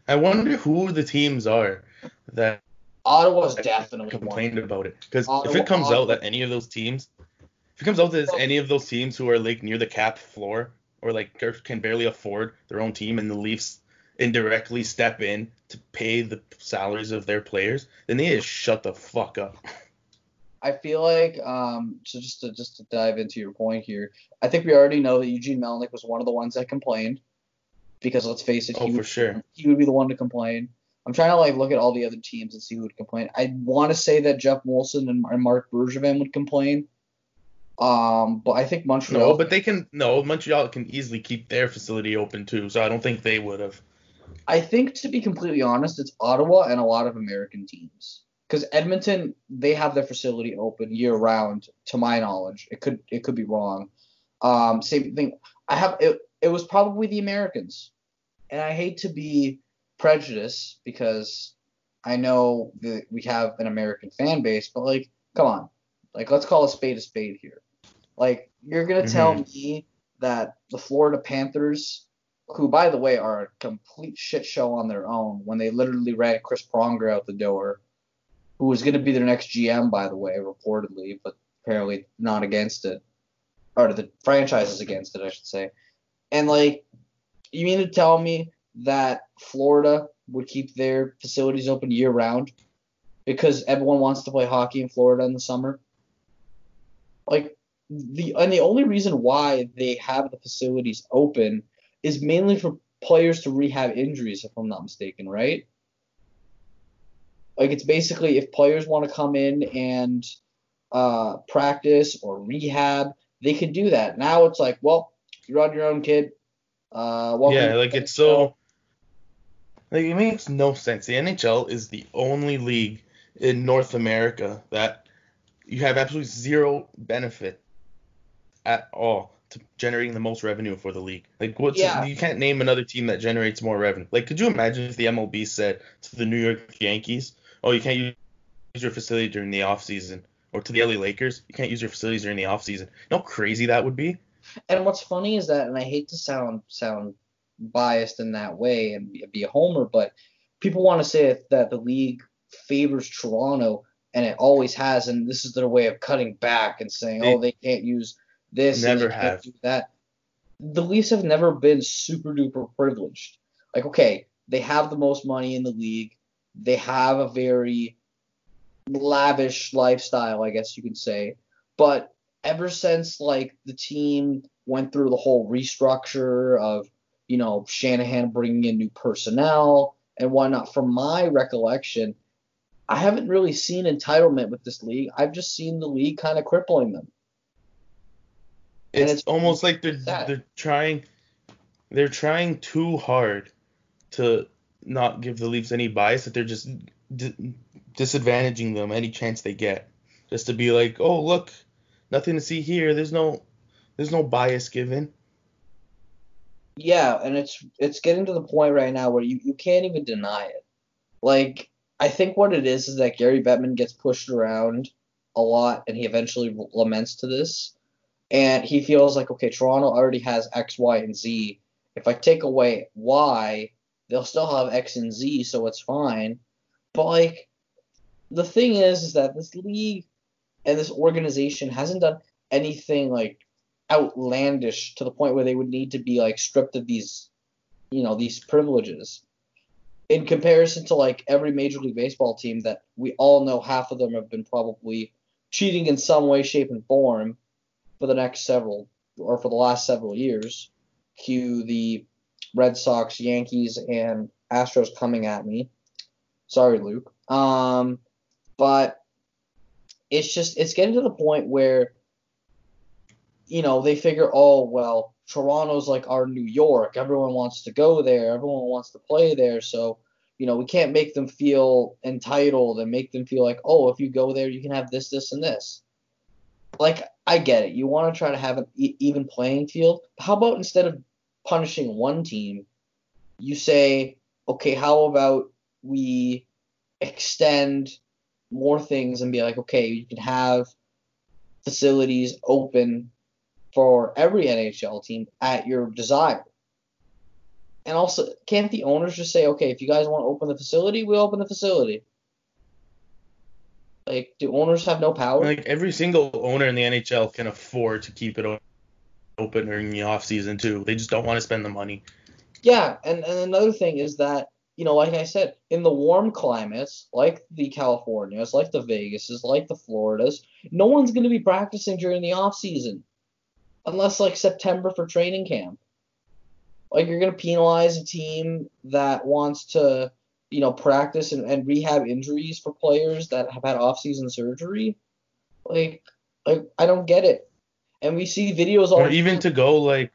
I 0.07 0.15
wonder 0.15 0.57
who 0.57 0.91
the 0.91 1.03
teams 1.03 1.47
are 1.47 1.83
that 2.33 2.61
Ottawa's 3.05 3.55
definitely 3.55 4.07
one. 4.07 4.09
complained 4.09 4.59
about 4.59 4.85
it. 4.85 4.95
Because 5.01 5.27
if 5.45 5.55
it 5.55 5.65
comes 5.65 5.87
Ottawa- 5.87 6.01
out 6.03 6.07
that 6.09 6.19
any 6.23 6.43
of 6.43 6.49
those 6.49 6.67
teams, 6.67 7.09
if 7.75 7.81
it 7.81 7.85
comes 7.85 7.99
out 7.99 8.11
that 8.11 8.23
it's 8.23 8.33
any 8.33 8.57
of 8.57 8.67
those 8.67 8.87
teams 8.87 9.17
who 9.17 9.29
are 9.29 9.39
like 9.39 9.63
near 9.63 9.77
the 9.79 9.87
cap 9.87 10.17
floor 10.19 10.71
or 11.01 11.11
like 11.11 11.39
can 11.63 11.79
barely 11.79 12.05
afford 12.05 12.53
their 12.67 12.79
own 12.81 12.93
team 12.93 13.17
and 13.17 13.29
the 13.29 13.35
Leafs 13.35 13.79
indirectly 14.21 14.83
step 14.83 15.21
in 15.21 15.51
to 15.69 15.77
pay 15.91 16.21
the 16.21 16.39
salaries 16.57 17.11
of 17.11 17.25
their 17.25 17.41
players, 17.41 17.87
then 18.07 18.17
they 18.17 18.29
just 18.29 18.47
shut 18.47 18.83
the 18.83 18.93
fuck 18.93 19.37
up. 19.37 19.57
I 20.61 20.73
feel 20.73 21.01
like 21.01 21.39
um 21.43 21.99
so 22.05 22.19
just 22.19 22.41
to 22.41 22.51
just 22.51 22.77
to 22.77 22.83
dive 22.91 23.17
into 23.17 23.39
your 23.39 23.51
point 23.51 23.83
here, 23.83 24.11
I 24.41 24.47
think 24.47 24.65
we 24.65 24.73
already 24.73 24.99
know 24.99 25.19
that 25.19 25.25
Eugene 25.27 25.59
Melnyk 25.59 25.91
was 25.91 26.03
one 26.03 26.21
of 26.21 26.25
the 26.25 26.31
ones 26.31 26.53
that 26.53 26.69
complained 26.69 27.19
because 27.99 28.25
let's 28.25 28.43
face 28.43 28.69
it, 28.69 28.77
Oh, 28.79 28.85
he 28.85 28.93
would, 28.95 29.05
sure. 29.05 29.43
he 29.53 29.67
would 29.67 29.77
be 29.79 29.85
the 29.85 29.91
one 29.91 30.09
to 30.09 30.15
complain. 30.15 30.69
I'm 31.05 31.13
trying 31.13 31.31
to 31.31 31.35
like 31.35 31.55
look 31.55 31.71
at 31.71 31.79
all 31.79 31.93
the 31.93 32.05
other 32.05 32.17
teams 32.23 32.53
and 32.53 32.61
see 32.61 32.75
who 32.75 32.83
would 32.83 32.95
complain. 32.95 33.29
I 33.35 33.53
want 33.63 33.91
to 33.91 33.97
say 33.97 34.21
that 34.21 34.37
Jeff 34.39 34.61
Wilson 34.63 35.09
and, 35.09 35.25
and 35.31 35.41
Marc 35.41 35.71
Bergevin 35.71 36.19
would 36.19 36.31
complain. 36.31 36.87
Um, 37.79 38.39
but 38.45 38.51
I 38.51 38.65
think 38.65 38.85
Montreal. 38.85 39.29
No, 39.31 39.37
but 39.37 39.49
they 39.49 39.61
can. 39.61 39.87
No, 39.91 40.23
Montreal 40.23 40.67
can 40.67 40.85
easily 40.93 41.19
keep 41.19 41.49
their 41.49 41.67
facility 41.67 42.15
open 42.15 42.45
too, 42.45 42.69
so 42.69 42.83
I 42.83 42.89
don't 42.89 43.01
think 43.01 43.23
they 43.23 43.39
would 43.39 43.59
have. 43.59 43.81
I 44.47 44.61
think 44.61 44.95
to 44.95 45.09
be 45.09 45.21
completely 45.21 45.61
honest, 45.61 45.99
it's 45.99 46.11
Ottawa 46.19 46.63
and 46.63 46.79
a 46.79 46.83
lot 46.85 47.07
of 47.07 47.15
American 47.15 47.65
teams. 47.65 48.21
Because 48.47 48.65
Edmonton, 48.73 49.33
they 49.49 49.73
have 49.73 49.95
their 49.95 50.03
facility 50.03 50.57
open 50.57 50.93
year 50.93 51.15
round, 51.15 51.69
to 51.85 51.97
my 51.97 52.19
knowledge. 52.19 52.67
It 52.69 52.81
could 52.81 52.99
it 53.09 53.23
could 53.23 53.35
be 53.35 53.45
wrong. 53.45 53.89
Um, 54.41 54.81
same 54.81 55.15
thing. 55.15 55.37
I 55.69 55.77
have 55.77 55.97
it. 56.01 56.19
It 56.41 56.49
was 56.49 56.65
probably 56.65 57.07
the 57.07 57.19
Americans, 57.19 57.91
and 58.49 58.59
I 58.59 58.73
hate 58.73 58.97
to 58.97 59.09
be 59.09 59.59
prejudiced 59.99 60.79
because 60.83 61.53
I 62.03 62.17
know 62.17 62.73
that 62.81 63.03
we 63.09 63.21
have 63.23 63.53
an 63.59 63.67
American 63.67 64.09
fan 64.09 64.41
base, 64.41 64.69
but 64.73 64.81
like, 64.81 65.09
come 65.35 65.47
on, 65.47 65.69
like 66.13 66.29
let's 66.29 66.45
call 66.45 66.65
a 66.65 66.69
spade 66.69 66.97
a 66.97 67.01
spade 67.01 67.37
here. 67.41 67.61
Like 68.17 68.51
you're 68.65 68.85
gonna 68.85 69.07
tell 69.07 69.35
me 69.35 69.85
that 70.19 70.55
the 70.71 70.77
Florida 70.77 71.19
Panthers 71.19 72.05
who, 72.55 72.67
by 72.67 72.89
the 72.89 72.97
way, 72.97 73.17
are 73.17 73.43
a 73.43 73.47
complete 73.59 74.17
shit 74.17 74.45
show 74.45 74.73
on 74.73 74.87
their 74.87 75.07
own 75.07 75.41
when 75.45 75.57
they 75.57 75.71
literally 75.71 76.13
ran 76.13 76.39
Chris 76.43 76.65
Pronger 76.65 77.11
out 77.11 77.25
the 77.25 77.33
door, 77.33 77.81
who 78.59 78.67
was 78.67 78.81
going 78.81 78.93
to 78.93 78.99
be 78.99 79.11
their 79.11 79.25
next 79.25 79.49
GM, 79.49 79.89
by 79.89 80.07
the 80.07 80.15
way, 80.15 80.37
reportedly, 80.37 81.19
but 81.23 81.35
apparently 81.63 82.05
not 82.19 82.43
against 82.43 82.85
it, 82.85 83.01
or 83.75 83.93
the 83.93 84.09
franchise 84.23 84.71
is 84.71 84.81
against 84.81 85.15
it, 85.15 85.21
I 85.21 85.29
should 85.29 85.45
say. 85.45 85.71
And 86.31 86.47
like, 86.47 86.85
you 87.51 87.65
mean 87.65 87.79
to 87.79 87.87
tell 87.87 88.17
me 88.17 88.51
that 88.83 89.21
Florida 89.39 90.07
would 90.29 90.47
keep 90.47 90.75
their 90.75 91.15
facilities 91.21 91.67
open 91.67 91.91
year 91.91 92.09
round 92.09 92.51
because 93.25 93.63
everyone 93.65 93.99
wants 93.99 94.23
to 94.23 94.31
play 94.31 94.45
hockey 94.45 94.81
in 94.81 94.89
Florida 94.89 95.23
in 95.25 95.33
the 95.33 95.39
summer? 95.39 95.79
Like 97.27 97.55
the 97.89 98.35
and 98.37 98.51
the 98.51 98.61
only 98.61 98.83
reason 98.83 99.21
why 99.21 99.69
they 99.75 99.95
have 99.95 100.31
the 100.31 100.37
facilities 100.37 101.05
open 101.11 101.63
is 102.03 102.21
mainly 102.21 102.57
for 102.57 102.77
players 103.01 103.41
to 103.41 103.51
rehab 103.51 103.97
injuries, 103.97 104.43
if 104.43 104.51
I'm 104.57 104.67
not 104.67 104.83
mistaken, 104.83 105.27
right? 105.27 105.65
Like 107.57 107.71
it's 107.71 107.83
basically 107.83 108.37
if 108.37 108.51
players 108.51 108.87
want 108.87 109.07
to 109.07 109.11
come 109.13 109.35
in 109.35 109.63
and 109.63 110.25
uh, 110.91 111.37
practice 111.47 112.17
or 112.21 112.41
rehab, 112.41 113.11
they 113.43 113.53
can 113.53 113.71
do 113.71 113.89
that. 113.91 114.17
Now 114.17 114.45
it's 114.45 114.59
like, 114.59 114.77
well, 114.81 115.13
you're 115.47 115.61
on 115.61 115.73
your 115.73 115.85
own, 115.85 116.01
kid. 116.01 116.31
Uh, 116.91 117.37
yeah, 117.51 117.75
like 117.75 117.93
it's 117.93 118.13
so. 118.13 118.55
Like 119.91 120.05
it 120.05 120.15
makes 120.15 120.47
no 120.47 120.73
sense. 120.73 121.05
The 121.05 121.13
NHL 121.13 121.69
is 121.69 121.89
the 121.89 122.05
only 122.13 122.57
league 122.57 123.03
in 123.35 123.65
North 123.65 123.93
America 123.93 124.63
that 124.69 125.07
you 125.65 125.81
have 125.81 125.97
absolutely 125.97 126.29
zero 126.29 126.87
benefit 126.97 127.61
at 128.65 128.89
all 128.93 129.40
generating 129.77 130.13
the 130.13 130.19
most 130.19 130.43
revenue 130.43 130.75
for 130.75 130.91
the 130.91 130.99
league. 130.99 131.25
Like 131.39 131.59
what's 131.59 131.79
yeah. 131.79 132.03
you 132.05 132.15
can't 132.15 132.39
name 132.39 132.61
another 132.61 132.83
team 132.83 133.07
that 133.07 133.17
generates 133.17 133.61
more 133.61 133.77
revenue. 133.77 134.07
Like 134.11 134.27
could 134.27 134.39
you 134.39 134.47
imagine 134.47 134.85
if 134.85 134.95
the 134.95 135.05
MLB 135.05 135.47
said 135.47 135.81
to 136.03 136.15
the 136.15 136.25
New 136.25 136.37
York 136.37 136.79
Yankees, 136.79 137.33
"Oh, 137.63 137.71
you 137.71 137.81
can't 137.81 137.97
use 137.97 138.15
your 138.75 138.91
facility 138.91 139.29
during 139.29 139.51
the 139.51 139.63
off 139.63 139.83
season," 139.83 140.25
or 140.53 140.61
to 140.61 140.71
the 140.71 140.83
LA 140.83 140.99
Lakers, 140.99 141.41
"You 141.47 141.55
can't 141.55 141.69
use 141.69 141.81
your 141.81 141.89
facilities 141.89 142.23
during 142.23 142.37
the 142.37 142.45
off 142.45 142.63
season." 142.63 142.87
You 142.87 143.17
know 143.17 143.17
how 143.17 143.23
crazy 143.23 143.67
that 143.67 143.83
would 143.83 143.95
be? 143.95 144.17
And 144.69 144.85
what's 144.85 145.01
funny 145.01 145.37
is 145.37 145.47
that, 145.47 145.67
and 145.67 145.77
I 145.77 145.83
hate 145.83 146.09
to 146.09 146.17
sound 146.17 146.61
sound 146.67 147.15
biased 147.59 148.19
in 148.19 148.31
that 148.33 148.57
way 148.57 148.93
and 148.93 149.11
be, 149.31 149.43
a 149.43 149.47
homer, 149.47 149.85
but 149.85 150.13
people 150.59 150.83
want 150.83 151.01
to 151.01 151.07
say 151.07 151.39
that 151.49 151.69
the 151.69 151.77
league 151.77 152.23
favors 152.67 153.09
Toronto, 153.09 153.85
and 154.13 154.25
it 154.25 154.35
always 154.39 154.73
has, 154.73 155.07
and 155.07 155.29
this 155.29 155.45
is 155.45 155.53
their 155.53 155.67
way 155.67 155.87
of 155.87 155.99
cutting 155.99 156.33
back 156.33 156.81
and 156.81 156.91
saying, 156.91 157.23
oh, 157.23 157.39
they 157.39 157.51
can't 157.51 157.83
use 157.83 158.17
this, 158.51 158.83
never 158.83 159.09
have 159.09 159.43
that. 159.61 159.91
The 160.59 160.83
Leafs 160.83 161.09
have 161.09 161.23
never 161.23 161.51
been 161.51 161.81
super 161.81 162.33
duper 162.33 162.69
privileged. 162.75 163.37
Like, 163.75 163.85
okay, 163.85 164.27
they 164.47 164.59
have 164.59 164.89
the 164.89 164.97
most 164.97 165.25
money 165.25 165.55
in 165.55 165.63
the 165.63 165.71
league. 165.71 166.15
They 166.55 166.75
have 166.75 167.19
a 167.19 167.29
very 167.29 167.97
lavish 168.89 169.73
lifestyle, 169.73 170.43
I 170.43 170.49
guess 170.49 170.75
you 170.75 170.83
could 170.83 170.97
say. 170.97 171.35
But 171.77 172.13
ever 172.43 172.69
since 172.69 173.19
like 173.19 173.55
the 173.65 173.73
team 173.73 174.43
went 174.65 174.91
through 174.91 175.09
the 175.09 175.15
whole 175.15 175.49
restructure 175.49 176.59
of 176.59 176.87
you 177.27 177.37
know 177.37 177.65
Shanahan 177.67 178.29
bringing 178.29 178.65
in 178.65 178.77
new 178.77 178.89
personnel 178.89 179.95
and 180.17 180.31
whatnot, 180.31 180.73
from 180.73 180.93
my 180.93 181.27
recollection, 181.27 182.15
I 182.89 182.97
haven't 182.97 183.29
really 183.29 183.53
seen 183.53 183.85
entitlement 183.85 184.49
with 184.49 184.63
this 184.63 184.83
league. 184.83 185.09
I've 185.17 185.31
just 185.31 185.55
seen 185.55 185.79
the 185.79 185.87
league 185.87 186.17
kind 186.17 186.37
of 186.37 186.45
crippling 186.45 186.91
them. 186.91 187.07
It's, 188.93 189.11
it's 189.11 189.23
almost 189.23 189.63
like 189.63 189.81
they're 189.81 189.99
sad. 189.99 190.27
they're 190.27 190.45
trying 190.55 191.05
they're 191.89 192.07
trying 192.07 192.59
too 192.59 192.97
hard 192.97 193.51
to 194.11 194.47
not 194.83 195.21
give 195.21 195.37
the 195.37 195.47
Leafs 195.47 195.71
any 195.71 195.87
bias 195.87 196.25
that 196.25 196.33
they're 196.33 196.43
just 196.43 196.67
d- 197.15 197.53
disadvantaging 197.97 198.75
them 198.75 198.91
any 198.91 199.09
chance 199.09 199.41
they 199.41 199.53
get. 199.53 199.89
Just 200.29 200.47
to 200.47 200.53
be 200.53 200.71
like 200.71 200.99
oh 200.99 201.21
look 201.21 201.51
nothing 202.11 202.35
to 202.35 202.41
see 202.41 202.61
here. 202.61 202.93
There's 202.93 203.13
no 203.13 203.43
there's 203.95 204.11
no 204.11 204.23
bias 204.23 204.69
given. 204.69 205.13
Yeah 206.75 207.19
and 207.23 207.37
it's 207.37 207.63
it's 207.79 208.01
getting 208.01 208.25
to 208.25 208.33
the 208.33 208.41
point 208.41 208.73
right 208.73 208.93
now 208.93 209.09
where 209.09 209.23
you, 209.23 209.39
you 209.43 209.53
can't 209.53 209.85
even 209.85 210.03
deny 210.03 210.45
it. 210.45 210.65
Like 211.21 211.69
i 212.01 212.07
think 212.09 212.35
what 212.35 212.51
it 212.51 212.65
is 212.65 212.87
is 212.87 212.97
that 212.97 213.15
gary 213.15 213.43
bettman 213.43 213.75
gets 213.75 213.93
pushed 213.93 214.27
around 214.27 214.89
a 215.35 215.41
lot 215.41 215.83
and 215.87 215.95
he 215.95 216.05
eventually 216.05 216.53
laments 216.73 217.15
to 217.15 217.27
this 217.27 217.73
and 218.31 218.63
he 218.63 218.81
feels 218.81 219.15
like 219.15 219.29
okay, 219.29 219.49
Toronto 219.49 219.89
already 219.89 220.19
has 220.19 220.47
X, 220.53 220.79
Y, 220.79 220.97
and 220.97 221.15
Z. 221.15 221.59
If 221.95 222.07
I 222.07 222.13
take 222.13 222.43
away 222.43 222.87
Y, 222.95 223.71
they'll 224.09 224.23
still 224.23 224.47
have 224.47 224.73
X 224.73 224.95
and 224.95 225.13
Z, 225.13 225.43
so 225.43 225.67
it's 225.67 225.81
fine. 225.81 226.39
But 226.93 227.05
like, 227.05 227.49
the 228.31 228.45
thing 228.45 228.75
is, 228.75 229.03
is 229.03 229.13
that 229.13 229.35
this 229.35 229.53
league 229.53 230.05
and 230.65 230.79
this 230.79 230.91
organization 230.91 231.69
hasn't 231.69 232.01
done 232.01 232.19
anything 232.49 233.11
like 233.11 233.45
outlandish 233.91 234.95
to 234.95 235.03
the 235.03 235.11
point 235.11 235.35
where 235.35 235.43
they 235.43 235.55
would 235.55 235.69
need 235.69 235.91
to 235.91 235.99
be 235.99 236.21
like 236.21 236.39
stripped 236.39 236.77
of 236.77 236.87
these, 236.87 237.29
you 237.91 238.03
know, 238.03 238.15
these 238.15 238.39
privileges. 238.39 239.23
In 240.07 240.25
comparison 240.25 240.85
to 240.85 240.95
like 240.95 241.23
every 241.27 241.51
Major 241.51 241.79
League 241.79 241.95
Baseball 241.95 242.35
team 242.35 242.61
that 242.61 242.83
we 242.95 243.13
all 243.17 243.45
know 243.45 243.59
half 243.59 243.91
of 243.91 243.99
them 243.99 244.13
have 244.13 244.29
been 244.29 244.45
probably 244.45 245.11
cheating 245.51 245.87
in 245.87 245.97
some 245.97 246.27
way, 246.27 246.43
shape, 246.43 246.69
and 246.69 246.85
form 246.85 247.37
for 248.01 248.07
the 248.07 248.13
next 248.15 248.47
several 248.47 248.89
or 249.17 249.37
for 249.37 249.49
the 249.49 249.55
last 249.55 249.85
several 249.85 250.15
years. 250.15 250.71
Cue 251.17 251.63
the 251.63 252.03
Red 252.55 252.75
Sox, 252.75 253.19
Yankees, 253.19 253.77
and 253.77 254.29
Astros 254.51 254.89
coming 254.97 255.27
at 255.27 255.45
me. 255.45 255.69
Sorry, 256.47 256.79
Luke. 256.79 257.13
Um, 257.29 257.99
but 258.57 259.03
it's 260.09 260.33
just 260.33 260.57
it's 260.57 260.73
getting 260.73 260.95
to 260.95 261.01
the 261.01 261.11
point 261.11 261.47
where 261.47 261.93
you 263.45 263.61
know 263.61 263.81
they 263.81 263.95
figure, 263.95 264.31
oh 264.33 264.63
well, 264.65 265.13
Toronto's 265.29 265.87
like 265.87 266.09
our 266.09 266.25
New 266.25 266.43
York. 266.43 266.97
Everyone 266.97 267.33
wants 267.33 267.61
to 267.63 267.71
go 267.71 268.01
there. 268.01 268.33
Everyone 268.33 268.63
wants 268.63 268.89
to 268.91 268.99
play 268.99 269.35
there. 269.35 269.61
So 269.61 269.99
you 270.39 270.47
know 270.47 270.57
we 270.57 270.65
can't 270.65 270.91
make 270.91 271.13
them 271.13 271.27
feel 271.27 271.97
entitled 272.03 272.79
and 272.79 272.89
make 272.89 273.11
them 273.11 273.27
feel 273.27 273.43
like, 273.43 273.59
oh, 273.63 273.89
if 273.89 273.99
you 273.99 274.09
go 274.09 274.33
there, 274.33 274.49
you 274.49 274.59
can 274.59 274.71
have 274.71 274.89
this, 274.89 275.09
this, 275.09 275.31
and 275.33 275.43
this 275.43 275.83
like 276.79 277.03
I 277.27 277.37
get 277.37 277.63
it. 277.63 277.73
You 277.73 277.87
want 277.87 278.13
to 278.13 278.17
try 278.17 278.31
to 278.31 278.37
have 278.37 278.57
an 278.57 278.65
even 278.77 279.25
playing 279.25 279.67
field. 279.67 280.01
How 280.19 280.33
about 280.33 280.57
instead 280.57 280.85
of 280.85 281.01
punishing 281.47 281.95
one 281.95 282.23
team, 282.23 282.65
you 283.39 283.55
say, 283.55 284.17
okay, 284.47 284.73
how 284.73 285.03
about 285.05 285.51
we 285.83 286.45
extend 286.99 287.89
more 288.51 288.79
things 288.79 289.21
and 289.21 289.31
be 289.31 289.41
like, 289.43 289.57
okay, 289.57 289.87
you 289.87 290.05
can 290.05 290.17
have 290.17 290.67
facilities 291.63 292.37
open 292.43 293.11
for 293.73 294.13
every 294.17 294.45
NHL 294.45 295.03
team 295.03 295.27
at 295.39 295.67
your 295.67 295.89
desire. 295.89 296.43
And 297.85 297.97
also, 297.97 298.33
can't 298.45 298.69
the 298.69 298.83
owners 298.83 299.15
just 299.15 299.31
say, 299.31 299.47
okay, 299.47 299.71
if 299.71 299.81
you 299.81 299.87
guys 299.87 300.07
want 300.07 300.21
to 300.21 300.27
open 300.27 300.49
the 300.49 300.57
facility, 300.57 301.03
we'll 301.03 301.21
open 301.21 301.39
the 301.39 301.47
facility? 301.47 302.03
Like, 304.07 304.35
do 304.39 304.55
owners 304.55 304.85
have 304.85 304.99
no 304.99 305.13
power? 305.13 305.43
Like 305.43 305.65
every 305.65 305.91
single 305.91 306.31
owner 306.33 306.65
in 306.65 306.75
the 306.75 306.81
NHL 306.81 307.33
can 307.33 307.47
afford 307.47 308.01
to 308.03 308.11
keep 308.11 308.37
it 308.37 308.61
open 309.37 309.65
during 309.65 309.89
the 309.91 310.03
off 310.03 310.25
season 310.25 310.57
too. 310.57 310.83
They 310.83 310.95
just 310.95 311.09
don't 311.09 311.25
want 311.25 311.37
to 311.37 311.41
spend 311.41 311.63
the 311.63 311.69
money. 311.69 312.03
Yeah, 312.63 312.97
and, 313.03 313.23
and 313.23 313.39
another 313.39 313.71
thing 313.71 313.97
is 313.97 314.17
that 314.17 314.49
you 314.77 314.85
know, 314.85 314.95
like 314.95 315.13
I 315.13 315.25
said, 315.25 315.55
in 315.69 315.83
the 315.83 315.93
warm 315.93 316.31
climates, 316.31 317.07
like 317.13 317.45
the 317.51 317.69
Californias, 317.69 318.53
like 318.53 318.71
the 318.71 318.81
Vegases, 318.81 319.43
like 319.43 319.67
the 319.67 319.75
Floridas, 319.75 320.43
no 320.71 320.87
one's 320.87 321.11
going 321.11 321.23
to 321.23 321.29
be 321.29 321.39
practicing 321.39 321.97
during 321.97 322.21
the 322.21 322.33
off 322.33 322.55
season, 322.55 323.03
unless 323.85 324.19
like 324.19 324.35
September 324.35 324.91
for 324.95 325.05
training 325.05 325.45
camp. 325.45 325.77
Like 326.91 327.07
you're 327.07 327.19
going 327.19 327.31
to 327.31 327.37
penalize 327.37 327.97
a 327.97 328.05
team 328.05 328.69
that 328.85 329.25
wants 329.25 329.65
to 329.73 330.11
you 330.51 330.59
know, 330.59 330.73
practice 330.73 331.31
and, 331.31 331.49
and 331.49 331.65
rehab 331.65 332.05
injuries 332.05 332.59
for 332.59 332.73
players 332.73 333.29
that 333.29 333.49
have 333.49 333.63
had 333.63 333.77
off-season 333.77 334.29
surgery. 334.29 334.97
Like, 335.65 336.03
like 336.45 336.69
I 336.77 336.85
don't 336.85 337.07
get 337.07 337.23
it. 337.23 337.49
And 338.01 338.15
we 338.15 338.25
see 338.25 338.53
videos 338.53 338.91
all. 338.91 338.99
Or 338.99 339.09
even 339.09 339.39
to 339.39 339.49
go 339.49 339.77
like, 339.81 340.11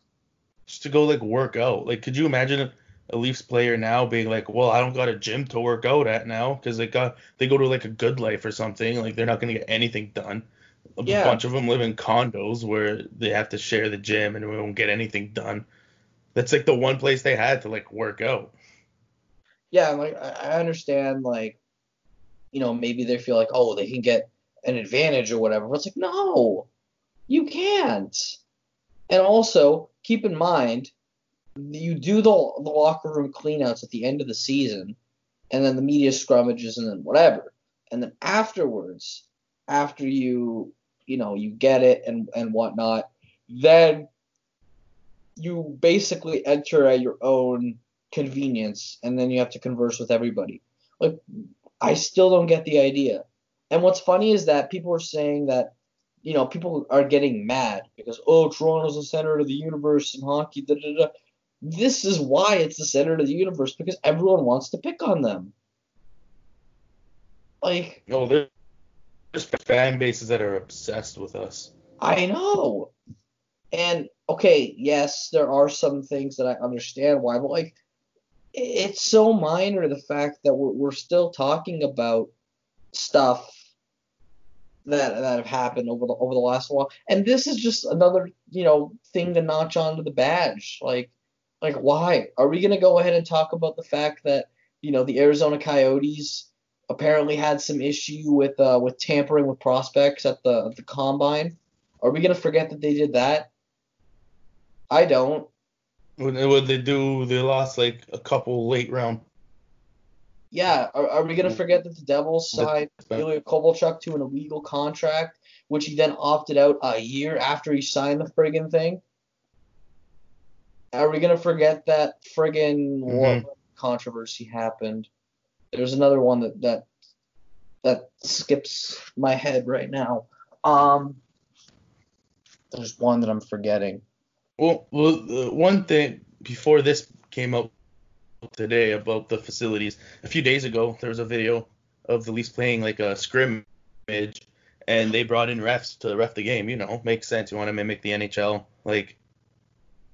just 0.67 0.83
to 0.83 0.89
go 0.91 1.05
like 1.05 1.23
work 1.23 1.57
out. 1.57 1.87
Like, 1.87 2.03
could 2.03 2.17
you 2.17 2.27
imagine 2.27 2.71
a 3.11 3.17
Leafs 3.17 3.41
player 3.41 3.77
now 3.77 4.05
being 4.05 4.29
like, 4.29 4.49
well, 4.49 4.71
I 4.71 4.81
don't 4.81 4.93
got 4.93 5.09
a 5.09 5.17
gym 5.17 5.47
to 5.47 5.61
work 5.61 5.85
out 5.85 6.07
at 6.07 6.27
now 6.27 6.55
because 6.55 6.77
they 6.77 6.87
got 6.87 7.17
they 7.39 7.47
go 7.47 7.57
to 7.57 7.67
like 7.67 7.85
a 7.85 7.89
good 7.89 8.21
life 8.21 8.45
or 8.45 8.53
something. 8.53 9.01
Like 9.01 9.17
they're 9.17 9.27
not 9.27 9.41
gonna 9.41 9.55
get 9.55 9.65
anything 9.69 10.11
done. 10.13 10.43
A 10.99 11.03
yeah. 11.03 11.25
bunch 11.25 11.45
of 11.45 11.53
them 11.53 11.69
live 11.69 11.81
in 11.81 11.95
condos 11.95 12.63
where 12.63 13.03
they 13.17 13.31
have 13.31 13.49
to 13.51 13.59
share 13.59 13.89
the 13.89 13.97
gym 13.97 14.37
and 14.37 14.49
we 14.49 14.57
won't 14.57 14.75
get 14.75 14.91
anything 14.91 15.29
done. 15.29 15.65
That's 16.35 16.53
like 16.53 16.67
the 16.67 16.75
one 16.75 16.99
place 16.99 17.23
they 17.23 17.37
had 17.37 17.63
to 17.63 17.69
like 17.69 17.91
work 17.93 18.21
out 18.21 18.53
yeah, 19.71 19.91
like 19.91 20.17
I 20.17 20.59
understand 20.59 21.23
like 21.23 21.59
you 22.53 22.61
know 22.61 22.75
maybe 22.75 23.05
they 23.05 23.19
feel 23.19 23.37
like 23.37 23.51
oh 23.53 23.75
they 23.75 23.91
can 23.91 24.01
get 24.01 24.29
an 24.65 24.77
advantage 24.77 25.33
or 25.33 25.39
whatever, 25.39 25.67
but 25.67 25.77
it's 25.77 25.87
like 25.87 25.97
no, 25.97 26.67
you 27.27 27.47
can't. 27.47 28.17
And 29.09 29.23
also 29.23 29.91
keep 30.03 30.25
in 30.25 30.37
mind 30.37 30.91
you 31.71 31.95
do 31.95 32.17
the, 32.17 32.23
the 32.23 32.71
locker 32.71 33.13
room 33.13 33.33
cleanouts 33.33 33.83
at 33.83 33.91
the 33.91 34.05
end 34.05 34.21
of 34.21 34.27
the 34.27 34.35
season, 34.35 34.95
and 35.51 35.65
then 35.65 35.77
the 35.77 35.83
media 35.83 36.11
scrummages 36.11 36.77
and 36.77 36.89
then 36.89 37.03
whatever, 37.03 37.53
and 37.91 38.03
then 38.03 38.13
afterwards, 38.23 39.25
after 39.69 40.07
you 40.07 40.73
you 41.07 41.17
know, 41.17 41.35
you 41.35 41.51
get 41.51 41.83
it 41.83 42.03
and 42.07 42.29
and 42.35 42.53
whatnot, 42.53 43.09
then 43.49 44.09
you 45.37 45.77
basically 45.81 46.45
enter 46.47 46.87
at 46.87 47.01
your 47.01 47.17
own 47.21 47.79
convenience, 48.13 48.99
and 49.03 49.19
then 49.19 49.31
you 49.31 49.39
have 49.41 49.51
to 49.51 49.59
converse 49.59 49.99
with 49.99 50.11
everybody. 50.11 50.63
Like, 51.01 51.19
I 51.81 51.95
still 51.95 52.31
don't 52.31 52.47
get 52.47 52.65
the 52.65 52.81
idea. 52.81 53.25
And 53.71 53.83
what's 53.83 54.01
funny 54.01 54.33
is 54.33 54.47
that 54.47 54.71
people 54.71 54.95
are 54.95 55.01
saying 55.01 55.47
that, 55.47 55.75
you 56.23 56.35
know, 56.35 56.47
people 56.47 56.87
are 56.91 57.05
getting 57.05 57.47
mad 57.47 57.83
because 57.97 58.21
oh, 58.27 58.49
Toronto's 58.49 58.97
the 58.97 59.03
center 59.03 59.39
of 59.39 59.47
the 59.47 59.53
universe 59.53 60.15
in 60.15 60.23
hockey. 60.23 60.63
Da, 60.63 60.75
da, 60.75 60.97
da. 60.99 61.09
This 61.63 62.05
is 62.05 62.21
why 62.21 62.57
it's 62.57 62.79
the 62.79 62.85
center 62.85 63.15
of 63.15 63.27
the 63.27 63.33
universe 63.33 63.75
because 63.75 63.97
everyone 64.05 64.45
wants 64.45 64.71
to 64.71 64.79
pick 64.79 65.03
on 65.03 65.23
them. 65.23 65.53
Like, 67.63 68.05
No, 68.07 68.27
there's 68.27 69.45
fan 69.65 69.99
bases 69.99 70.29
that 70.29 70.43
are 70.43 70.57
obsessed 70.57 71.19
with 71.19 71.35
us. 71.35 71.73
I 72.01 72.27
know. 72.27 72.91
And 73.73 74.09
okay, 74.29 74.75
yes, 74.79 75.31
there 75.33 75.51
are 75.51 75.69
some 75.69 76.03
things 76.03 76.37
that 76.37 76.47
I 76.47 76.53
understand 76.63 77.23
why, 77.23 77.39
but 77.39 77.51
like 77.51 77.75
it's 78.57 79.05
so 79.05 79.35
minor 79.35 79.87
the 79.87 79.99
fact 79.99 80.39
that 80.45 80.55
we're, 80.55 80.73
we're 80.73 80.93
still 80.93 81.31
talking 81.31 81.83
about 81.83 82.31
stuff 82.93 83.53
that 84.87 85.21
that 85.21 85.37
have 85.37 85.47
happened 85.47 85.91
over 85.91 86.07
the 86.07 86.15
over 86.15 86.33
the 86.33 86.41
last 86.41 86.71
while. 86.71 86.91
And 87.09 87.27
this 87.27 87.47
is 87.47 87.57
just 87.57 87.85
another, 87.85 88.31
you 88.51 88.65
know, 88.65 88.93
thing 89.13 89.35
to 89.35 89.43
notch 89.43 89.77
onto 89.77 90.03
the 90.03 90.11
badge. 90.11 90.79
Like 90.81 91.11
like 91.61 91.77
why? 91.77 92.29
Are 92.39 92.49
we 92.49 92.61
gonna 92.61 92.81
go 92.81 92.99
ahead 92.99 93.15
and 93.15 93.27
talk 93.27 93.53
about 93.53 93.77
the 93.77 93.83
fact 93.83 94.23
that, 94.25 94.47
you 94.81 94.91
know, 94.91 95.05
the 95.05 95.21
Arizona 95.21 95.59
Coyotes 95.59 96.51
apparently 96.89 97.37
had 97.37 97.61
some 97.61 97.83
issue 97.83 98.33
with 98.33 98.59
uh, 98.59 98.79
with 98.83 98.99
tampering 98.99 99.47
with 99.47 99.61
prospects 99.61 100.25
at 100.25 100.43
the 100.45 100.67
at 100.71 100.77
the 100.77 100.83
combine? 100.83 101.59
Are 102.01 102.11
we 102.11 102.21
gonna 102.21 102.35
forget 102.35 102.71
that 102.71 102.81
they 102.81 102.95
did 102.95 103.13
that? 103.15 103.51
I 104.91 105.05
don't. 105.05 105.49
What 106.17 106.35
what 106.35 106.67
they 106.67 106.79
do? 106.79 107.27
They 107.27 107.41
lost 107.41 107.77
like 107.77 108.03
a 108.13 108.19
couple 108.19 108.69
late 108.69 108.91
round. 108.91 109.21
Yeah, 110.51 110.89
are, 110.95 111.09
are 111.09 111.25
we 111.25 111.35
gonna 111.35 111.51
forget 111.51 111.85
that 111.85 111.97
the 111.97 112.03
Devils 112.03 112.51
signed 112.51 112.89
Ilya 113.11 113.43
Kovalchuk 113.43 114.01
to 114.01 114.15
an 114.15 114.23
illegal 114.23 114.61
contract, 114.63 115.39
which 115.69 115.85
he 115.85 115.95
then 115.95 116.17
opted 116.19 116.57
out 116.57 116.79
a 116.83 116.99
year 116.99 117.37
after 117.37 117.73
he 117.73 117.83
signed 117.83 118.21
the 118.21 118.31
friggin' 118.31 118.71
thing? 118.71 119.03
Are 120.95 121.11
we 121.11 121.21
gonna 121.21 121.37
forget 121.37 121.85
that 121.87 122.23
friggin' 122.35 123.01
what 123.03 123.57
controversy 123.77 124.45
happened? 124.45 125.09
There's 125.73 125.93
another 125.93 126.21
one 126.21 126.41
that 126.41 126.63
that 126.63 126.87
that 127.83 128.11
skips 128.23 128.99
my 129.17 129.35
head 129.35 129.67
right 129.67 129.91
now. 129.91 130.25
Um, 130.65 131.17
there's 132.73 132.99
one 132.99 133.21
that 133.21 133.29
I'm 133.29 133.41
forgetting. 133.41 134.01
Well, 134.59 134.87
well, 134.91 135.55
one 135.55 135.85
thing 135.85 136.23
before 136.43 136.81
this 136.83 137.07
came 137.31 137.55
out 137.55 137.71
today 138.53 138.93
about 138.93 139.29
the 139.29 139.39
facilities, 139.39 139.99
a 140.23 140.29
few 140.29 140.43
days 140.43 140.65
ago 140.65 140.97
there 141.01 141.11
was 141.11 141.19
a 141.19 141.25
video 141.25 141.67
of 142.07 142.25
the 142.25 142.33
Leafs 142.33 142.49
playing 142.49 142.81
like 142.81 143.01
a 143.01 143.17
scrimmage, 143.17 143.67
and 144.89 145.13
they 145.13 145.25
brought 145.25 145.51
in 145.51 145.59
refs 145.59 145.99
to 145.99 146.17
ref 146.17 146.35
the 146.35 146.43
game. 146.43 146.69
You 146.69 146.77
know, 146.77 147.01
makes 147.05 147.29
sense. 147.29 147.51
You 147.51 147.59
want 147.59 147.69
to 147.69 147.73
mimic 147.73 148.03
the 148.03 148.11
NHL 148.11 148.65
like 148.85 149.17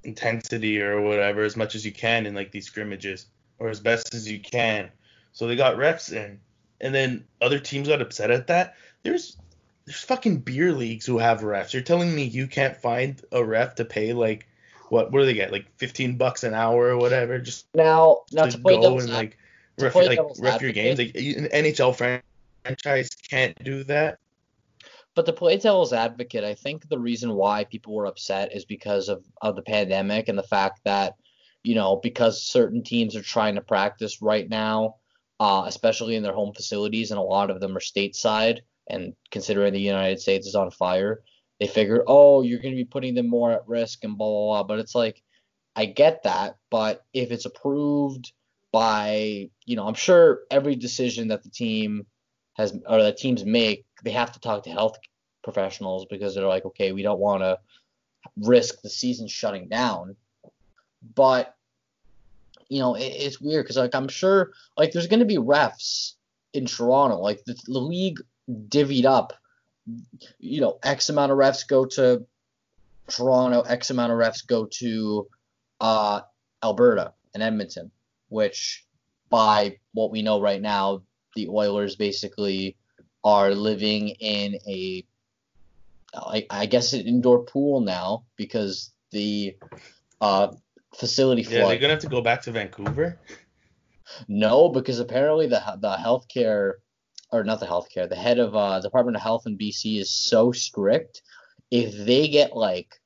intensity 0.03 0.83
or 0.83 1.01
whatever 1.01 1.43
as 1.43 1.57
much 1.57 1.75
as 1.75 1.87
you 1.87 1.93
can 1.93 2.27
in 2.27 2.35
like 2.35 2.51
these 2.51 2.67
scrimmages 2.67 3.27
or 3.59 3.69
as 3.69 3.79
best 3.79 4.15
as 4.15 4.29
you 4.29 4.41
can. 4.41 4.91
So 5.33 5.47
they 5.47 5.57
got 5.57 5.77
refs 5.77 6.13
in, 6.13 6.41
and 6.81 6.95
then 6.95 7.25
other 7.41 7.61
teams 7.61 7.87
got 7.89 8.03
upset 8.03 8.31
at 8.31 8.49
that. 8.49 8.75
There's 9.05 9.37
there's 9.85 10.03
fucking 10.03 10.39
beer 10.39 10.73
leagues 10.73 11.07
who 11.07 11.19
have 11.19 11.41
refs. 11.41 11.73
You're 11.73 11.83
telling 11.83 12.15
me 12.15 12.25
you 12.25 12.47
can't 12.47 12.77
find 12.77 13.21
a 13.33 13.45
ref 13.45 13.77
to 13.77 13.85
pay 13.85 14.13
like 14.13 14.49
what? 14.89 15.11
What 15.11 15.21
do 15.21 15.27
they 15.27 15.35
get? 15.35 15.53
Like 15.53 15.67
15 15.79 16.17
bucks 16.17 16.45
an 16.45 16.55
hour 16.55 16.89
or 16.89 16.97
whatever, 16.99 17.39
just 17.39 17.67
Now, 17.75 18.23
now 18.31 18.45
to 18.45 18.53
to 18.53 18.59
play 18.59 18.81
go 18.81 18.99
and 18.99 19.11
like 19.11 19.39
ref, 19.79 19.95
like 19.95 20.19
ref 20.39 20.63
your 20.63 20.73
games. 20.73 20.99
Like 20.99 21.15
an 21.15 21.49
NHL 21.49 22.23
franchise 22.65 23.09
can't 23.29 23.57
do 23.65 23.85
that. 23.85 24.19
But 25.15 25.27
to 25.27 25.33
play 25.33 25.59
devil's 25.59 25.93
advocate, 25.93 26.45
I 26.45 26.55
think 26.55 26.89
the 26.89 26.99
reason 26.99 27.35
why 27.35 27.65
people 27.65 27.95
were 27.95 28.07
upset 28.07 28.55
is 28.55 28.65
because 28.65 29.09
of, 29.09 29.25
of 29.43 29.57
the 29.57 29.63
pandemic 29.63 30.29
and 30.29 30.39
the 30.39 30.43
fact 30.43 30.81
that, 30.85 31.17
you 31.63 31.75
know, 31.75 31.97
because 31.97 32.43
certain 32.43 32.83
teams 32.83 33.15
are 33.15 33.23
trying 33.23 33.57
to 33.57 33.61
practice 33.61 34.23
right 34.23 34.49
now, 34.49 34.97
uh, 35.39 35.65
especially 35.67 36.17
in 36.17 36.23
their 36.23 36.33
home 36.33 36.55
facilities, 36.55 37.11
and 37.11 37.19
a 37.19 37.23
lot 37.23 37.51
of 37.51 37.61
them 37.61 37.77
are 37.77 37.81
stateside, 37.81 38.61
and 38.89 39.15
considering 39.31 39.73
the 39.73 39.81
United 39.81 40.21
States 40.21 40.47
is 40.47 40.55
on 40.55 40.71
fire, 40.71 41.23
they 41.61 41.67
figure, 41.67 42.03
oh, 42.07 42.43
you're 42.43 42.59
going 42.59 42.75
to 42.75 42.83
be 42.83 42.85
putting 42.85 43.15
them 43.15 43.29
more 43.29 43.53
at 43.53 43.69
risk 43.69 44.05
and 44.05 44.19
blah, 44.19 44.29
blah, 44.29 44.47
blah. 44.47 44.63
But 44.65 44.81
it's 44.81 44.95
like, 44.95 45.23
I 45.77 45.87
get 45.87 46.25
that, 46.25 46.57
but 46.71 47.05
if 47.15 47.31
it's 47.31 47.47
approved 47.47 48.33
by, 48.73 49.49
you 49.65 49.77
know, 49.77 49.87
I'm 49.87 49.95
sure 49.95 50.41
every 50.51 50.77
decision 50.77 51.29
that 51.29 51.43
the 51.43 51.51
team 51.51 52.07
has 52.55 52.77
or 52.87 53.03
that 53.03 53.17
teams 53.17 53.45
make, 53.45 53.87
they 54.03 54.11
have 54.11 54.33
to 54.33 54.41
talk 54.41 54.65
to 54.65 54.71
health 54.71 54.99
professionals 55.43 56.07
because 56.11 56.35
they're 56.35 56.47
like, 56.47 56.65
okay, 56.65 56.93
we 56.93 57.03
don't 57.03 57.21
want 57.21 57.43
to 57.43 57.59
risk 58.37 58.83
the 58.83 58.91
season 58.91 59.29
shutting 59.29 59.69
down. 59.69 60.17
But 61.15 61.55
you 62.69 62.79
know, 62.79 62.95
it, 62.95 63.05
it's 63.05 63.41
weird 63.41 63.65
because 63.65 63.77
like 63.77 63.95
I'm 63.95 64.09
sure 64.09 64.53
like 64.77 64.93
there's 64.93 65.07
going 65.07 65.21
to 65.21 65.27
be 65.27 65.37
refs 65.37 66.15
in 66.55 66.67
Toronto. 66.67 67.19
Like 67.19 67.45
the, 67.45 67.55
the 67.67 67.79
league 67.79 68.21
divvied 68.51 69.05
up, 69.05 69.33
you 70.39 70.61
know, 70.61 70.79
X 70.83 71.09
amount 71.09 71.33
of 71.33 71.39
refs 71.39 71.67
go 71.67 71.85
to 71.87 72.27
Toronto, 73.09 73.63
X 73.63 73.91
amount 73.91 74.13
of 74.13 74.19
refs 74.19 74.47
go 74.47 74.67
to 74.67 75.29
uh, 75.81 76.21
Alberta 76.63 77.13
and 77.35 77.43
Edmonton, 77.43 77.91
which 78.29 78.85
by 79.29 79.79
what 79.95 80.11
we 80.11 80.23
know 80.23 80.41
right 80.41 80.61
now, 80.61 81.03
the 81.35 81.49
Oilers 81.49 81.97
basically 81.97 82.77
are 83.25 83.55
living 83.55 84.09
in 84.09 84.59
a 84.67 85.05
I, 86.15 86.47
I 86.51 86.67
guess 86.67 86.93
an 86.93 87.07
indoor 87.07 87.45
pool 87.45 87.81
now 87.81 88.25
because 88.37 88.93
the 89.13 89.57
uh, 90.21 90.49
facility 90.95 91.43
Yeah, 91.43 91.61
flood. 91.61 91.71
they're 91.71 91.79
gonna 91.79 91.95
have 91.95 92.03
to 92.03 92.09
go 92.09 92.21
back 92.21 92.43
to 92.43 92.53
Vancouver. 92.53 93.19
No, 94.29 94.69
because 94.69 95.01
apparently 95.01 95.47
the 95.47 95.63
the 95.81 95.97
healthcare 95.97 96.75
or 97.33 97.43
not 97.43 97.61
the 97.61 97.67
healthcare, 97.67 98.09
the 98.09 98.15
head 98.15 98.39
of 98.39 98.55
uh, 98.55 98.79
Department 98.81 99.17
of 99.17 99.23
Health 99.23 99.47
in 99.47 99.57
BC 99.57 99.99
is 99.99 100.11
so 100.11 100.53
strict. 100.53 101.23
If 101.71 101.97
they 102.07 102.29
get 102.29 102.55
like 102.55 103.01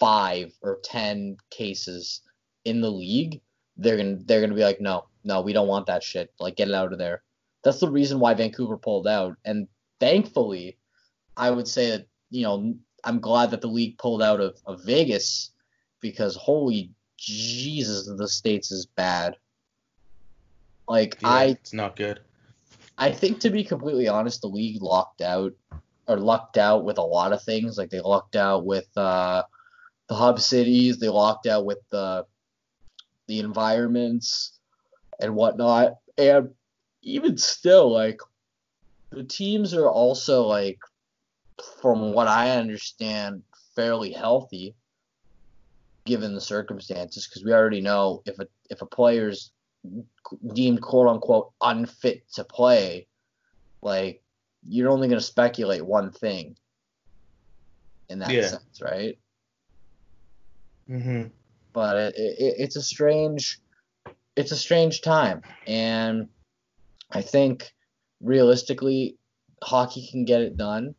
five 0.00 0.52
or 0.62 0.78
ten 0.82 1.36
cases 1.50 2.22
in 2.64 2.80
the 2.80 2.90
league, 2.90 3.42
they're 3.76 3.98
gonna 3.98 4.16
they're 4.24 4.40
gonna 4.40 4.54
be 4.54 4.64
like, 4.64 4.80
no, 4.80 5.06
no, 5.22 5.42
we 5.42 5.52
don't 5.52 5.68
want 5.68 5.86
that 5.86 6.02
shit. 6.02 6.32
Like, 6.40 6.56
get 6.56 6.68
it 6.68 6.74
out 6.74 6.92
of 6.92 6.98
there. 6.98 7.22
That's 7.62 7.80
the 7.80 7.90
reason 7.90 8.18
why 8.18 8.34
Vancouver 8.34 8.78
pulled 8.78 9.06
out, 9.06 9.36
and 9.44 9.68
thankfully, 10.00 10.78
I 11.36 11.50
would 11.50 11.68
say 11.68 11.90
that 11.90 12.06
you 12.30 12.42
know 12.42 12.74
I'm 13.04 13.20
glad 13.20 13.50
that 13.50 13.60
the 13.60 13.68
league 13.68 13.98
pulled 13.98 14.22
out 14.22 14.40
of, 14.40 14.58
of 14.66 14.82
Vegas 14.84 15.50
because 16.00 16.36
holy 16.36 16.90
Jesus, 17.18 18.10
the 18.16 18.28
states 18.28 18.72
is 18.72 18.86
bad. 18.86 19.36
Like 20.88 21.18
Yeah, 21.20 21.28
I 21.28 21.44
it's 21.46 21.74
not 21.74 21.96
good. 21.96 22.20
I 22.96 23.10
think 23.10 23.40
to 23.40 23.50
be 23.50 23.64
completely 23.64 24.08
honest, 24.08 24.40
the 24.40 24.48
league 24.48 24.82
locked 24.82 25.20
out 25.20 25.52
or 26.06 26.16
lucked 26.16 26.58
out 26.58 26.84
with 26.84 26.98
a 26.98 27.02
lot 27.02 27.32
of 27.32 27.42
things. 27.42 27.76
Like 27.78 27.90
they 27.90 28.00
lucked 28.00 28.36
out 28.36 28.64
with 28.64 28.88
uh, 28.96 29.42
the 30.08 30.14
hub 30.14 30.40
cities, 30.40 30.98
they 30.98 31.08
locked 31.08 31.46
out 31.46 31.64
with 31.64 31.78
the 31.90 32.26
the 33.26 33.40
environments 33.40 34.58
and 35.20 35.34
whatnot. 35.34 35.94
And 36.18 36.50
even 37.02 37.36
still, 37.38 37.90
like 37.92 38.20
the 39.10 39.24
teams 39.24 39.74
are 39.74 39.88
also 39.88 40.44
like, 40.44 40.78
from 41.80 42.12
what 42.12 42.28
I 42.28 42.50
understand, 42.50 43.42
fairly 43.74 44.12
healthy 44.12 44.74
given 46.04 46.34
the 46.34 46.40
circumstances. 46.40 47.26
Because 47.26 47.44
we 47.44 47.52
already 47.52 47.80
know 47.80 48.22
if 48.26 48.38
a 48.38 48.46
if 48.70 48.82
a 48.82 48.86
player's 48.86 49.50
deemed 50.54 50.80
quote 50.80 51.08
unquote 51.08 51.52
unfit 51.60 52.24
to 52.34 52.44
play, 52.44 53.06
like 53.82 54.22
you're 54.66 54.90
only 54.90 55.08
going 55.08 55.20
to 55.20 55.24
speculate 55.24 55.84
one 55.84 56.10
thing 56.10 56.56
in 58.08 58.20
that 58.20 58.30
Yeah. 58.30 58.48
sense, 58.48 58.80
right? 58.82 59.18
hmm 60.86 61.24
But 61.72 61.96
it, 61.96 62.14
it, 62.16 62.54
it's 62.58 62.76
a 62.76 62.82
strange, 62.82 63.60
it's 64.36 64.52
a 64.52 64.56
strange 64.56 65.02
time, 65.02 65.42
and 65.66 66.28
I 67.10 67.20
think 67.22 67.72
realistically, 68.22 69.16
hockey 69.62 70.08
can 70.10 70.24
get 70.24 70.40
it 70.40 70.56
done, 70.56 70.94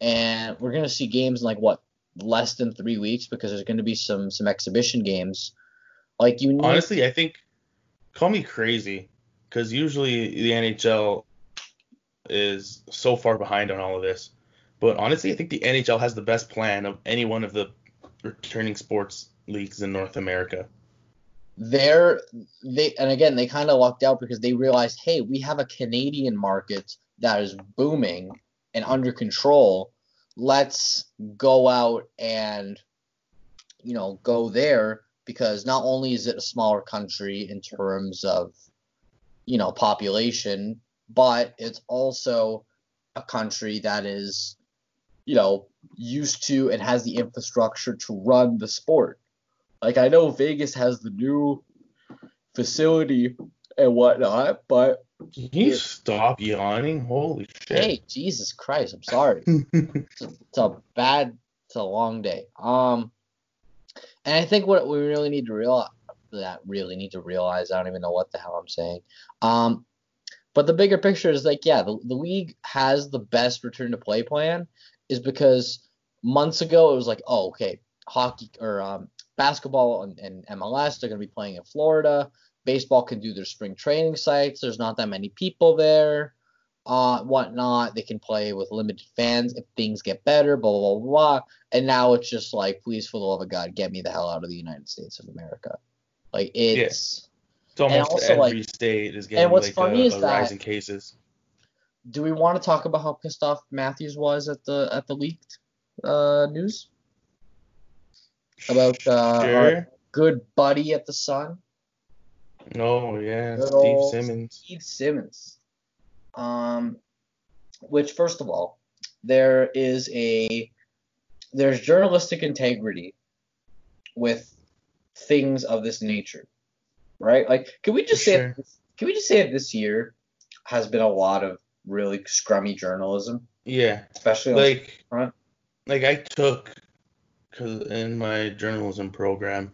and 0.00 0.58
we're 0.58 0.72
going 0.72 0.84
to 0.84 0.88
see 0.88 1.06
games 1.06 1.42
in 1.42 1.46
like 1.46 1.58
what 1.58 1.82
less 2.16 2.54
than 2.54 2.74
three 2.74 2.98
weeks 2.98 3.26
because 3.26 3.50
there's 3.50 3.64
going 3.64 3.76
to 3.76 3.82
be 3.82 3.94
some 3.94 4.30
some 4.30 4.48
exhibition 4.48 5.02
games. 5.02 5.54
Like 6.18 6.40
you 6.40 6.52
need, 6.52 6.64
Honestly, 6.64 7.04
I 7.04 7.10
think 7.10 7.34
call 8.14 8.30
me 8.30 8.42
crazy 8.42 9.08
because 9.48 9.72
usually 9.72 10.28
the 10.28 10.50
NHL 10.50 11.24
is 12.28 12.82
so 12.90 13.16
far 13.16 13.36
behind 13.38 13.70
on 13.70 13.80
all 13.80 13.96
of 13.96 14.02
this. 14.02 14.30
But 14.78 14.96
honestly, 14.96 15.32
I 15.32 15.36
think 15.36 15.50
the 15.50 15.60
NHL 15.60 16.00
has 16.00 16.14
the 16.14 16.22
best 16.22 16.48
plan 16.48 16.86
of 16.86 16.98
any 17.04 17.24
one 17.24 17.44
of 17.44 17.52
the 17.52 17.70
returning 18.22 18.76
sports 18.76 19.30
leagues 19.46 19.82
in 19.82 19.92
North 19.92 20.16
America. 20.16 20.66
They're 21.58 22.22
they 22.64 22.94
and 22.98 23.10
again 23.10 23.36
they 23.36 23.46
kind 23.46 23.68
of 23.68 23.78
lucked 23.78 24.02
out 24.02 24.20
because 24.20 24.40
they 24.40 24.54
realized, 24.54 25.00
hey, 25.04 25.20
we 25.20 25.40
have 25.40 25.58
a 25.58 25.66
Canadian 25.66 26.36
market 26.36 26.96
that 27.18 27.42
is 27.42 27.56
booming 27.76 28.30
and 28.72 28.84
under 28.86 29.12
control. 29.12 29.92
Let's 30.36 31.04
go 31.36 31.68
out 31.68 32.08
and 32.18 32.80
you 33.82 33.92
know 33.92 34.18
go 34.22 34.48
there 34.48 35.02
because 35.26 35.66
not 35.66 35.82
only 35.84 36.14
is 36.14 36.26
it 36.26 36.36
a 36.36 36.40
smaller 36.40 36.80
country 36.80 37.48
in 37.48 37.60
terms 37.60 38.24
of 38.24 38.52
you 39.46 39.58
know 39.58 39.72
population, 39.72 40.80
but 41.08 41.54
it's 41.58 41.80
also 41.88 42.64
a 43.16 43.22
country 43.22 43.80
that 43.80 44.06
is 44.06 44.56
you 45.24 45.34
know 45.34 45.66
used 45.96 46.46
to 46.46 46.70
and 46.70 46.82
has 46.82 47.04
the 47.04 47.16
infrastructure 47.16 47.96
to 47.96 48.22
run 48.24 48.58
the 48.58 48.68
sport. 48.68 49.18
Like 49.82 49.98
I 49.98 50.08
know 50.08 50.30
Vegas 50.30 50.74
has 50.74 51.00
the 51.00 51.10
new 51.10 51.64
facility 52.54 53.36
and 53.78 53.94
whatnot, 53.94 54.62
but 54.68 55.04
Can 55.32 55.48
you 55.52 55.74
stop 55.74 56.40
yawning? 56.40 57.04
Holy 57.06 57.46
shit. 57.66 57.78
hey, 57.78 58.02
Jesus 58.08 58.52
Christ, 58.52 58.94
I'm 58.94 59.02
sorry. 59.02 59.42
it's, 59.46 60.22
a, 60.22 60.28
it's 60.28 60.58
a 60.58 60.76
bad, 60.94 61.36
it's 61.66 61.76
a 61.76 61.82
long 61.82 62.22
day. 62.22 62.44
Um, 62.60 63.10
and 64.24 64.34
I 64.34 64.44
think 64.44 64.66
what 64.66 64.88
we 64.88 64.98
really 64.98 65.30
need 65.30 65.46
to 65.46 65.54
realize 65.54 65.88
that 66.32 66.60
really 66.66 66.96
need 66.96 67.12
to 67.12 67.20
realize, 67.20 67.70
I 67.70 67.78
don't 67.78 67.88
even 67.88 68.02
know 68.02 68.12
what 68.12 68.30
the 68.30 68.38
hell 68.38 68.54
I'm 68.54 68.68
saying. 68.68 69.00
Um, 69.42 69.84
but 70.54 70.66
the 70.66 70.72
bigger 70.72 70.98
picture 70.98 71.30
is 71.30 71.44
like, 71.44 71.64
yeah, 71.64 71.82
the, 71.82 71.98
the 72.04 72.14
league 72.14 72.54
has 72.64 73.10
the 73.10 73.18
best 73.18 73.64
return 73.64 73.92
to 73.92 73.96
play 73.96 74.22
plan, 74.22 74.66
is 75.08 75.20
because 75.20 75.88
months 76.22 76.60
ago 76.60 76.92
it 76.92 76.96
was 76.96 77.06
like, 77.06 77.22
oh, 77.26 77.48
okay, 77.48 77.80
hockey 78.08 78.50
or 78.60 78.80
um, 78.80 79.08
basketball 79.36 80.02
and, 80.02 80.18
and 80.18 80.46
MLS 80.60 80.98
they're 80.98 81.08
gonna 81.08 81.18
be 81.18 81.26
playing 81.26 81.56
in 81.56 81.64
Florida. 81.64 82.30
Baseball 82.64 83.02
can 83.02 83.20
do 83.20 83.32
their 83.32 83.44
spring 83.44 83.74
training 83.74 84.16
sites. 84.16 84.60
There's 84.60 84.78
not 84.78 84.96
that 84.98 85.08
many 85.08 85.30
people 85.30 85.76
there 85.76 86.34
uh, 86.86 87.22
whatnot. 87.22 87.94
They 87.94 88.02
can 88.02 88.18
play 88.18 88.52
with 88.52 88.68
limited 88.70 89.06
fans 89.16 89.54
if 89.54 89.64
things 89.76 90.02
get 90.02 90.24
better, 90.24 90.56
blah, 90.56 90.70
blah, 90.70 90.98
blah, 90.98 91.08
blah. 91.08 91.40
And 91.72 91.86
now 91.86 92.14
it's 92.14 92.28
just 92.28 92.52
like, 92.54 92.82
please, 92.82 93.08
for 93.08 93.18
the 93.18 93.26
love 93.26 93.40
of 93.40 93.48
God, 93.48 93.74
get 93.74 93.92
me 93.92 94.02
the 94.02 94.10
hell 94.10 94.28
out 94.28 94.44
of 94.44 94.50
the 94.50 94.56
United 94.56 94.88
States 94.88 95.18
of 95.18 95.28
America. 95.28 95.78
Like, 96.32 96.50
it's. 96.54 97.28
It's 97.72 97.80
almost 97.80 98.10
also, 98.10 98.32
every 98.32 98.58
like- 98.58 98.68
state 98.68 99.14
is 99.14 99.26
getting 99.28 99.50
what's 99.50 99.68
like 99.68 99.74
funny 99.74 100.02
a, 100.02 100.04
is 100.06 100.14
a 100.16 100.20
that- 100.20 100.40
rise 100.40 100.52
in 100.52 100.58
cases. 100.58 101.16
Do 102.10 102.22
we 102.22 102.32
want 102.32 102.60
to 102.60 102.64
talk 102.64 102.86
about 102.86 103.02
how 103.02 103.12
pissed 103.12 103.42
off 103.42 103.60
Matthews 103.70 104.16
was 104.16 104.48
at 104.48 104.64
the 104.64 104.88
at 104.90 105.06
the 105.06 105.14
leaked 105.14 105.58
uh, 106.02 106.46
news 106.50 106.88
about 108.70 109.06
uh, 109.06 109.44
sure. 109.44 109.56
our 109.56 109.88
good 110.10 110.40
buddy 110.56 110.94
at 110.94 111.04
the 111.04 111.12
Sun, 111.12 111.58
Oh 112.78 113.18
yeah, 113.18 113.56
Steve 113.56 113.98
Simmons. 114.10 114.62
Steve 114.64 114.82
Simmons? 114.82 115.59
Um, 116.34 116.96
which 117.82 118.12
first 118.12 118.40
of 118.40 118.48
all, 118.48 118.78
there 119.24 119.70
is 119.74 120.08
a 120.12 120.70
there's 121.52 121.80
journalistic 121.80 122.42
integrity 122.42 123.14
with 124.14 124.54
things 125.16 125.64
of 125.64 125.82
this 125.82 126.02
nature, 126.02 126.46
right? 127.18 127.48
Like, 127.48 127.68
can 127.82 127.94
we 127.94 128.04
just 128.04 128.24
say 128.24 128.54
can 128.96 129.06
we 129.06 129.14
just 129.14 129.28
say 129.28 129.42
that 129.42 129.52
this 129.52 129.74
year 129.74 130.14
has 130.64 130.86
been 130.86 131.00
a 131.00 131.08
lot 131.08 131.42
of 131.42 131.58
really 131.86 132.18
scrummy 132.20 132.76
journalism, 132.76 133.46
Yeah, 133.64 134.02
especially 134.14 134.54
like 134.54 135.04
front. 135.08 135.34
like 135.86 136.04
I 136.04 136.16
took 136.16 136.74
cause 137.52 137.82
in 137.88 138.16
my 138.16 138.50
journalism 138.50 139.10
program 139.10 139.72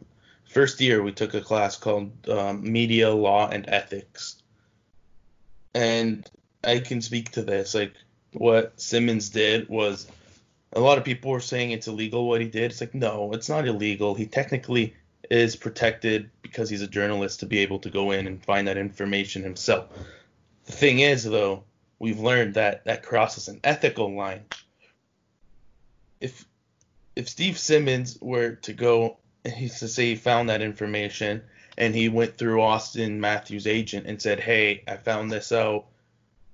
first 0.48 0.80
year 0.80 1.02
we 1.02 1.12
took 1.12 1.34
a 1.34 1.40
class 1.40 1.76
called 1.76 2.10
um, 2.30 2.62
media 2.72 3.10
law 3.12 3.48
and 3.48 3.68
ethics 3.68 4.42
and 5.74 6.30
i 6.66 6.80
can 6.80 7.00
speak 7.00 7.30
to 7.32 7.42
this. 7.42 7.74
Like 7.74 7.94
what 8.32 8.78
simmons 8.80 9.30
did 9.30 9.68
was 9.68 10.06
a 10.72 10.80
lot 10.80 10.98
of 10.98 11.04
people 11.04 11.30
were 11.30 11.40
saying 11.40 11.70
it's 11.70 11.86
illegal 11.86 12.28
what 12.28 12.40
he 12.40 12.48
did. 12.48 12.70
It's 12.72 12.80
like 12.80 12.94
no 12.94 13.32
it's 13.32 13.48
not 13.48 13.66
illegal. 13.66 14.14
He 14.14 14.26
technically 14.26 14.94
is 15.30 15.56
protected 15.56 16.30
because 16.42 16.68
he's 16.68 16.82
a 16.82 16.88
journalist 16.88 17.40
to 17.40 17.46
be 17.46 17.58
able 17.58 17.78
to 17.80 17.90
go 17.90 18.10
in 18.10 18.26
and 18.26 18.44
find 18.44 18.68
that 18.68 18.76
information 18.76 19.42
himself. 19.42 19.88
The 20.66 20.72
thing 20.72 21.00
is 21.00 21.24
though 21.24 21.64
we've 21.98 22.20
learned 22.20 22.54
that 22.54 22.84
that 22.84 23.02
crosses 23.02 23.48
an 23.48 23.60
ethical 23.64 24.14
line. 24.14 24.44
If 26.20 26.44
if 27.14 27.28
Steve 27.28 27.58
Simmons 27.58 28.18
were 28.20 28.56
to 28.56 28.72
go, 28.74 29.16
he's 29.44 29.78
to 29.80 29.88
say 29.88 30.06
he 30.06 30.16
found 30.16 30.50
that 30.50 30.60
information 30.60 31.42
and 31.78 31.94
he 31.94 32.08
went 32.08 32.36
through 32.36 32.58
Auston 32.58 33.18
Matthews' 33.18 33.66
agent 33.66 34.06
and 34.06 34.20
said, 34.20 34.40
"Hey, 34.40 34.82
I 34.86 34.96
found 34.96 35.30
this 35.30 35.52
out. 35.52 35.86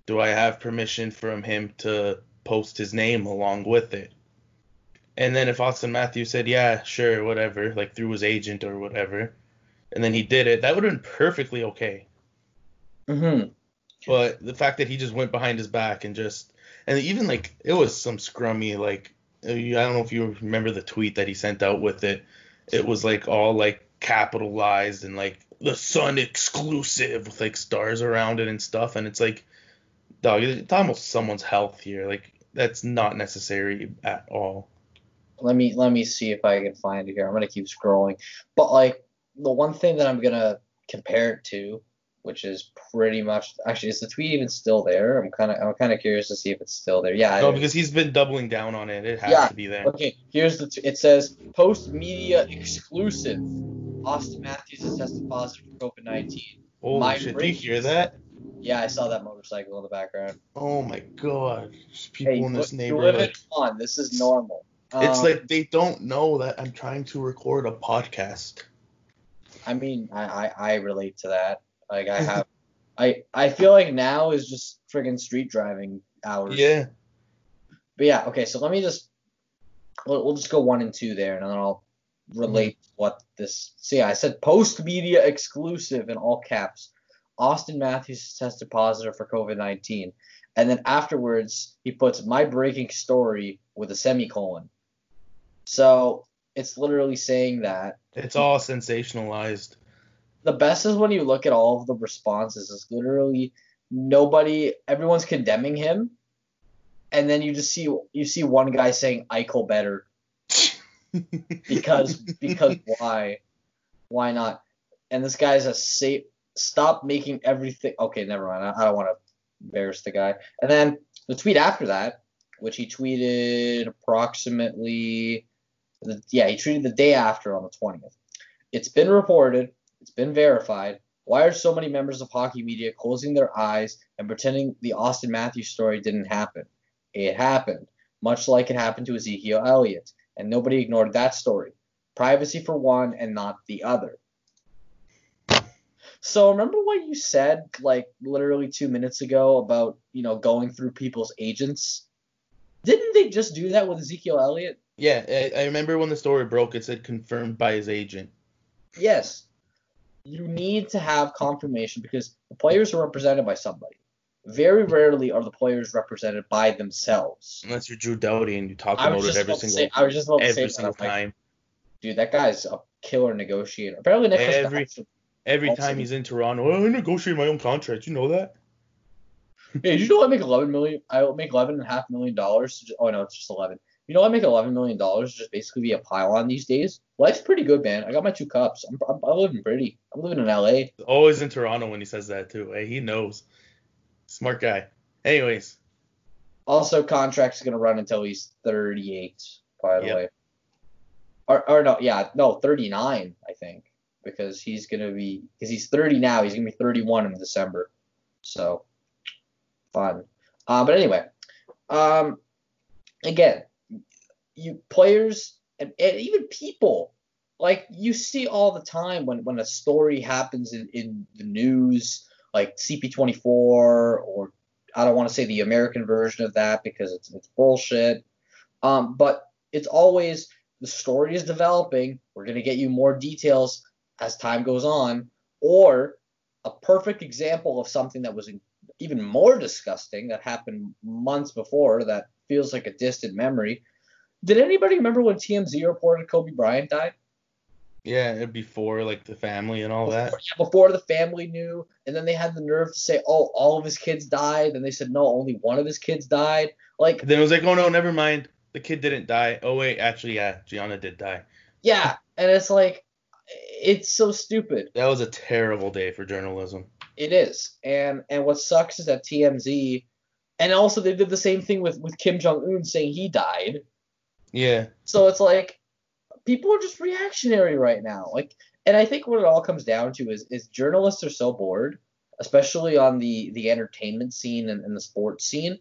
Do 0.06 0.20
I 0.20 0.28
have 0.28 0.60
permission 0.60 1.10
from 1.10 1.42
him 1.42 1.72
to 1.78 2.20
post 2.44 2.78
his 2.78 2.92
name 2.92 3.26
along 3.26 3.64
with 3.64 3.94
it?" 3.94 4.12
And 5.16 5.36
then 5.36 5.48
if 5.48 5.58
Auston 5.58 5.90
Matthews 5.90 6.30
said, 6.30 6.48
"Yeah, 6.48 6.82
sure, 6.82 7.24
whatever," 7.24 7.74
like 7.74 7.94
through 7.94 8.10
his 8.10 8.24
agent 8.24 8.64
or 8.64 8.78
whatever, 8.78 9.32
and 9.92 10.02
then 10.02 10.14
he 10.14 10.22
did 10.22 10.46
it, 10.46 10.62
that 10.62 10.74
would 10.74 10.84
have 10.84 10.92
been 10.92 11.10
perfectly 11.12 11.64
okay. 11.64 12.06
Mm-hmm. 13.08 13.48
But 14.06 14.44
the 14.44 14.54
fact 14.54 14.78
that 14.78 14.88
he 14.88 14.96
just 14.96 15.14
went 15.14 15.32
behind 15.32 15.58
his 15.58 15.68
back 15.68 16.04
and 16.04 16.16
just 16.16 16.52
and 16.86 16.98
even 16.98 17.26
like 17.26 17.54
it 17.64 17.72
was 17.72 18.00
some 18.00 18.18
scrummy 18.18 18.76
like 18.76 19.14
uh, 19.46 19.52
I 19.52 19.72
don't 19.72 19.94
know 19.94 20.02
if 20.02 20.12
you 20.12 20.36
remember 20.40 20.70
the 20.70 20.82
tweet 20.82 21.16
that 21.16 21.28
he 21.28 21.34
sent 21.34 21.62
out 21.62 21.80
with 21.80 22.04
it. 22.04 22.24
It 22.72 22.84
was 22.84 23.04
like 23.04 23.28
all 23.28 23.54
like 23.54 23.86
capitalized 24.00 25.04
and 25.04 25.16
like 25.16 25.38
the 25.60 25.76
Sun 25.76 26.18
exclusive 26.18 27.26
with 27.26 27.40
like 27.40 27.56
stars 27.56 28.02
around 28.02 28.40
it 28.40 28.48
and 28.48 28.60
stuff. 28.60 28.96
And 28.96 29.06
it's 29.06 29.20
like, 29.20 29.44
dog, 30.22 30.42
it's 30.42 30.72
almost 30.72 31.10
someone's 31.10 31.42
health 31.42 31.80
here. 31.80 32.06
Like 32.08 32.32
that's 32.54 32.84
not 32.84 33.16
necessary 33.16 33.92
at 34.04 34.26
all. 34.30 34.68
let 35.40 35.56
me 35.56 35.74
let 35.74 35.90
me 35.92 36.04
see 36.04 36.30
if 36.32 36.44
I 36.44 36.60
can 36.62 36.74
find 36.74 37.08
it 37.08 37.14
here. 37.14 37.26
I'm 37.26 37.32
gonna 37.34 37.46
keep 37.48 37.66
scrolling. 37.66 38.16
But 38.56 38.72
like 38.72 39.04
the 39.36 39.52
one 39.52 39.74
thing 39.74 39.96
that 39.96 40.06
I'm 40.06 40.20
gonna 40.20 40.58
compare 40.90 41.32
it 41.34 41.44
to, 41.44 41.82
which 42.22 42.44
is 42.44 42.70
pretty 42.92 43.22
much 43.22 43.54
actually 43.66 43.88
is 43.90 44.00
the 44.00 44.06
tweet 44.08 44.32
even 44.32 44.48
still 44.48 44.82
there? 44.84 45.20
I'm 45.22 45.30
kinda 45.36 45.56
I'm 45.60 45.74
kinda 45.80 45.98
curious 45.98 46.28
to 46.28 46.36
see 46.36 46.50
if 46.50 46.60
it's 46.60 46.74
still 46.74 47.02
there. 47.02 47.14
Yeah, 47.14 47.40
No, 47.40 47.50
because 47.52 47.72
he's 47.72 47.90
been 47.90 48.12
doubling 48.12 48.48
down 48.48 48.74
on 48.74 48.90
it. 48.90 49.04
It 49.04 49.18
has 49.20 49.30
Yeah. 49.30 49.48
to 49.48 49.54
be 49.54 49.66
there. 49.66 49.86
Okay, 49.86 50.16
here's 50.32 50.58
the. 50.58 50.68
T- 50.68 50.82
it 50.84 50.98
says 50.98 51.36
post 51.56 51.92
media 51.92 52.46
exclusive. 52.50 53.38
Auston 54.04 54.42
Matthews 54.42 54.82
has 54.82 54.96
tested 54.96 55.28
positive 55.28 55.64
for 55.78 55.90
COVID 55.90 56.04
nineteen. 56.04 56.42
Oh, 56.82 56.98
my 56.98 57.16
shit! 57.16 57.40
You 57.40 57.52
hear 57.52 57.80
that? 57.82 58.18
Yeah, 58.60 58.80
I 58.80 58.86
saw 58.86 59.08
that 59.08 59.24
motorcycle 59.24 59.76
in 59.78 59.82
the 59.82 59.88
background. 59.88 60.38
Oh 60.54 60.82
my 60.82 61.00
god! 61.00 61.72
There's 61.86 62.10
people 62.12 62.32
Hey, 62.34 62.40
in 62.42 62.52
this 62.52 62.72
neighborhood. 62.72 63.32
on. 63.52 63.78
This 63.78 63.98
is 63.98 64.18
normal. 64.18 64.64
It's 64.94 65.18
Um, 65.18 65.24
like 65.24 65.48
they 65.48 65.64
don't 65.64 66.02
know 66.02 66.38
that 66.38 66.60
I'm 66.60 66.70
trying 66.72 67.04
to 67.04 67.20
record 67.20 67.66
a 67.66 67.72
podcast. 67.72 68.62
I 69.66 69.74
mean, 69.74 70.08
I, 70.12 70.24
I, 70.24 70.52
I 70.56 70.74
relate 70.76 71.16
to 71.18 71.28
that. 71.28 71.62
Like 71.90 72.08
I 72.08 72.20
have, 72.22 72.46
I 72.98 73.22
I 73.34 73.48
feel 73.48 73.72
like 73.72 73.92
now 73.92 74.30
is 74.30 74.48
just 74.48 74.80
friggin' 74.92 75.18
street 75.18 75.50
driving 75.50 76.00
hours. 76.24 76.58
Yeah. 76.58 76.86
But 77.96 78.06
yeah, 78.06 78.24
okay. 78.28 78.44
So 78.44 78.58
let 78.60 78.70
me 78.70 78.80
just 78.80 79.08
we'll, 80.06 80.24
we'll 80.24 80.36
just 80.36 80.50
go 80.50 80.60
one 80.60 80.82
and 80.82 80.92
two 80.94 81.14
there, 81.14 81.36
and 81.36 81.44
then 81.44 81.56
I'll 81.56 81.84
relate 82.34 82.78
what 82.96 83.22
this. 83.36 83.72
Yeah, 83.90 84.08
I 84.08 84.12
said 84.12 84.40
post 84.40 84.84
media 84.84 85.24
exclusive 85.26 86.08
in 86.08 86.16
all 86.16 86.40
caps. 86.40 86.91
Auston 87.38 87.76
Matthews 87.78 88.36
tested 88.38 88.70
positive 88.70 89.16
for 89.16 89.26
COVID 89.26 89.56
nineteen, 89.56 90.12
and 90.56 90.68
then 90.68 90.82
afterwards 90.86 91.76
he 91.84 91.92
puts 91.92 92.24
my 92.24 92.44
breaking 92.44 92.90
story 92.90 93.58
with 93.74 93.90
a 93.90 93.96
semicolon. 93.96 94.68
So 95.64 96.26
it's 96.54 96.76
literally 96.76 97.16
saying 97.16 97.62
that 97.62 97.98
It's 98.14 98.36
all 98.36 98.58
sensationalized. 98.58 99.76
the 100.42 100.52
best 100.52 100.84
is 100.86 100.96
when 100.96 101.10
you 101.10 101.24
look 101.24 101.46
at 101.46 101.52
all 101.52 101.80
of 101.80 101.86
the 101.86 101.94
responses. 101.94 102.70
It's 102.70 102.86
literally 102.90 103.52
nobody, 103.90 104.74
everyone's 104.86 105.24
condemning 105.24 105.76
him, 105.76 106.10
and 107.10 107.28
then 107.30 107.42
you 107.42 107.54
just 107.54 107.72
see 107.72 107.88
you 108.12 108.24
see 108.24 108.42
one 108.42 108.70
guy 108.72 108.90
saying 108.90 109.26
Eichel 109.30 109.66
better 109.66 110.06
because 111.68 112.16
because 112.16 112.76
why 112.98 113.38
why 114.08 114.32
not? 114.32 114.62
And 115.10 115.24
this 115.24 115.36
guy's 115.36 115.66
a 115.66 115.74
safe. 115.74 116.24
Stop 116.56 117.04
making 117.04 117.40
everything. 117.44 117.94
Okay, 117.98 118.24
never 118.24 118.46
mind. 118.46 118.64
I, 118.64 118.72
I 118.76 118.84
don't 118.84 118.96
want 118.96 119.08
to 119.08 119.64
embarrass 119.64 120.02
the 120.02 120.12
guy. 120.12 120.34
And 120.60 120.70
then 120.70 120.98
the 121.28 121.36
tweet 121.36 121.56
after 121.56 121.86
that, 121.86 122.22
which 122.58 122.76
he 122.76 122.86
tweeted 122.86 123.86
approximately, 123.86 125.46
the, 126.02 126.22
yeah, 126.30 126.48
he 126.48 126.56
tweeted 126.56 126.82
the 126.82 126.92
day 126.92 127.14
after 127.14 127.56
on 127.56 127.62
the 127.62 127.70
twentieth. 127.70 128.16
It's 128.72 128.88
been 128.88 129.10
reported 129.10 129.70
it's 130.02 130.10
been 130.10 130.34
verified. 130.34 130.98
Why 131.24 131.44
are 131.44 131.52
so 131.52 131.72
many 131.72 131.88
members 131.88 132.20
of 132.20 132.28
hockey 132.28 132.64
media 132.64 132.92
closing 132.92 133.34
their 133.34 133.56
eyes 133.56 133.98
and 134.18 134.26
pretending 134.26 134.74
the 134.80 134.94
Auston 134.98 135.28
Matthews 135.28 135.68
story 135.68 136.00
didn't 136.00 136.24
happen? 136.24 136.64
It 137.14 137.36
happened. 137.36 137.86
much 138.22 138.48
like 138.48 138.70
it 138.70 138.76
happened 138.76 139.06
to 139.06 139.16
Ezekiel 139.16 139.62
Elliott, 139.66 140.12
and 140.36 140.48
nobody 140.48 140.80
ignored 140.80 141.12
that 141.12 141.34
story. 141.34 141.72
Privacy 142.14 142.64
for 142.64 142.78
one 142.78 143.14
and 143.14 143.34
not 143.34 143.56
the 143.66 143.82
other. 143.82 144.18
So 146.22 146.52
remember 146.52 146.78
what 146.82 147.04
you 147.04 147.16
said 147.16 147.64
like 147.80 148.06
literally 148.22 148.68
two 148.68 148.86
minutes 148.86 149.20
ago 149.22 149.58
about 149.58 149.98
you 150.12 150.22
know 150.22 150.36
going 150.36 150.70
through 150.70 150.92
people's 150.92 151.34
agents? 151.36 152.06
Didn't 152.84 153.12
they 153.12 153.28
just 153.28 153.54
do 153.54 153.70
that 153.70 153.88
with 153.88 153.98
Ezekiel 153.98 154.38
Elliott? 154.38 154.78
Yeah, 154.96 155.24
I, 155.28 155.50
I 155.62 155.64
remember 155.64 155.98
when 155.98 156.08
the 156.08 156.16
story 156.16 156.44
broke, 156.44 156.74
it 156.76 156.84
said 156.84 157.02
confirmed 157.02 157.58
by 157.58 157.72
his 157.72 157.88
agent. 157.88 158.30
Yes. 158.96 159.44
You 160.24 160.46
need 160.46 160.90
to 160.90 161.00
have 161.00 161.34
confirmation 161.34 162.02
because 162.02 162.36
the 162.48 162.54
players 162.54 162.94
are 162.94 163.02
represented 163.02 163.44
by 163.44 163.54
somebody. 163.54 163.96
Very 164.46 164.84
rarely 164.84 165.32
are 165.32 165.42
the 165.42 165.50
players 165.50 165.92
represented 165.92 166.48
by 166.48 166.70
themselves. 166.70 167.62
Unless 167.64 167.88
you're 167.88 167.98
Drew 167.98 168.16
Doughty 168.16 168.58
and 168.58 168.70
you 168.70 168.76
talk 168.76 168.94
about 168.94 169.24
it 169.24 169.36
every 169.36 169.54
single 169.56 169.56
say, 169.56 169.90
I 169.94 170.04
was 170.04 170.14
just 170.14 170.28
about 170.28 170.40
to 170.40 170.44
say 170.44 170.50
every 170.50 170.70
single 170.70 170.94
I'm 170.98 171.04
like, 171.04 171.10
time. 171.10 171.34
dude, 172.00 172.16
that 172.16 172.30
guy's 172.30 172.64
a 172.66 172.80
killer 173.00 173.34
negotiator. 173.34 173.96
Apparently, 173.98 174.28
Nicholas 174.28 174.54
Every- 174.54 174.84
Backstrom- 174.84 175.06
Every 175.44 175.74
time 175.74 175.98
he's 175.98 176.12
in 176.12 176.22
Toronto, 176.22 176.70
oh, 176.70 176.84
I 176.84 176.88
negotiate 176.88 177.36
my 177.36 177.46
own 177.48 177.58
contract. 177.58 178.06
You 178.06 178.12
know 178.14 178.28
that? 178.28 178.54
Hey, 179.72 179.96
did 179.96 180.00
you 180.00 180.08
know 180.08 180.22
I 180.22 180.26
make 180.28 180.40
eleven 180.40 180.70
million? 180.70 181.00
I 181.10 181.26
make 181.34 181.52
eleven 181.52 181.76
and 181.76 181.84
a 181.84 181.86
half 181.86 182.04
million 182.10 182.34
dollars. 182.34 182.78
to 182.80 182.86
ju- 182.86 182.96
Oh 182.98 183.10
no, 183.10 183.22
it's 183.22 183.34
just 183.36 183.50
eleven. 183.50 183.78
You 184.06 184.14
know 184.14 184.22
I 184.22 184.28
make 184.28 184.42
eleven 184.42 184.74
million 184.74 184.98
dollars 184.98 185.32
just 185.34 185.50
basically 185.50 185.82
be 185.82 185.92
a 185.92 185.98
pylon 185.98 186.46
these 186.46 186.66
days. 186.66 187.00
Life's 187.18 187.40
pretty 187.40 187.64
good, 187.64 187.82
man. 187.82 188.04
I 188.04 188.12
got 188.12 188.22
my 188.24 188.30
two 188.30 188.46
cups. 188.46 188.84
I'm, 188.84 188.98
I'm, 189.08 189.18
I'm 189.24 189.38
living 189.38 189.62
pretty. 189.62 189.98
I'm 190.14 190.20
living 190.22 190.38
in 190.40 190.46
LA. 190.46 190.82
Always 191.06 191.40
in 191.42 191.48
Toronto 191.48 191.88
when 191.88 192.00
he 192.00 192.04
says 192.06 192.26
that 192.28 192.50
too. 192.50 192.70
Hey, 192.72 192.86
he 192.86 193.00
knows. 193.00 193.44
Smart 194.26 194.60
guy. 194.60 194.86
Anyways, 195.24 195.76
Also, 196.66 197.02
contract's 197.02 197.62
are 197.62 197.64
gonna 197.64 197.78
run 197.78 197.98
until 197.98 198.22
he's 198.22 198.52
38. 198.64 199.42
By 199.82 200.00
the 200.00 200.06
Yep. 200.06 200.16
way. 200.16 200.28
Or, 201.48 201.68
or 201.70 201.82
no, 201.82 201.96
yeah, 202.00 202.28
no, 202.34 202.54
39. 202.54 203.34
I 203.48 203.52
think 203.54 203.84
because 204.24 204.60
he's 204.60 204.86
gonna 204.86 205.10
be 205.10 205.42
because 205.58 205.70
he's 205.70 205.88
30 205.88 206.18
now. 206.18 206.42
He's 206.42 206.54
gonna 206.54 206.66
be 206.66 206.72
31 206.72 207.26
in 207.26 207.38
December. 207.38 207.90
So 208.42 208.84
fun. 209.92 210.24
Uh, 210.66 210.84
but 210.84 210.96
anyway, 210.96 211.24
um, 211.88 212.38
again, 213.24 213.62
you 214.54 214.80
players 214.88 215.56
and, 215.78 215.92
and 215.98 216.16
even 216.16 216.46
people 216.48 217.12
like 217.58 217.86
you 217.90 218.12
see 218.12 218.46
all 218.46 218.72
the 218.72 218.82
time 218.82 219.26
when 219.26 219.44
when 219.44 219.58
a 219.58 219.64
story 219.64 220.20
happens 220.20 220.72
in, 220.72 220.88
in 220.92 221.26
the 221.36 221.44
news 221.44 222.28
like 222.52 222.76
CP24 222.76 223.44
or 223.44 224.52
I 224.94 225.04
don't 225.04 225.16
want 225.16 225.28
to 225.28 225.34
say 225.34 225.46
the 225.46 225.60
American 225.60 226.04
version 226.04 226.44
of 226.44 226.54
that 226.54 226.82
because 226.82 227.12
it's 227.12 227.32
it's 227.32 227.48
bullshit. 227.56 228.24
Um, 228.82 229.14
but 229.16 229.44
it's 229.72 229.86
always 229.86 230.48
the 230.80 230.86
story 230.86 231.34
is 231.34 231.44
developing. 231.44 232.18
We're 232.34 232.46
gonna 232.46 232.62
get 232.62 232.76
you 232.76 232.90
more 232.90 233.16
details 233.16 233.82
as 234.20 234.36
time 234.36 234.62
goes 234.62 234.84
on, 234.84 235.30
or 235.60 236.16
a 236.64 236.70
perfect 236.70 237.22
example 237.22 237.80
of 237.80 237.88
something 237.88 238.22
that 238.22 238.34
was 238.34 238.50
even 238.98 239.22
more 239.22 239.58
disgusting 239.58 240.28
that 240.28 240.42
happened 240.42 240.94
months 241.02 241.52
before 241.52 242.04
that 242.04 242.26
feels 242.48 242.72
like 242.72 242.86
a 242.86 242.92
distant 242.92 243.34
memory. 243.34 243.82
Did 244.44 244.58
anybody 244.58 244.96
remember 244.96 245.22
when 245.22 245.36
TMZ 245.36 245.86
reported 245.86 246.28
Kobe 246.28 246.52
Bryant 246.52 246.90
died? 246.90 247.14
yeah, 248.04 248.46
before 248.46 249.04
like 249.04 249.24
the 249.24 249.34
family 249.34 249.82
and 249.82 249.92
all 249.92 250.10
that. 250.10 250.26
Before, 250.26 250.40
yeah, 250.40 250.64
before 250.64 250.92
the 250.92 250.98
family 251.00 251.46
knew, 251.46 251.86
and 252.06 252.16
then 252.16 252.24
they 252.24 252.32
had 252.32 252.54
the 252.54 252.60
nerve 252.60 252.88
to 252.92 252.98
say, 252.98 253.22
"Oh, 253.26 253.50
all 253.54 253.78
of 253.78 253.84
his 253.84 253.96
kids 253.96 254.26
died." 254.26 254.72
And 254.72 254.84
they 254.84 254.90
said, 254.90 255.10
"No, 255.10 255.26
only 255.26 255.58
one 255.60 255.78
of 255.78 255.86
his 255.86 255.98
kids 255.98 256.26
died." 256.26 256.70
Like, 256.98 257.22
Then 257.22 257.38
it 257.38 257.42
was 257.42 257.50
like, 257.50 257.64
oh 257.64 257.74
no, 257.74 257.88
never 257.88 258.12
mind. 258.12 258.48
The 258.72 258.80
kid 258.80 259.00
didn't 259.00 259.26
die. 259.26 259.58
Oh 259.62 259.74
wait, 259.74 259.98
actually, 259.98 260.34
yeah, 260.34 260.58
Gianna 260.66 260.98
did 260.98 261.16
die. 261.18 261.42
yeah, 261.82 262.16
and 262.36 262.50
it's 262.50 262.70
like, 262.70 263.04
it's 263.82 264.14
so 264.14 264.32
stupid. 264.32 264.90
That 264.94 265.06
was 265.06 265.20
a 265.20 265.26
terrible 265.26 265.90
day 265.90 266.12
for 266.12 266.24
journalism. 266.24 266.86
It 267.16 267.32
is, 267.32 267.76
and 267.84 268.22
and 268.30 268.44
what 268.44 268.58
sucks 268.58 268.98
is 268.98 269.06
that 269.06 269.24
TMZ, 269.24 270.04
and 270.58 270.72
also 270.72 271.00
they 271.00 271.14
did 271.14 271.28
the 271.28 271.36
same 271.36 271.60
thing 271.60 271.82
with 271.82 271.98
with 272.00 272.18
Kim 272.18 272.38
Jong 272.38 272.64
Un 272.64 272.84
saying 272.84 273.12
he 273.12 273.28
died. 273.28 273.80
Yeah. 274.52 274.86
So 275.04 275.28
it's 275.28 275.40
like, 275.40 275.80
people 276.44 276.72
are 276.74 276.78
just 276.78 277.00
reactionary 277.00 277.76
right 277.76 278.02
now. 278.02 278.30
Like, 278.32 278.54
and 278.86 278.96
I 278.96 279.04
think 279.04 279.26
what 279.26 279.38
it 279.38 279.44
all 279.44 279.62
comes 279.62 279.84
down 279.84 280.12
to 280.14 280.30
is 280.30 280.46
is 280.50 280.68
journalists 280.68 281.24
are 281.24 281.30
so 281.30 281.52
bored, 281.52 281.98
especially 282.40 282.96
on 282.96 283.18
the 283.18 283.50
the 283.54 283.70
entertainment 283.70 284.34
scene 284.34 284.68
and, 284.68 284.84
and 284.84 284.96
the 284.96 285.00
sports 285.00 285.44
scene. 285.44 285.78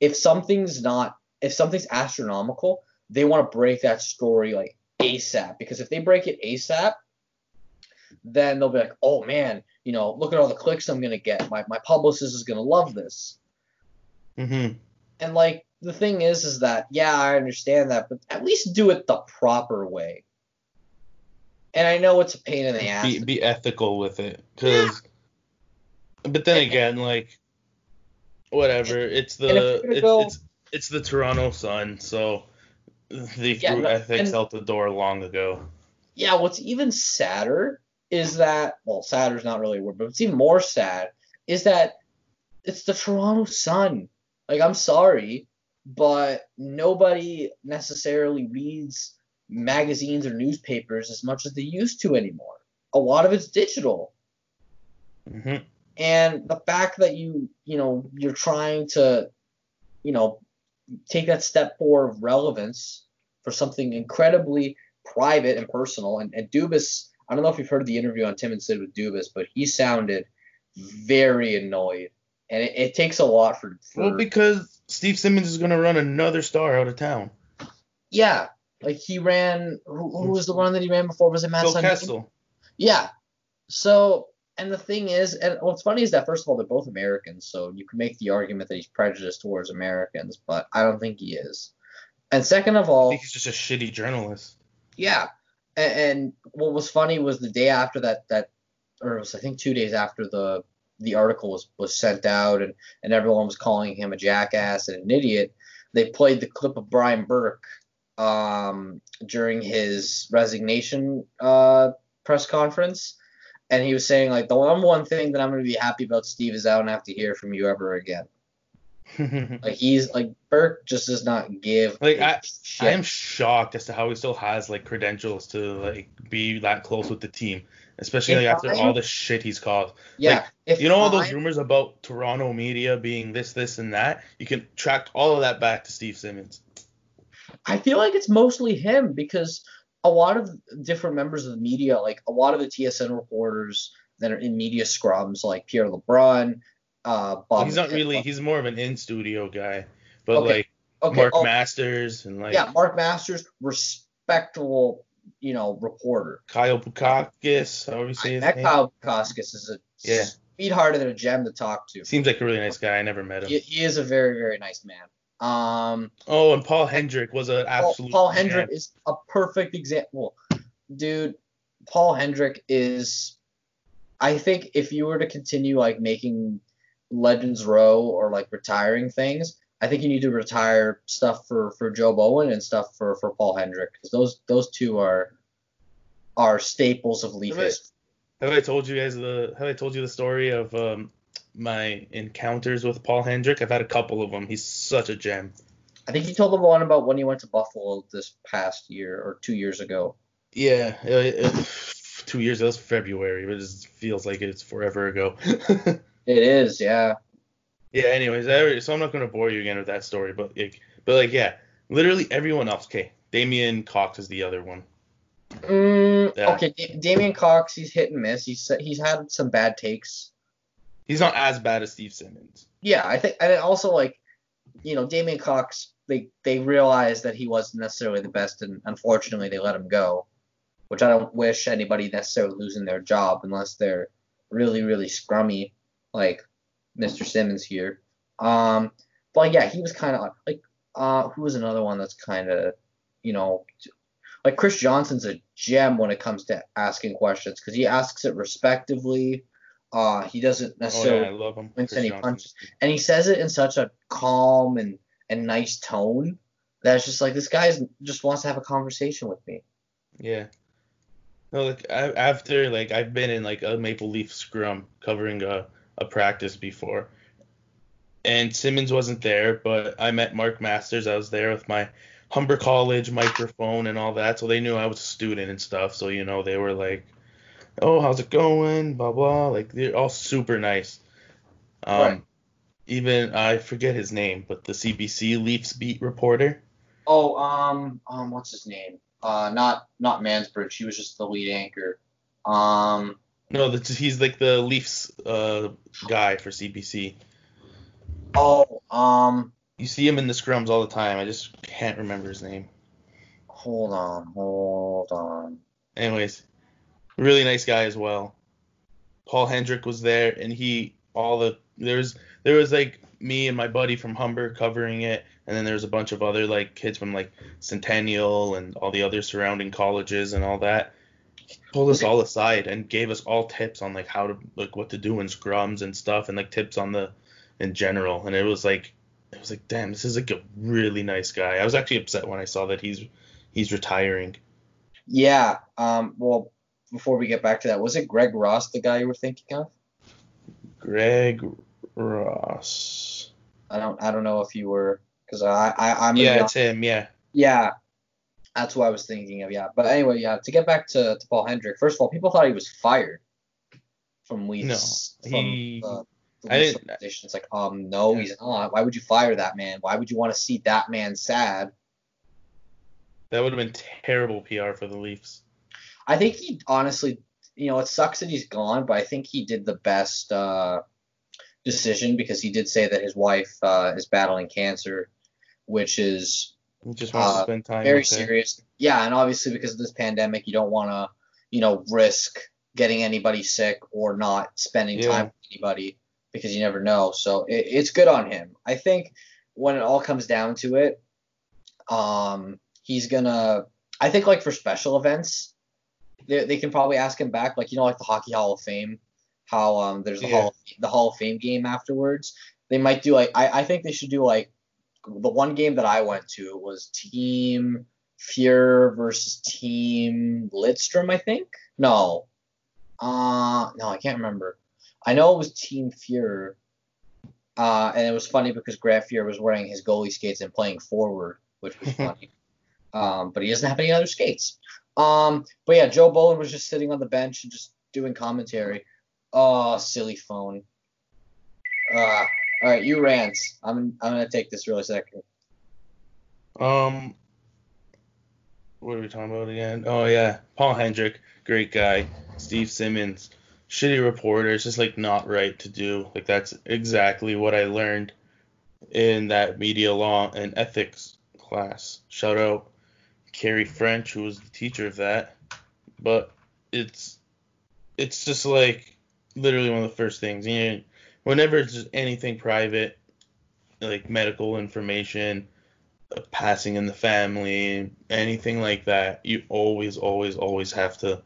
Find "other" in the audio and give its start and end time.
214.42-214.62, 316.22-316.46, 319.02-319.22, 423.92-424.06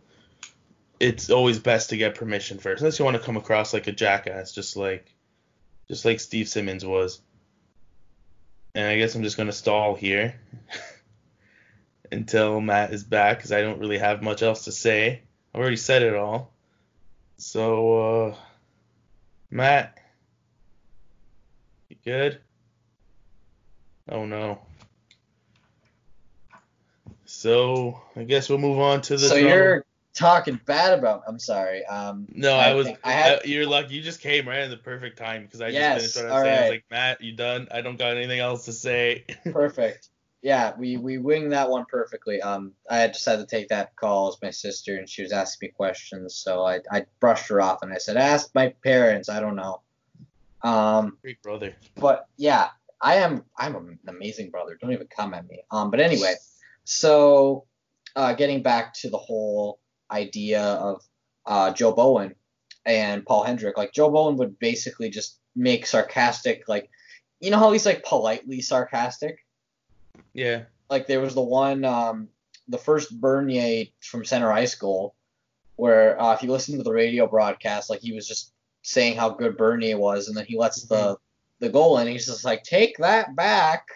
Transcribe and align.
It's 0.99 1.31
always 1.31 1.59
best 1.59 1.91
to 1.91 1.97
get 1.97 2.15
permission 2.15 2.59
first, 2.59 2.81
unless 2.81 2.99
you 2.99 3.05
want 3.05 3.16
to 3.16 3.23
come 3.23 3.37
across 3.37 3.73
like 3.73 3.87
a 3.87 3.93
jackass, 3.93 4.53
just 4.53 4.77
like, 4.77 5.12
just 5.87 6.05
like 6.05 6.19
Steve 6.19 6.49
Simmons 6.49 6.85
was. 6.85 7.20
And 8.75 8.87
I 8.87 8.99
guess 8.99 9.15
I'm 9.15 9.23
just 9.23 9.37
gonna 9.37 9.53
stall 9.53 9.95
here 9.95 10.41
until 12.12 12.61
Matt 12.61 12.93
is 12.93 13.05
back, 13.05 13.39
because 13.39 13.53
I 13.53 13.62
don't 13.62 13.79
really 13.79 13.99
have 13.99 14.23
much 14.23 14.43
else 14.43 14.65
to 14.65 14.73
say. 14.73 15.23
I've 15.55 15.61
already 15.61 15.77
said 15.77 16.03
it 16.03 16.15
all. 16.15 16.53
So, 17.37 17.99
uh, 18.27 18.37
Matt, 19.51 19.99
you 21.89 21.97
good? 22.05 22.41
Oh 24.09 24.25
no. 24.27 24.61
So 27.25 28.01
I 28.16 28.25
guess 28.25 28.49
we'll 28.49 28.59
move 28.59 28.79
on 28.79 29.03
to 29.03 29.16
the. 29.16 29.29
So 29.29 29.37
you're 29.37 29.85
talking 30.15 30.61
bad 30.66 30.99
about. 30.99 31.23
I'm 31.27 31.39
sorry. 31.39 31.85
Um, 31.85 32.27
No, 32.33 32.55
I, 32.57 32.70
I 32.70 32.75
was. 32.75 32.89
I 33.05 33.12
had- 33.12 33.41
I- 33.45 33.47
you're 33.47 33.66
lucky. 33.66 33.95
You 33.95 34.03
just 34.03 34.20
came 34.20 34.49
right 34.49 34.61
in 34.61 34.70
the 34.70 34.77
perfect 34.77 35.19
time 35.19 35.43
because 35.45 35.61
I 35.61 35.69
Yes, 35.69 36.03
just 36.03 36.15
finished 36.15 36.16
what 36.16 36.33
I 36.33 36.35
was 36.35 36.45
saying. 36.45 36.59
I 36.59 36.61
was 36.62 36.70
like, 36.70 36.85
Matt, 36.91 37.20
you 37.20 37.33
done? 37.33 37.69
I 37.70 37.81
don't 37.81 37.99
got 37.99 38.16
anything 38.16 38.41
else 38.41 38.65
to 38.66 38.73
say. 38.73 39.25
perfect. 39.53 40.09
Yeah, 40.43 40.73
we 40.78 40.97
we 40.97 41.19
winged 41.19 41.52
that 41.52 41.69
one 41.69 41.85
perfectly. 41.86 42.40
Um, 42.40 42.73
I 42.89 42.98
had 42.98 43.12
just 43.12 43.27
had 43.27 43.40
to 43.40 43.47
take 43.47 43.69
that 43.69 43.97
call 43.97 44.28
as 44.28 44.36
my 44.40 44.51
sister, 44.51 44.97
and 44.97 45.09
she 45.09 45.23
was 45.23 45.32
asking 45.32 45.69
me 45.69 45.73
questions, 45.73 46.36
so 46.36 46.65
I 46.65 46.81
I 46.90 47.06
brushed 47.19 47.48
her 47.48 47.60
off 47.60 47.82
and 47.82 47.93
I 47.93 47.98
said, 47.98 48.16
ask 48.16 48.55
my 48.55 48.69
parents. 48.85 49.28
I 49.28 49.40
don't 49.40 49.56
know. 49.56 49.81
Um, 50.62 51.19
Great 51.23 51.43
brother. 51.43 51.74
but 51.97 52.27
yeah, 52.36 52.69
I 53.01 53.16
am 53.16 53.44
I'm 53.56 53.74
an 53.77 53.98
amazing 54.06 54.51
brother. 54.51 54.78
Don't 54.81 54.93
even 54.93 55.09
come 55.09 55.35
at 55.35 55.48
me. 55.48 55.62
Um, 55.70 55.90
but 55.90 56.01
anyway, 56.01 56.35
so 56.85 57.65
uh, 58.16 58.32
getting 58.35 58.62
back 58.62 58.94
to 58.94 59.10
the 59.10 59.19
whole 59.19 59.81
idea 60.10 60.62
of 60.62 61.02
uh, 61.47 61.73
Joe 61.73 61.93
Bowen 61.93 62.35
and 62.86 63.24
Paul 63.27 63.44
Hendrick, 63.44 63.77
like 63.77 63.93
Joe 63.93 64.10
Bowen 64.10 64.36
would 64.36 64.59
basically 64.59 65.10
just 65.10 65.39
make 65.55 65.86
sarcastic, 65.86 66.69
like 66.69 66.90
you 67.40 67.51
know 67.51 67.59
how 67.59 67.73
he's 67.73 67.86
like 67.86 68.05
politely 68.05 68.60
sarcastic. 68.60 69.44
Yeah. 70.32 70.65
Like 70.90 71.07
there 71.07 71.20
was 71.20 71.35
the 71.35 71.43
one, 71.43 71.85
um, 71.85 72.28
the 72.69 72.78
first 72.78 73.19
Bernier 73.20 73.86
from 74.01 74.24
Center 74.24 74.51
High 74.51 74.66
School, 74.66 75.15
where 75.77 76.20
uh, 76.20 76.35
if 76.35 76.43
you 76.43 76.51
listen 76.51 76.77
to 76.77 76.85
the 76.85 76.93
radio 76.93 77.27
broadcast, 77.27 77.90
like 77.90 78.01
he 78.01 78.12
was 78.12 78.27
just 78.27 78.53
saying 78.82 79.16
how 79.16 79.31
good 79.31 79.57
Bernier 79.57 79.99
was, 79.99 80.28
and 80.28 80.36
then 80.36 80.45
he 80.47 80.59
lets 80.59 80.82
the 80.85 81.16
the 81.61 81.69
goal 81.69 81.99
in, 81.99 82.07
and 82.07 82.11
he's 82.11 82.27
just 82.27 82.45
like, 82.45 82.62
take 82.62 82.97
that 82.99 83.35
back. 83.35 83.89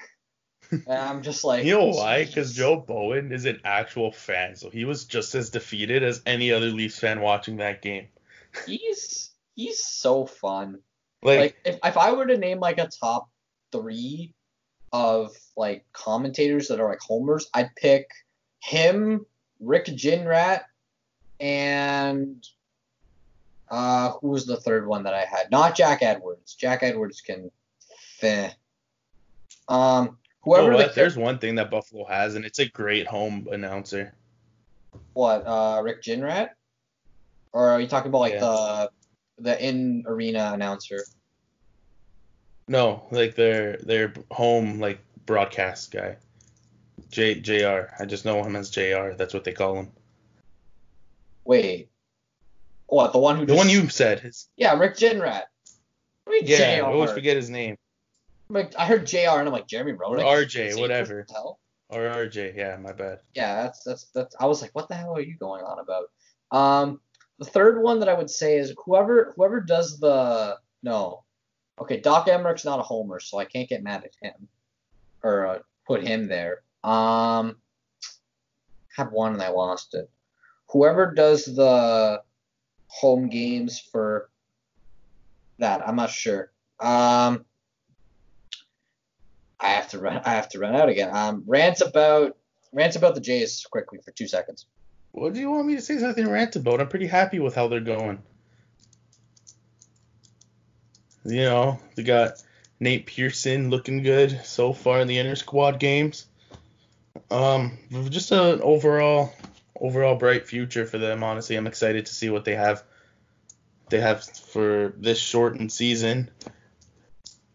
and 0.71 0.83
I'm 0.89 1.23
just 1.23 1.45
like, 1.45 1.65
You 1.65 1.79
know 1.79 1.87
why? 1.87 2.25
Because 2.25 2.55
Joe 2.55 2.77
Bowen 2.77 3.33
is 3.33 3.45
an 3.45 3.61
actual 3.65 4.11
fan, 4.13 4.57
so 4.57 4.71
he 4.71 4.85
was 4.85 5.05
just 5.05 5.35
as 5.35 5.51
defeated 5.51 6.03
as 6.03 6.23
any 6.27 6.53
other 6.53 6.67
Leafs 6.67 6.99
fan 6.99 7.21
watching 7.21 7.59
that 7.59 7.83
game. 7.83 8.09
he's 8.67 9.31
he's 9.55 9.85
so 9.85 10.27
fun. 10.27 10.81
Like, 11.23 11.39
Like 11.39 11.57
if 11.65 11.79
if 11.85 11.97
I 11.97 12.13
were 12.13 12.27
to 12.27 12.39
name 12.39 12.59
like 12.59 12.79
a 12.79 12.89
top 12.89 13.29
three 13.71 14.35
of 14.93 15.35
like 15.57 15.85
commentators 15.93 16.69
that 16.69 16.81
are 16.81 16.89
like 16.89 17.01
homers, 17.01 17.49
I'd 17.55 17.75
pick 17.77 18.11
him, 18.61 19.25
Rick 19.61 19.87
Jeanneret, 19.87 20.63
and 21.41 22.47
uh 23.71 24.13
who 24.21 24.29
was 24.29 24.45
the 24.47 24.57
third 24.59 24.87
one 24.87 25.05
that 25.05 25.15
I 25.15 25.25
had? 25.25 25.51
Not 25.51 25.75
Jack 25.75 26.03
Edwards. 26.03 26.55
Jack 26.55 26.83
Edwards 26.83 27.21
can 27.21 27.51
feh. 28.19 28.51
Um 29.69 30.19
whoever 30.43 30.73
what? 30.73 30.89
the 30.95 31.01
There's 31.01 31.17
one 31.17 31.39
thing 31.39 31.55
that 31.57 31.71
Buffalo 31.71 32.05
has, 32.05 32.35
and 32.35 32.45
it's 32.45 32.59
a 32.59 32.69
great 32.69 33.07
home 33.07 33.49
announcer. 33.51 34.15
what, 35.15 35.47
uh 35.47 35.81
Rick 35.83 36.03
Jeanneret? 36.03 36.51
Or 37.53 37.69
are 37.71 37.81
you 37.81 37.87
talking 37.87 38.09
about 38.11 38.19
like 38.21 38.35
Yeah. 38.35 38.41
the 38.41 38.91
the 39.39 39.65
in 39.67 40.05
arena 40.07 40.51
announcer? 40.55 40.99
No, 42.73 43.05
like 43.11 43.35
their 43.35 43.77
their 43.83 44.15
home 44.31 44.81
like 44.81 44.99
broadcast 45.27 45.93
guy. 45.93 46.17
J 47.11 47.39
Jr. 47.39 47.93
I 48.01 48.07
just 48.07 48.25
know 48.25 48.43
him 48.43 48.57
as 48.57 48.71
Jr. 48.71 49.13
That's 49.15 49.35
what 49.35 49.45
they 49.45 49.53
call 49.53 49.77
him. 49.77 49.91
Wait. 51.45 51.91
What, 52.87 53.13
the 53.13 53.19
one 53.19 53.37
who 53.37 53.45
The 53.45 53.53
just 53.55 53.59
one 53.59 53.69
you 53.69 53.91
said. 53.91 54.21
His, 54.21 54.49
Yeah, 54.57 54.73
Rick. 54.79 55.03
I 55.03 55.45
mean, 56.29 56.47
yeah, 56.47 56.81
JR. 56.81 56.87
I 56.87 56.93
always 56.93 57.13
forget 57.13 57.37
his 57.37 57.51
name. 57.51 57.77
I'm 58.49 58.69
I 58.79 58.87
heard 58.87 59.07
JR 59.07 59.19
and 59.19 59.47
I'm 59.47 59.53
like 59.53 59.69
Jeremy 59.69 59.93
Roenick. 59.93 60.25
Or 60.25 60.43
RJ, 60.43 60.81
whatever. 60.81 61.27
Or 61.91 62.01
RJ. 62.01 62.57
Yeah, 62.57 62.79
my 62.79 62.93
bad. 62.93 63.19
Yeah, 63.35 63.65
that's 63.65 63.85
that's 63.85 64.05
that's. 64.15 64.35
I 64.41 64.47
was 64.47 64.63
like, 64.63 64.71
what 64.73 64.89
the 64.89 64.95
hell 64.95 65.15
are 65.15 65.21
you 65.21 65.37
going 65.37 65.63
on 65.63 65.79
about? 65.79 66.11
Um, 66.51 67.01
the 67.39 67.45
third 67.45 67.83
one 67.83 68.01
that 68.01 68.09
I 68.09 68.15
would 68.15 68.31
say 68.31 68.57
is 68.57 68.73
whoever 68.83 69.35
whoever 69.37 69.61
does 69.61 70.01
the 70.01 70.57
no, 70.83 71.25
okay, 71.83 72.01
Doc 72.01 72.27
Emrick's 72.27 72.65
not 72.65 72.79
a 72.79 72.83
homer, 72.83 73.21
so 73.21 73.39
I 73.39 73.45
can't 73.45 73.69
get 73.69 73.83
mad 73.83 74.05
at 74.05 74.15
him 74.21 74.49
or 75.23 75.47
uh, 75.47 75.59
put 75.87 76.07
him 76.07 76.29
there. 76.29 76.63
Um, 76.85 77.57
had 78.97 79.11
one 79.11 79.33
and 79.33 79.43
I 79.43 79.49
lost 79.49 79.95
it. 79.95 80.09
Whoever 80.71 81.13
does 81.13 81.45
the 81.45 82.23
home 82.87 83.29
games 83.29 83.81
for 83.81 84.31
that, 85.59 85.87
I'm 85.87 85.97
not 85.97 86.11
sure. 86.11 86.53
Um, 86.81 87.45
I 89.61 89.69
have 89.69 89.89
to 89.91 89.99
run. 89.99 90.21
I 90.25 90.31
have 90.31 90.49
to 90.51 90.59
run 90.59 90.75
out 90.75 90.89
again. 90.89 91.15
Um, 91.15 91.45
rants 91.47 91.81
about 91.81 92.37
rants 92.73 92.97
about 92.97 93.15
the 93.15 93.21
Jays 93.21 93.65
quickly 93.71 93.99
for 94.05 94.11
two 94.13 94.27
seconds. 94.27 94.67
What 95.13 95.35
do 95.35 95.41
you 95.41 95.51
want 95.51 95.67
me 95.67 95.77
to 95.77 95.83
say 95.83 95.99
something 95.99 96.29
rant 96.29 96.57
about? 96.57 96.81
I'm 96.81 96.89
pretty 96.89 97.07
happy 97.07 97.39
with 97.39 97.55
how 97.55 97.69
they're 97.69 97.81
going. 97.81 98.23
You 101.25 101.43
know, 101.43 101.79
they 101.95 102.03
got 102.03 102.43
Nate 102.81 103.07
Pearson 103.07 103.71
looking 103.71 104.03
good 104.03 104.41
so 104.45 104.73
far 104.73 105.01
in 105.01 105.09
the 105.09 105.19
inner 105.19 105.37
squad 105.37 105.79
games. 105.79 106.27
Um, 107.31 107.79
just 108.09 108.33
an 108.33 108.61
overall 108.61 109.33
overall 109.81 110.17
bright 110.17 110.47
future 110.47 110.87
for 110.87 110.99
them. 110.99 111.23
Honestly, 111.23 111.57
I'm 111.57 111.67
excited 111.67 112.07
to 112.07 112.15
see 112.15 112.31
what 112.31 112.45
they 112.45 112.55
have 112.55 112.83
they 113.89 114.01
have 114.01 114.25
for 114.25 114.95
this 114.97 115.19
shortened 115.19 115.71
season. 115.71 116.31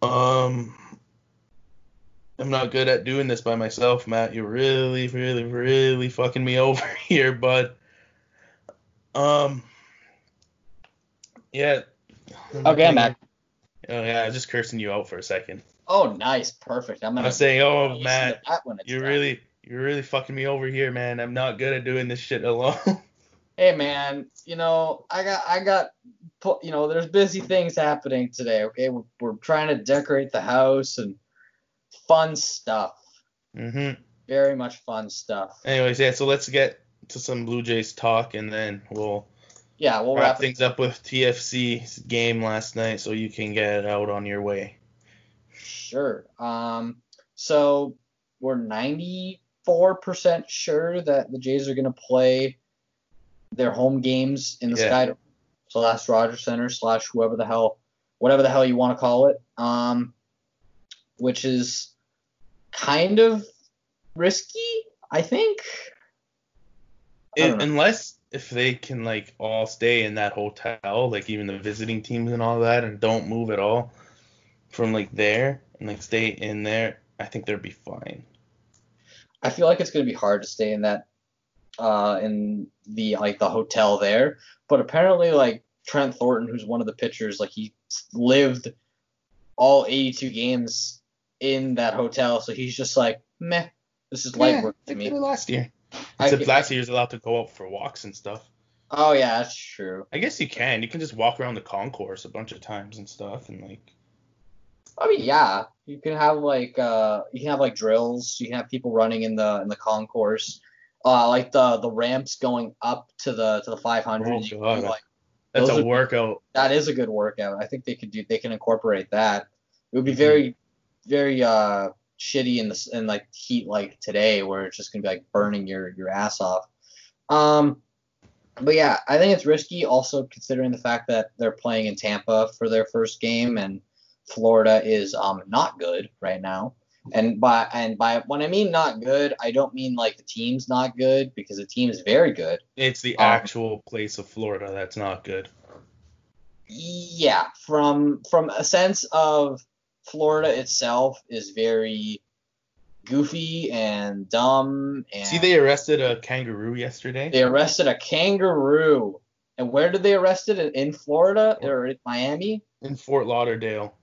Um, 0.02 0.76
I'm 2.40 2.50
not 2.50 2.72
good 2.72 2.88
at 2.88 3.04
doing 3.04 3.28
this 3.28 3.42
by 3.42 3.56
myself, 3.56 4.08
Matt. 4.08 4.34
You're 4.34 4.48
really, 4.48 5.08
really, 5.08 5.44
really 5.44 6.10
fucking 6.10 6.44
me 6.44 6.60
over 6.60 6.86
here, 7.08 7.34
bud. 7.34 7.72
Um, 9.16 9.64
yeah. 11.52 11.82
Okay, 12.54 12.94
back. 12.94 13.18
Oh 13.90 14.04
yeah, 14.04 14.22
I 14.22 14.26
was 14.26 14.34
just 14.36 14.50
cursing 14.50 14.80
you 14.80 14.92
out 14.92 15.08
for 15.08 15.18
a 15.18 15.24
second. 15.24 15.64
Oh, 15.88 16.12
nice, 16.14 16.52
perfect. 16.52 17.04
I'm 17.04 17.16
gonna 17.16 17.32
saying, 17.32 17.62
I'm 17.62 17.68
saying, 17.68 18.00
oh 18.00 18.04
Matt, 18.04 18.42
that 18.48 18.62
when 18.66 18.80
it's 18.80 18.90
you're 18.90 19.00
done. 19.00 19.10
really, 19.10 19.40
you're 19.64 19.82
really 19.82 20.02
fucking 20.02 20.36
me 20.36 20.46
over 20.48 20.68
here, 20.68 20.92
man. 20.92 21.20
I'm 21.20 21.34
not 21.34 21.58
good 21.58 21.74
at 21.74 21.84
doing 21.86 22.08
this 22.08 22.20
shit 22.20 22.44
alone. 22.44 22.78
Hey 23.60 23.76
man, 23.76 24.28
you 24.46 24.56
know 24.56 25.08
I 25.10 25.24
got 25.24 25.42
I 25.48 25.64
got 25.64 25.88
you 26.62 26.70
know 26.70 26.88
there's 26.88 27.08
busy 27.08 27.40
things 27.40 27.76
happening 27.76 28.30
today. 28.32 28.66
Okay, 28.66 28.90
we're, 28.90 29.02
we're 29.20 29.34
trying 29.38 29.70
to 29.70 29.84
decorate 29.84 30.32
the 30.32 30.42
house 30.42 31.00
and 31.00 31.16
fun 32.08 32.36
stuff. 32.36 32.94
mhm. 33.58 33.98
Very 34.28 34.56
much 34.56 34.78
fun 34.84 35.10
stuff. 35.10 35.60
Anyways, 35.66 36.00
yeah. 36.00 36.12
So 36.12 36.28
let's 36.28 36.48
get 36.48 36.80
to 37.08 37.20
some 37.20 37.46
Blue 37.46 37.64
Jays 37.64 37.94
talk, 37.94 38.36
and 38.36 38.54
then 38.54 38.84
we'll 38.92 39.28
Yeah, 39.78 40.02
we'll 40.02 40.16
wrap 40.16 40.24
wrap 40.24 40.40
things 40.40 40.62
up 40.62 40.80
with 40.80 41.02
TFC's 41.04 42.00
game 42.00 42.44
last 42.44 42.76
night, 42.76 43.00
so 43.00 43.12
you 43.12 43.30
can 43.30 43.54
get 43.54 43.86
out 43.86 44.10
on 44.10 44.26
your 44.26 44.42
way. 44.42 44.78
Sure. 45.54 46.26
Um, 46.40 46.98
so 47.36 47.96
we're 48.40 48.58
94% 48.58 49.40
sure 50.48 51.02
that 51.02 51.32
the 51.32 51.38
Jays 51.38 51.70
are 51.70 51.76
going 51.76 51.86
to 51.86 51.92
play 51.92 52.58
their 53.52 53.72
home 53.72 54.02
games 54.02 54.58
in 54.62 54.72
the 54.72 54.80
Yeah. 54.80 54.88
Sky 54.88 55.14
slash 55.70 56.10
Rogers 56.10 56.44
Center 56.44 56.70
slash 56.70 57.08
whoever 57.08 57.36
the 57.36 57.46
hell, 57.46 57.78
whatever 58.18 58.42
the 58.42 58.50
hell 58.50 58.66
you 58.66 58.76
want 58.76 58.98
to 58.98 59.00
call 59.00 59.28
it. 59.28 59.40
Um, 59.58 60.14
which 61.18 61.46
is 61.46 61.94
kind 62.72 63.20
of 63.20 63.46
risky, 64.16 64.60
I 65.12 65.22
think. 65.22 65.60
I 67.38 67.42
It, 67.42 67.62
unless 67.62 68.17
if 68.32 68.50
they 68.50 68.74
can 68.74 69.04
like 69.04 69.34
all 69.38 69.66
stay 69.66 70.04
in 70.04 70.16
that 70.16 70.34
hotel, 70.34 71.10
like 71.10 71.30
even 71.30 71.48
the 71.48 71.58
visiting 71.58 72.02
teams 72.02 72.32
and 72.32 72.42
all 72.42 72.60
that, 72.62 72.84
and 72.84 73.00
don't 73.00 73.28
move 73.28 73.50
at 73.50 73.60
all 73.60 73.94
from 74.70 74.94
like 74.94 75.12
there, 75.12 75.62
and 75.80 75.88
like 75.88 76.02
stay 76.02 76.28
in 76.28 76.64
there, 76.64 77.00
I 77.20 77.26
think 77.26 77.46
they'll 77.46 77.58
be 77.58 77.72
fine. 77.72 78.24
I 79.42 79.50
feel 79.50 79.68
like 79.68 79.80
it's 79.80 79.92
going 79.92 80.06
to 80.06 80.12
be 80.12 80.16
hard 80.18 80.42
to 80.42 80.48
stay 80.48 80.74
in 80.74 80.82
that 80.82 81.08
uh, 81.80 82.20
in 82.22 82.68
the 82.86 83.16
like 83.18 83.40
the 83.40 83.50
hotel 83.50 83.98
there. 83.98 84.38
But 84.68 84.82
apparently, 84.82 85.32
like 85.32 85.64
Trent 85.88 86.16
Thornton, 86.16 86.50
who's 86.50 86.66
one 86.66 86.82
of 86.82 86.88
the 86.88 86.94
pitchers, 86.94 87.40
like 87.40 87.52
he 87.52 87.74
lived 88.14 88.74
all 89.56 89.86
82 89.88 90.30
games 90.30 91.02
in 91.40 91.76
that 91.76 91.94
hotel, 91.94 92.42
so 92.42 92.54
he's 92.54 92.76
just 92.76 92.98
like, 92.98 93.22
meh, 93.40 93.68
this 94.12 94.26
is 94.26 94.36
light 94.36 94.56
Yeah, 94.56 94.64
work 94.64 94.76
they 94.86 94.94
to 94.94 95.00
did 95.00 95.14
me. 95.14 95.18
it 95.18 95.22
last 95.22 95.50
year. 95.50 95.72
I 96.20 96.26
Except 96.26 96.40
get- 96.40 96.48
last 96.48 96.72
year 96.72 96.78
he 96.78 96.80
was 96.82 96.90
allowed 96.90 97.12
to 97.12 97.20
go 97.20 97.40
out 97.42 97.52
for 97.52 97.68
walks 97.70 98.04
and 98.04 98.16
stuff. 98.16 98.48
Oh 98.90 99.12
yeah, 99.12 99.40
that's 99.40 99.56
true. 99.56 100.08
I 100.14 100.18
guess 100.20 100.40
you 100.40 100.48
can. 100.48 100.82
You 100.82 100.88
can 100.88 101.00
just 101.02 101.14
walk 101.14 101.40
around 101.40 101.56
the 101.56 101.62
concourse 101.62 102.24
a 102.26 102.30
bunch 102.30 102.52
of 102.54 102.62
times 102.62 102.98
and 102.98 103.08
stuff, 103.10 103.50
and 103.50 103.62
like. 103.62 103.82
I 104.98 105.08
mean, 105.08 105.22
yeah, 105.22 105.66
you 105.86 106.00
can 106.00 106.18
have 106.18 106.38
like 106.38 106.80
uh, 106.80 107.24
you 107.34 107.42
can 107.42 107.50
have 107.52 107.60
like 107.60 107.76
drills. 107.76 108.38
You 108.40 108.48
can 108.48 108.58
have 108.58 108.70
people 108.70 108.92
running 108.92 109.24
in 109.24 109.36
the 109.36 109.62
in 109.62 109.68
the 109.68 109.76
concourse. 109.76 110.62
Uh, 111.06 111.28
like 111.28 111.52
the 111.52 111.78
the 111.78 111.92
ramps 111.92 112.36
going 112.38 112.74
up 112.82 113.12
to 113.20 113.34
the 113.34 113.62
to 113.66 113.70
the 113.72 113.78
500. 113.78 114.28
Oh, 114.54 114.60
God. 114.60 114.84
like 114.84 115.02
That's 115.54 115.70
a 115.70 115.80
are- 115.82 115.84
workout. 115.84 116.42
that 116.54 116.72
is 116.72 116.88
a 116.88 116.94
good 116.94 117.10
workout. 117.10 117.62
I 117.62 117.68
think 117.68 117.84
they 117.84 117.96
could 117.96 118.10
do 118.12 118.24
they 118.28 118.38
can 118.40 118.52
incorporate 118.52 119.12
that. 119.12 119.48
It 119.92 119.98
would 119.98 120.06
be 120.06 120.14
very 120.14 120.56
very 121.06 121.44
uh 121.44 121.90
shitty 122.20 122.58
in 122.58 122.70
the 122.70 122.90
in 122.94 123.08
like 123.08 123.28
heat 123.34 123.68
like 123.68 124.00
today 124.00 124.44
where 124.44 124.66
it's 124.66 124.78
just 124.78 124.92
gonna 124.92 125.04
be 125.04 125.08
like 125.10 125.26
burning 125.32 125.68
your 125.68 125.90
your 125.90 126.10
ass 126.10 126.42
off. 126.42 126.66
Um, 127.30 127.82
but 128.62 128.74
yeah, 128.76 129.00
I 129.08 129.18
think 129.18 129.34
it's 129.34 129.46
risky 129.46 129.86
also 129.86 130.24
considering 130.24 130.72
the 130.72 130.78
fact 130.78 131.08
that 131.10 131.32
they're 131.38 131.52
playing 131.52 131.86
in 131.86 131.96
Tampa 131.96 132.50
for 132.58 132.70
their 132.70 132.86
first 132.92 133.22
game 133.22 133.58
and 133.58 133.82
Florida 134.28 134.82
is 134.84 135.14
um 135.14 135.42
not 135.48 135.80
good 135.80 136.10
right 136.22 136.42
now. 136.42 136.74
And 137.14 137.40
by 137.40 137.68
and 137.72 137.98
by 137.98 138.22
when 138.28 138.42
I 138.42 138.48
mean 138.48 138.70
not 138.72 139.00
good, 139.02 139.34
I 139.40 139.52
don't 139.52 139.74
mean 139.74 139.96
like 139.96 140.18
the 140.18 140.24
team's 140.24 140.68
not 140.68 140.98
good 140.98 141.34
because 141.36 141.58
the 141.58 141.66
team 141.66 141.90
is 141.90 142.02
very 142.02 142.34
good. 142.34 142.60
It's 142.76 143.02
the 143.02 143.18
Um, 143.18 143.26
actual 143.26 143.82
place 143.88 144.18
of 144.18 144.28
Florida 144.28 144.72
that's 144.74 144.98
not 144.98 145.24
good. 145.24 145.50
yeah 146.70 147.46
from 147.66 148.22
from 148.30 148.50
a 148.50 148.64
sense 148.64 149.06
of 149.14 149.62
florida 150.12 150.58
itself 150.60 151.22
is 151.30 151.52
very 151.52 152.22
goofy 153.06 153.72
and 153.72 154.28
dumb 154.30 155.06
and 155.14 155.28
See, 155.28 155.38
they 155.38 155.58
arrested 155.58 156.02
a 156.02 156.20
kangaroo 156.20 156.76
yesterday. 156.76 157.30
they 157.30 157.44
arrested 157.44 157.88
a 157.88 157.96
kangaroo 157.98 159.20
and 159.58 159.72
where 159.72 159.92
did 159.92 160.04
they 160.04 160.14
arrest 160.14 160.50
it 160.50 160.60
in, 160.76 160.94
florida 160.94 161.58
or 161.62 161.88
in 161.88 161.98
miami 162.06 162.62
in 162.82 162.96
Fort 162.96 163.26
Lauderdale. 163.28 163.96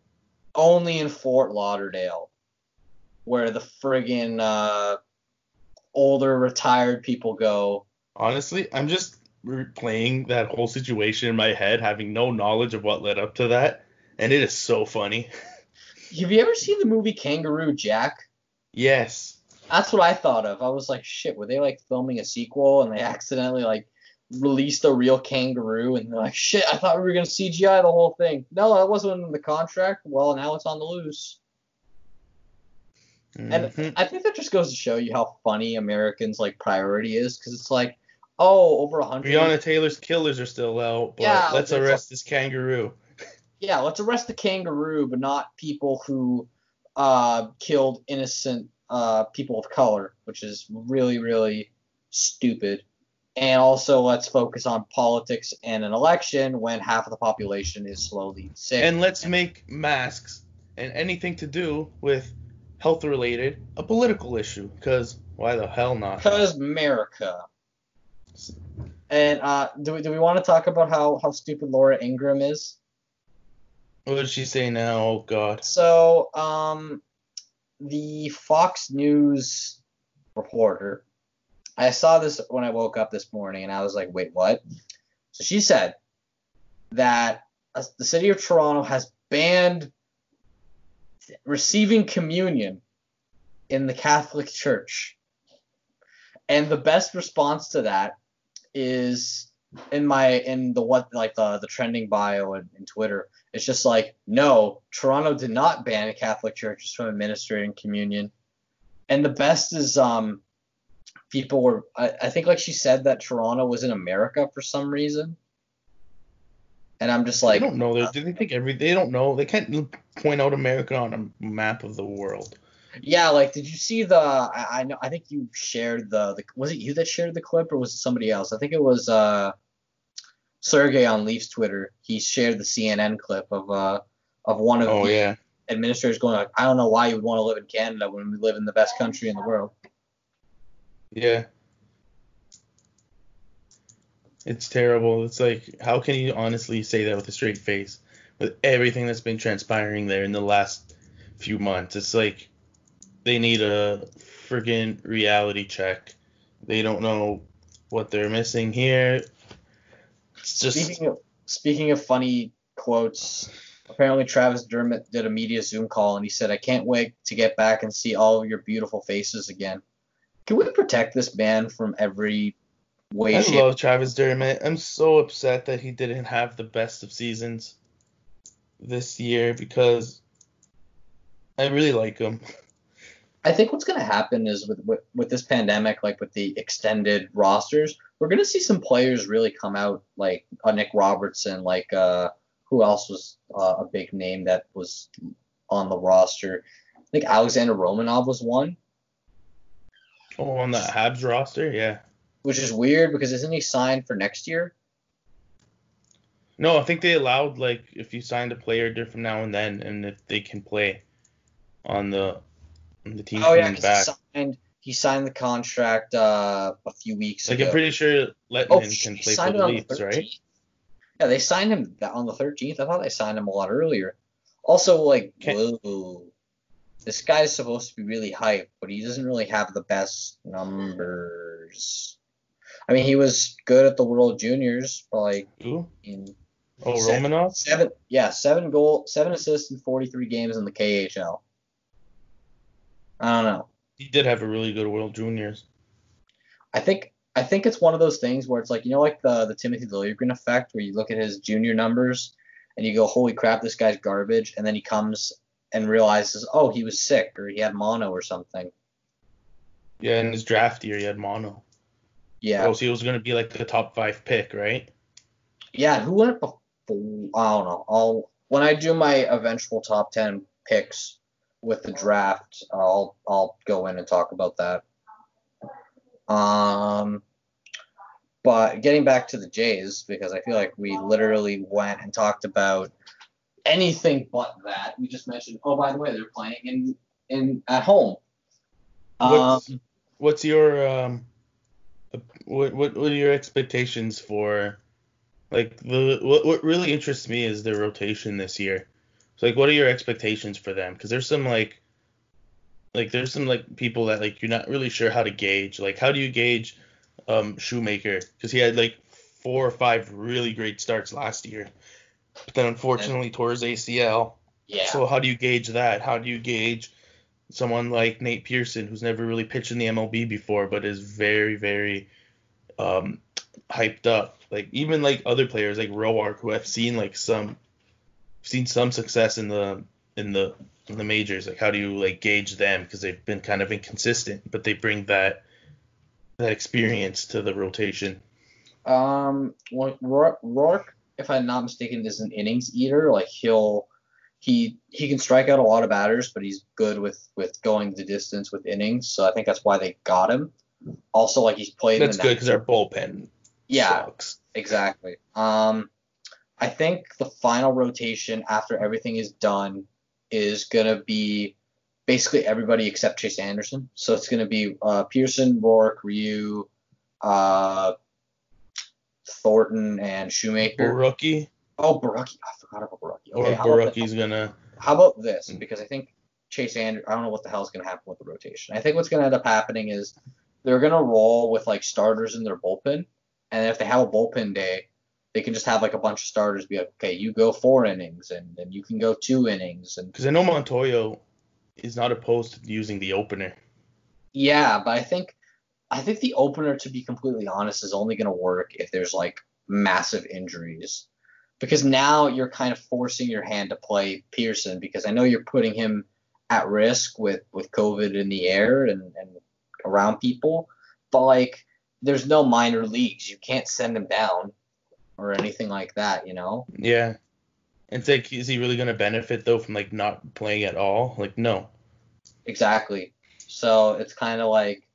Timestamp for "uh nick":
190.64-190.88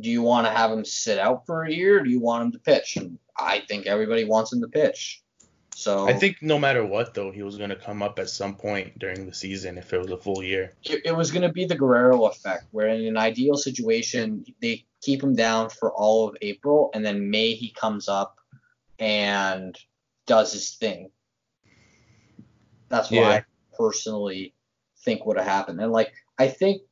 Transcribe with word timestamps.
do 0.00 0.08
you 0.08 0.22
want 0.22 0.46
to 0.46 0.52
have 0.52 0.70
him 0.70 0.84
sit 0.84 1.18
out 1.18 1.44
for 1.44 1.64
a 1.64 1.72
year? 1.72 2.00
Or 2.00 2.04
do 2.04 2.10
you 2.10 2.20
want 2.20 2.44
him 2.44 2.52
to 2.52 2.58
pitch? 2.58 2.96
And 2.96 3.18
I 3.38 3.60
think 3.60 3.86
everybody 3.86 4.24
wants 4.24 4.52
him 4.52 4.60
to 4.62 4.68
pitch. 4.68 5.22
So 5.74 6.08
I 6.08 6.12
think 6.12 6.42
no 6.42 6.58
matter 6.58 6.84
what 6.84 7.14
though, 7.14 7.30
he 7.30 7.42
was 7.42 7.56
gonna 7.56 7.76
come 7.76 8.02
up 8.02 8.18
at 8.18 8.28
some 8.28 8.54
point 8.54 8.98
during 8.98 9.26
the 9.26 9.34
season 9.34 9.78
if 9.78 9.92
it 9.92 9.98
was 9.98 10.10
a 10.10 10.16
full 10.16 10.42
year. 10.42 10.72
it, 10.82 11.02
it 11.04 11.16
was 11.16 11.30
going 11.30 11.42
to 11.42 11.52
be 11.52 11.64
the 11.64 11.74
Guerrero 11.74 12.26
effect, 12.26 12.64
where 12.70 12.88
in 12.88 13.06
an 13.06 13.16
ideal 13.16 13.56
situation, 13.56 14.44
they 14.60 14.84
keep 15.00 15.22
him 15.22 15.34
down 15.34 15.70
for 15.70 15.92
all 15.92 16.28
of 16.28 16.36
April, 16.42 16.90
and 16.92 17.04
then 17.04 17.30
May 17.30 17.54
he 17.54 17.70
comes 17.70 18.08
up 18.08 18.39
and 19.00 19.76
does 20.26 20.52
his 20.52 20.74
thing. 20.74 21.10
That's 22.88 23.10
what 23.10 23.20
Yeah. 23.20 23.28
I 23.28 23.44
personally 23.76 24.54
think 25.04 25.24
would 25.26 25.38
have 25.38 25.46
happened. 25.46 25.80
And 25.80 25.90
like, 25.90 26.12
I 26.38 26.48
think 26.48 26.82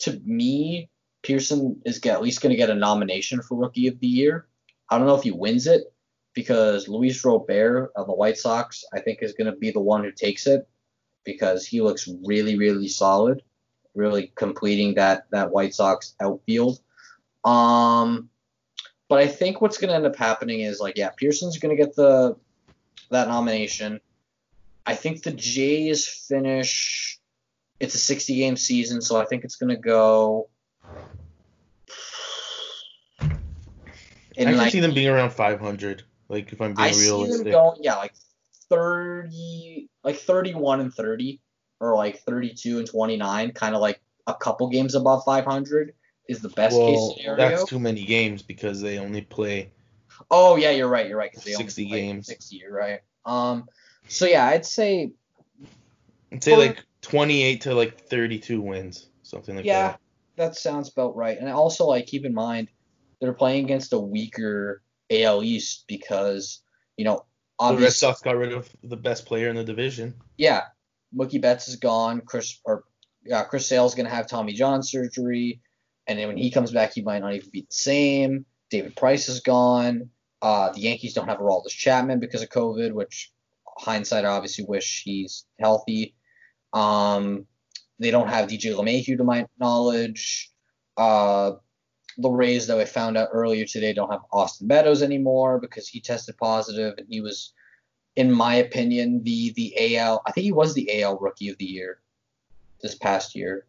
to 0.00 0.20
me, 0.24 0.90
Pearson 1.22 1.80
is 1.84 1.98
get, 1.98 2.14
at 2.14 2.22
least 2.22 2.40
going 2.40 2.50
to 2.50 2.56
get 2.56 2.70
a 2.70 2.74
nomination 2.74 3.42
for 3.42 3.56
Rookie 3.56 3.88
of 3.88 4.00
the 4.00 4.06
Year. 4.06 4.46
I 4.88 4.96
don't 4.96 5.06
know 5.06 5.16
if 5.16 5.24
he 5.24 5.30
wins 5.30 5.66
it 5.66 5.92
because 6.34 6.88
Luis 6.88 7.24
Robert 7.24 7.92
of 7.96 8.06
the 8.06 8.14
White 8.14 8.38
Sox, 8.38 8.84
I 8.92 9.00
think, 9.00 9.18
is 9.22 9.34
going 9.34 9.52
to 9.52 9.58
be 9.58 9.70
the 9.70 9.80
one 9.80 10.04
who 10.04 10.12
takes 10.12 10.46
it 10.46 10.68
because 11.24 11.66
he 11.66 11.82
looks 11.82 12.08
really, 12.24 12.56
really 12.56 12.88
solid, 12.88 13.42
really 13.94 14.32
completing 14.36 14.94
that 14.94 15.24
that 15.32 15.50
White 15.50 15.74
Sox 15.74 16.14
outfield. 16.20 16.80
Um, 17.44 18.30
but 19.08 19.18
I 19.18 19.26
think 19.26 19.60
what's 19.60 19.78
going 19.78 19.88
to 19.88 19.94
end 19.94 20.06
up 20.06 20.16
happening 20.16 20.60
is 20.60 20.80
like, 20.80 20.96
yeah, 20.96 21.10
Pearson's 21.10 21.58
going 21.58 21.76
to 21.76 21.82
get 21.82 21.96
the 21.96 22.36
that 23.10 23.28
nomination. 23.28 24.00
I 24.86 24.94
think 24.94 25.22
the 25.22 25.32
Jays 25.32 26.06
finish. 26.06 27.18
It's 27.80 27.94
a 27.94 27.98
60 27.98 28.36
game 28.36 28.56
season, 28.56 29.00
so 29.00 29.20
I 29.20 29.24
think 29.24 29.44
it's 29.44 29.56
going 29.56 29.70
to 29.70 29.76
go. 29.76 30.48
I 33.20 34.44
can 34.44 34.56
like, 34.56 34.72
see 34.72 34.80
them 34.80 34.94
being 34.94 35.08
around 35.08 35.30
500. 35.30 36.02
Like 36.28 36.52
if 36.52 36.60
I'm 36.60 36.74
being 36.74 36.88
I 36.88 36.90
see 36.90 37.26
them 37.26 37.44
going, 37.44 37.82
yeah, 37.82 37.96
like 37.96 38.14
30, 38.68 39.88
like 40.04 40.16
31 40.16 40.80
and 40.80 40.92
30, 40.94 41.40
or 41.80 41.96
like 41.96 42.20
32 42.20 42.78
and 42.78 42.88
29, 42.88 43.52
kind 43.52 43.74
of 43.74 43.80
like 43.80 44.00
a 44.26 44.34
couple 44.34 44.68
games 44.68 44.94
above 44.94 45.24
500 45.24 45.94
is 46.28 46.40
the 46.40 46.50
best 46.50 46.76
well, 46.76 46.86
case 47.14 47.22
scenario. 47.24 47.36
that's 47.36 47.64
too 47.64 47.80
many 47.80 48.04
games 48.04 48.42
because 48.42 48.80
they 48.80 48.98
only 48.98 49.22
play. 49.22 49.72
Oh 50.30 50.56
yeah, 50.56 50.70
you're 50.70 50.88
right. 50.88 51.08
You're 51.08 51.18
right. 51.18 51.32
'cause 51.32 51.44
they 51.44 51.54
only 51.54 51.64
60 51.64 51.88
play 51.88 52.00
games. 52.00 52.26
60, 52.26 52.56
you're 52.56 52.72
right. 52.72 53.00
Um. 53.24 53.68
So 54.08 54.26
yeah, 54.26 54.46
I'd 54.46 54.66
say 54.66 55.12
I'd 56.32 56.44
say 56.44 56.56
like 56.56 56.84
28 57.02 57.62
to 57.62 57.74
like 57.74 58.00
32 58.08 58.60
wins, 58.60 59.08
something 59.22 59.56
like 59.56 59.64
yeah, 59.64 59.88
that. 59.88 60.00
that 60.36 60.56
sounds 60.56 60.90
about 60.90 61.16
right. 61.16 61.38
And 61.38 61.48
also, 61.48 61.86
like, 61.86 62.06
keep 62.06 62.24
in 62.24 62.34
mind 62.34 62.68
they're 63.20 63.32
playing 63.32 63.64
against 63.64 63.92
a 63.92 63.98
weaker 63.98 64.82
AL 65.10 65.42
East 65.42 65.84
because 65.88 66.60
you 66.96 67.04
know 67.04 67.24
obviously, 67.58 67.80
The 67.80 67.86
Red 67.86 67.92
Sox 67.94 68.20
got 68.22 68.36
rid 68.36 68.52
of 68.52 68.68
the 68.82 68.96
best 68.96 69.26
player 69.26 69.48
in 69.48 69.56
the 69.56 69.64
division. 69.64 70.14
yeah, 70.36 70.64
Mookie 71.16 71.40
Betts 71.40 71.68
is 71.68 71.76
gone. 71.76 72.20
Chris 72.20 72.60
or 72.64 72.84
yeah, 73.24 73.44
Chris 73.44 73.66
Sale's 73.66 73.94
gonna 73.94 74.10
have 74.10 74.26
Tommy 74.28 74.52
John 74.52 74.82
surgery, 74.82 75.60
and 76.08 76.18
then 76.18 76.26
when 76.26 76.38
he 76.38 76.50
comes 76.50 76.72
back, 76.72 76.94
he 76.94 77.02
might 77.02 77.20
not 77.20 77.34
even 77.34 77.50
be 77.50 77.60
the 77.60 77.66
same. 77.70 78.46
David 78.70 78.96
Price 78.96 79.28
is 79.28 79.40
gone. 79.40 80.08
Uh, 80.40 80.72
the 80.72 80.80
Yankees 80.80 81.12
don't 81.14 81.28
have 81.28 81.38
Aroldis 81.38 81.68
Chapman 81.68 82.18
because 82.18 82.42
of 82.42 82.48
COVID, 82.48 82.92
which 82.92 83.30
hindsight 83.76 84.24
I 84.24 84.28
obviously 84.28 84.64
wish 84.64 85.02
he's 85.04 85.44
healthy. 85.60 86.14
Um, 86.72 87.46
they 87.98 88.10
don't 88.10 88.28
have 88.28 88.48
DJ 88.48 88.74
LeMahieu 88.74 89.18
to 89.18 89.24
my 89.24 89.46
knowledge. 89.60 90.50
Uh, 90.96 91.52
the 92.16 92.30
Rays, 92.30 92.66
though, 92.66 92.80
I 92.80 92.84
found 92.84 93.16
out 93.16 93.28
earlier 93.32 93.64
today, 93.64 93.92
don't 93.92 94.10
have 94.10 94.22
Austin 94.32 94.66
Meadows 94.66 95.02
anymore 95.02 95.60
because 95.60 95.88
he 95.88 96.00
tested 96.00 96.36
positive 96.36 96.94
and 96.98 97.06
he 97.08 97.20
was, 97.20 97.52
in 98.16 98.32
my 98.32 98.56
opinion, 98.56 99.22
the 99.24 99.52
the 99.52 99.96
AL. 99.96 100.22
I 100.26 100.32
think 100.32 100.44
he 100.44 100.52
was 100.52 100.74
the 100.74 101.02
AL 101.02 101.18
Rookie 101.18 101.48
of 101.48 101.58
the 101.58 101.64
Year 101.64 102.00
this 102.80 102.94
past 102.94 103.34
year. 103.34 103.67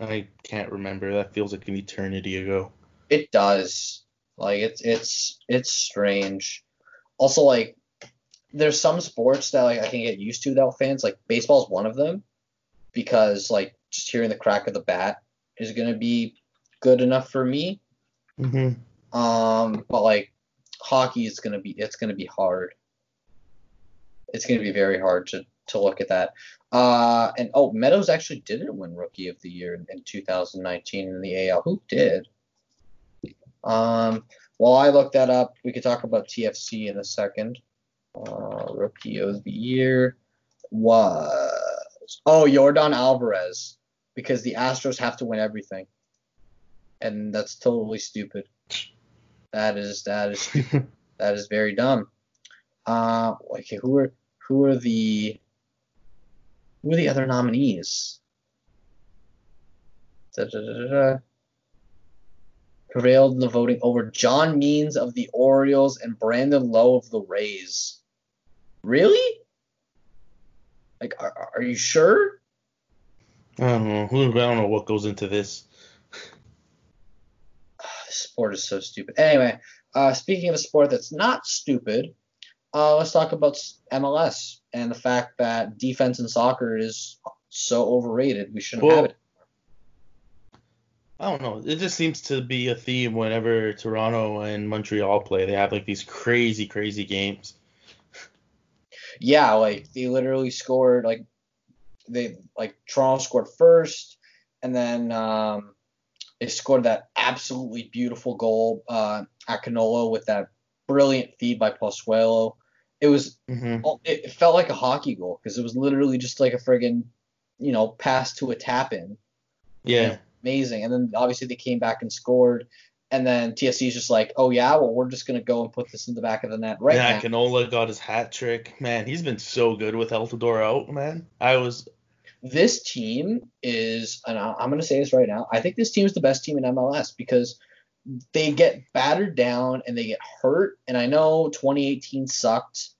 I 0.00 0.28
can't 0.42 0.72
remember. 0.72 1.12
That 1.12 1.34
feels 1.34 1.52
like 1.52 1.68
an 1.68 1.76
eternity 1.76 2.36
ago. 2.36 2.72
It 3.10 3.30
does. 3.30 4.04
Like 4.36 4.60
it's 4.60 4.80
it's 4.80 5.38
it's 5.48 5.70
strange. 5.70 6.64
Also, 7.18 7.42
like 7.42 7.76
there's 8.52 8.80
some 8.80 9.00
sports 9.00 9.50
that 9.50 9.62
like 9.62 9.80
I 9.80 9.88
can 9.88 10.02
get 10.02 10.18
used 10.18 10.42
to 10.44 10.50
without 10.50 10.78
fans. 10.78 11.04
Like 11.04 11.18
baseball 11.28 11.64
is 11.64 11.70
one 11.70 11.86
of 11.86 11.96
them 11.96 12.22
because 12.92 13.50
like 13.50 13.74
just 13.90 14.10
hearing 14.10 14.30
the 14.30 14.36
crack 14.36 14.66
of 14.66 14.74
the 14.74 14.80
bat 14.80 15.18
is 15.58 15.72
gonna 15.72 15.96
be 15.96 16.36
good 16.80 17.02
enough 17.02 17.30
for 17.30 17.44
me. 17.44 17.80
Mm-hmm. 18.40 19.18
Um, 19.18 19.84
but 19.88 20.02
like 20.02 20.32
hockey 20.80 21.26
is 21.26 21.40
gonna 21.40 21.60
be 21.60 21.72
it's 21.72 21.96
gonna 21.96 22.14
be 22.14 22.26
hard. 22.26 22.72
It's 24.32 24.46
gonna 24.46 24.60
be 24.60 24.72
very 24.72 24.98
hard 24.98 25.26
to 25.28 25.44
to 25.70 25.80
look 25.80 26.00
at 26.00 26.08
that. 26.08 26.34
Uh, 26.72 27.32
and 27.38 27.50
oh, 27.54 27.72
Meadows 27.72 28.08
actually 28.08 28.40
didn't 28.40 28.76
win 28.76 28.94
Rookie 28.94 29.28
of 29.28 29.40
the 29.40 29.50
Year 29.50 29.74
in, 29.74 29.86
in 29.88 30.02
2019 30.04 31.08
in 31.08 31.20
the 31.20 31.48
AL. 31.50 31.62
Who 31.62 31.82
did? 31.88 32.28
Um, 33.64 34.24
while 34.58 34.76
I 34.76 34.88
look 34.90 35.12
that 35.12 35.30
up, 35.30 35.54
we 35.64 35.72
could 35.72 35.82
talk 35.82 36.04
about 36.04 36.28
TFC 36.28 36.88
in 36.88 36.98
a 36.98 37.04
second. 37.04 37.58
Uh, 38.14 38.66
Rookie 38.74 39.18
of 39.18 39.42
the 39.44 39.50
Year 39.50 40.16
was 40.70 42.20
oh 42.26 42.44
Yordan 42.44 42.94
Alvarez 42.94 43.76
because 44.14 44.42
the 44.42 44.54
Astros 44.54 44.98
have 44.98 45.16
to 45.18 45.24
win 45.24 45.38
everything, 45.38 45.86
and 47.00 47.32
that's 47.34 47.54
totally 47.56 47.98
stupid. 47.98 48.44
That 49.52 49.76
is 49.76 50.02
that 50.04 50.32
is 50.32 50.50
that 51.18 51.34
is 51.34 51.46
very 51.48 51.74
dumb. 51.74 52.08
Uh, 52.86 53.34
okay, 53.58 53.78
who 53.80 53.96
are 53.98 54.12
who 54.38 54.64
are 54.64 54.76
the 54.76 55.38
who 56.82 56.92
are 56.92 56.96
the 56.96 57.08
other 57.08 57.26
nominees? 57.26 58.20
Da, 60.36 60.44
da, 60.44 60.60
da. 60.60 61.18
Prevailed 62.90 63.34
in 63.34 63.38
the 63.40 63.48
voting 63.48 63.78
over 63.82 64.04
John 64.10 64.58
Means 64.58 64.96
of 64.96 65.14
the 65.14 65.28
Orioles 65.32 65.98
and 65.98 66.18
Brandon 66.18 66.70
Lowe 66.70 66.96
of 66.96 67.08
the 67.10 67.20
Rays. 67.20 68.00
Really? 68.82 69.38
Like, 71.00 71.14
are, 71.20 71.50
are 71.54 71.62
you 71.62 71.74
sure? 71.74 72.40
I 73.58 73.62
don't 73.68 73.88
know. 73.88 74.06
Who- 74.06 74.30
I 74.30 74.34
don't 74.34 74.58
know 74.58 74.66
what 74.68 74.86
goes 74.86 75.04
into 75.04 75.28
this. 75.28 75.64
This 78.06 78.16
sport 78.16 78.54
is 78.54 78.64
so 78.64 78.80
stupid. 78.80 79.18
Anyway, 79.18 79.58
uh, 79.94 80.12
speaking 80.14 80.48
of 80.48 80.54
a 80.54 80.58
sport 80.58 80.90
that's 80.90 81.12
not 81.12 81.46
stupid, 81.46 82.14
uh, 82.74 82.96
let's 82.96 83.12
talk 83.12 83.32
about 83.32 83.58
MLS 83.92 84.58
and 84.72 84.90
the 84.90 84.94
fact 84.96 85.38
that 85.38 85.78
defense 85.78 86.20
in 86.20 86.28
soccer 86.28 86.76
is 86.76 87.18
so 87.48 87.88
overrated. 87.88 88.54
We 88.54 88.60
shouldn't 88.60 88.86
Well, 88.86 88.96
have 88.96 89.04
it. 89.06 89.16
I 91.18 91.30
don't 91.30 91.42
know. 91.42 91.62
It 91.64 91.76
just 91.76 91.96
seems 91.96 92.22
to 92.22 92.40
be 92.40 92.68
a 92.68 92.74
theme 92.74 93.12
whenever 93.12 93.74
Toronto 93.74 94.40
and 94.40 94.68
Montreal 94.68 95.20
play. 95.20 95.44
They 95.44 95.52
have 95.52 95.70
like 95.72 95.84
these 95.84 96.02
crazy, 96.02 96.66
crazy 96.66 97.04
games. 97.04 97.54
Yeah, 99.20 99.52
like 99.52 99.92
they 99.92 100.06
literally 100.06 100.50
scored 100.50 101.04
like 101.04 101.26
they 102.08 102.36
like 102.56 102.76
Toronto 102.88 103.22
scored 103.22 103.48
first, 103.58 104.16
and 104.62 104.74
then 104.74 105.12
um, 105.12 105.74
they 106.40 106.46
scored 106.46 106.84
that 106.84 107.08
absolutely 107.16 107.90
beautiful 107.92 108.36
goal 108.36 108.82
uh, 108.88 109.24
Akinola 109.46 110.10
with 110.10 110.24
that 110.26 110.48
brilliant 110.88 111.32
feed 111.38 111.58
by 111.58 111.70
Pozuelo. 111.70 112.56
It 113.00 113.08
was 113.08 113.38
Mm-hmm. 113.48 113.86
It 114.04 114.32
felt 114.32 114.54
like 114.54 114.70
a 114.70 114.74
hockey 114.74 115.14
goal 115.16 115.40
because 115.42 115.58
it 115.58 115.62
was 115.62 115.74
literally 115.74 116.18
just 116.18 116.38
like 116.38 116.52
a 116.52 116.58
friggin', 116.58 117.04
you 117.58 117.72
know, 117.72 117.88
pass 117.88 118.34
to 118.36 118.50
a 118.50 118.54
tap 118.54 118.92
in. 118.92 119.16
Yeah. 119.84 120.18
Amazing. 120.42 120.84
And 120.84 120.92
then 120.92 121.12
obviously 121.14 121.48
they 121.48 121.56
came 121.56 121.78
back 121.78 122.02
and 122.02 122.12
scored. 122.12 122.68
And 123.10 123.26
then 123.26 123.52
TFC 123.52 123.88
is 123.88 123.94
just 123.94 124.08
like, 124.08 124.32
oh 124.36 124.50
yeah, 124.50 124.76
well 124.76 124.94
we're 124.94 125.08
just 125.08 125.26
gonna 125.26 125.40
go 125.42 125.64
and 125.64 125.72
put 125.72 125.90
this 125.90 126.06
in 126.06 126.14
the 126.14 126.22
back 126.22 126.44
of 126.44 126.50
the 126.50 126.58
net 126.58 126.78
right 126.80 126.94
yeah, 126.94 127.14
now. 127.14 127.20
Akinola 127.20 127.68
got 127.68 127.88
his 127.88 127.98
hat 127.98 128.30
trick. 128.30 128.80
Man, 128.80 129.04
he's 129.04 129.22
been 129.22 129.38
so 129.38 129.74
good 129.74 129.96
with 129.96 130.10
Altidore 130.10 130.62
out, 130.62 130.88
man. 130.88 131.26
I 131.40 131.56
was 131.56 131.88
This 132.42 132.82
team 132.84 133.50
is, 133.64 134.22
and 134.26 134.38
I'm 134.38 134.70
gonna 134.70 134.82
say 134.82 135.00
this 135.00 135.12
right 135.12 135.26
now, 135.26 135.48
I 135.52 135.60
think 135.60 135.74
this 135.74 135.90
team 135.90 136.06
is 136.06 136.14
the 136.14 136.20
best 136.20 136.44
team 136.44 136.56
in 136.56 136.64
MLS 136.64 137.16
because 137.16 137.58
they 138.32 138.52
get 138.52 138.82
battered 138.92 139.34
down 139.36 139.82
and 139.86 139.96
they 139.96 140.06
get 140.06 140.18
hurt. 140.42 140.78
And 140.88 140.96
I 140.96 141.06
know 141.06 141.48
2018 141.50 142.26
sucked, 142.26 142.90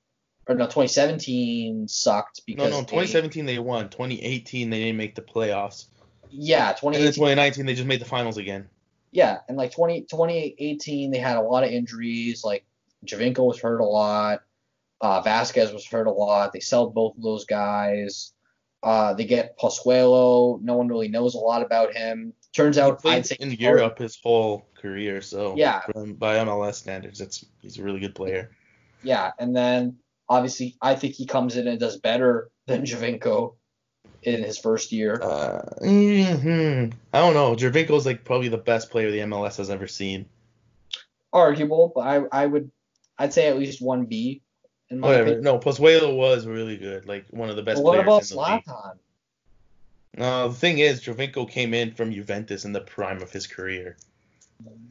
or 0.46 0.54
no, 0.54 0.64
2017 0.66 1.88
sucked 1.88 2.42
because 2.46 2.70
no. 2.70 2.76
they- 2.78 2.86
2017 2.86 3.46
they 3.46 3.58
won. 3.58 3.88
2018 3.88 4.70
they 4.70 4.78
didn't 4.80 4.96
make 4.98 5.14
the 5.14 5.22
playoffs. 5.22 5.86
yeah, 6.30 6.68
And 6.70 6.76
2018 6.78 7.04
then 7.04 7.12
2019 7.14 7.66
they 7.66 7.74
just 7.74 7.86
made 7.88 8.00
the 8.00 8.04
finals 8.04 8.36
again. 8.36 8.68
yeah, 9.12 9.38
and 9.48 9.56
like 9.56 9.72
20, 9.72 10.02
2018, 10.02 11.10
they 11.10 11.18
had 11.18 11.36
a 11.36 11.40
lot 11.42 11.64
of 11.64 11.70
injuries. 11.70 12.44
Like 12.44 12.64
Giovinco 13.06 13.46
was 13.46 13.60
hurt 13.60 13.80
a 13.80 13.84
lot. 13.84 14.42
Uh, 15.00 15.22
Vazquez 15.22 15.72
was 15.72 15.86
hurt 15.86 16.06
a 16.06 16.12
lot. 16.12 16.52
They 16.52 16.60
sold 16.60 16.94
both 16.94 17.16
of 17.16 17.22
those 17.22 17.46
guys. 17.46 18.32
Uh, 18.82 19.14
they 19.14 19.24
get 19.24 19.58
Pozuelo. 19.58 20.60
No 20.62 20.74
one 20.76 20.88
really 20.88 21.08
knows 21.08 21.34
a 21.34 21.38
lot 21.38 21.62
about 21.62 21.94
him. 21.94 22.32
Turns 22.54 22.78
out, 22.78 23.00
I'd 23.04 23.26
say 23.26 23.36
in 23.38 23.52
Europe 23.52 23.98
his 23.98 24.18
whole 24.22 24.66
career, 24.80 25.20
so 25.20 25.54
Yeah. 25.56 25.80
from, 25.80 26.14
by 26.14 26.36
MLS 26.36 26.74
standards, 26.74 27.20
it's 27.20 27.44
he's 27.60 27.78
a 27.78 27.82
really 27.82 28.00
good 28.00 28.14
player. 28.14 28.50
Yeah, 29.02 29.32
and 29.38 29.54
then 29.54 29.98
obviously, 30.28 30.76
I 30.80 30.94
think 30.94 31.14
he 31.14 31.26
comes 31.26 31.56
in 31.56 31.68
and 31.68 31.78
does 31.78 31.98
better 31.98 32.50
than 32.66 32.82
Giovinco 32.82 33.54
in 34.22 34.42
his 34.42 34.58
first 34.58 34.92
year. 34.92 35.20
Uh, 35.22 35.62
mhm. 35.82 36.92
I 37.12 37.18
don't 37.20 37.34
know. 37.34 37.54
Giovinco's 37.54 38.06
like 38.06 38.24
probably 38.24 38.48
the 38.48 38.58
best 38.58 38.90
player 38.90 39.10
the 39.10 39.20
MLS 39.20 39.56
has 39.58 39.70
ever 39.70 39.86
seen. 39.86 40.26
Arguable, 41.32 41.92
but 41.94 42.00
I, 42.00 42.22
I 42.32 42.46
would, 42.46 42.70
I'd 43.18 43.32
say 43.32 43.48
at 43.48 43.58
least 43.58 43.80
one 43.80 44.06
B. 44.06 44.42
In 44.90 45.00
my 45.00 45.08
Whatever. 45.08 45.40
No, 45.40 45.58
Pozuelo 45.58 46.16
was 46.16 46.46
really 46.46 46.76
good, 46.76 47.06
like 47.06 47.26
one 47.30 47.48
of 47.48 47.56
the 47.56 47.62
best 47.62 47.82
what 47.82 47.92
players 47.92 48.04
about 48.04 48.22
in 48.22 48.36
the 48.36 48.54
league. 48.54 48.64
Zlatan? 48.64 48.98
No, 50.18 50.48
the 50.48 50.54
thing 50.54 50.78
is, 50.78 51.00
Giovinco 51.00 51.48
came 51.48 51.72
in 51.72 51.92
from 51.94 52.12
Juventus 52.12 52.64
in 52.64 52.72
the 52.72 52.80
prime 52.80 53.22
of 53.22 53.30
his 53.30 53.46
career. 53.46 53.96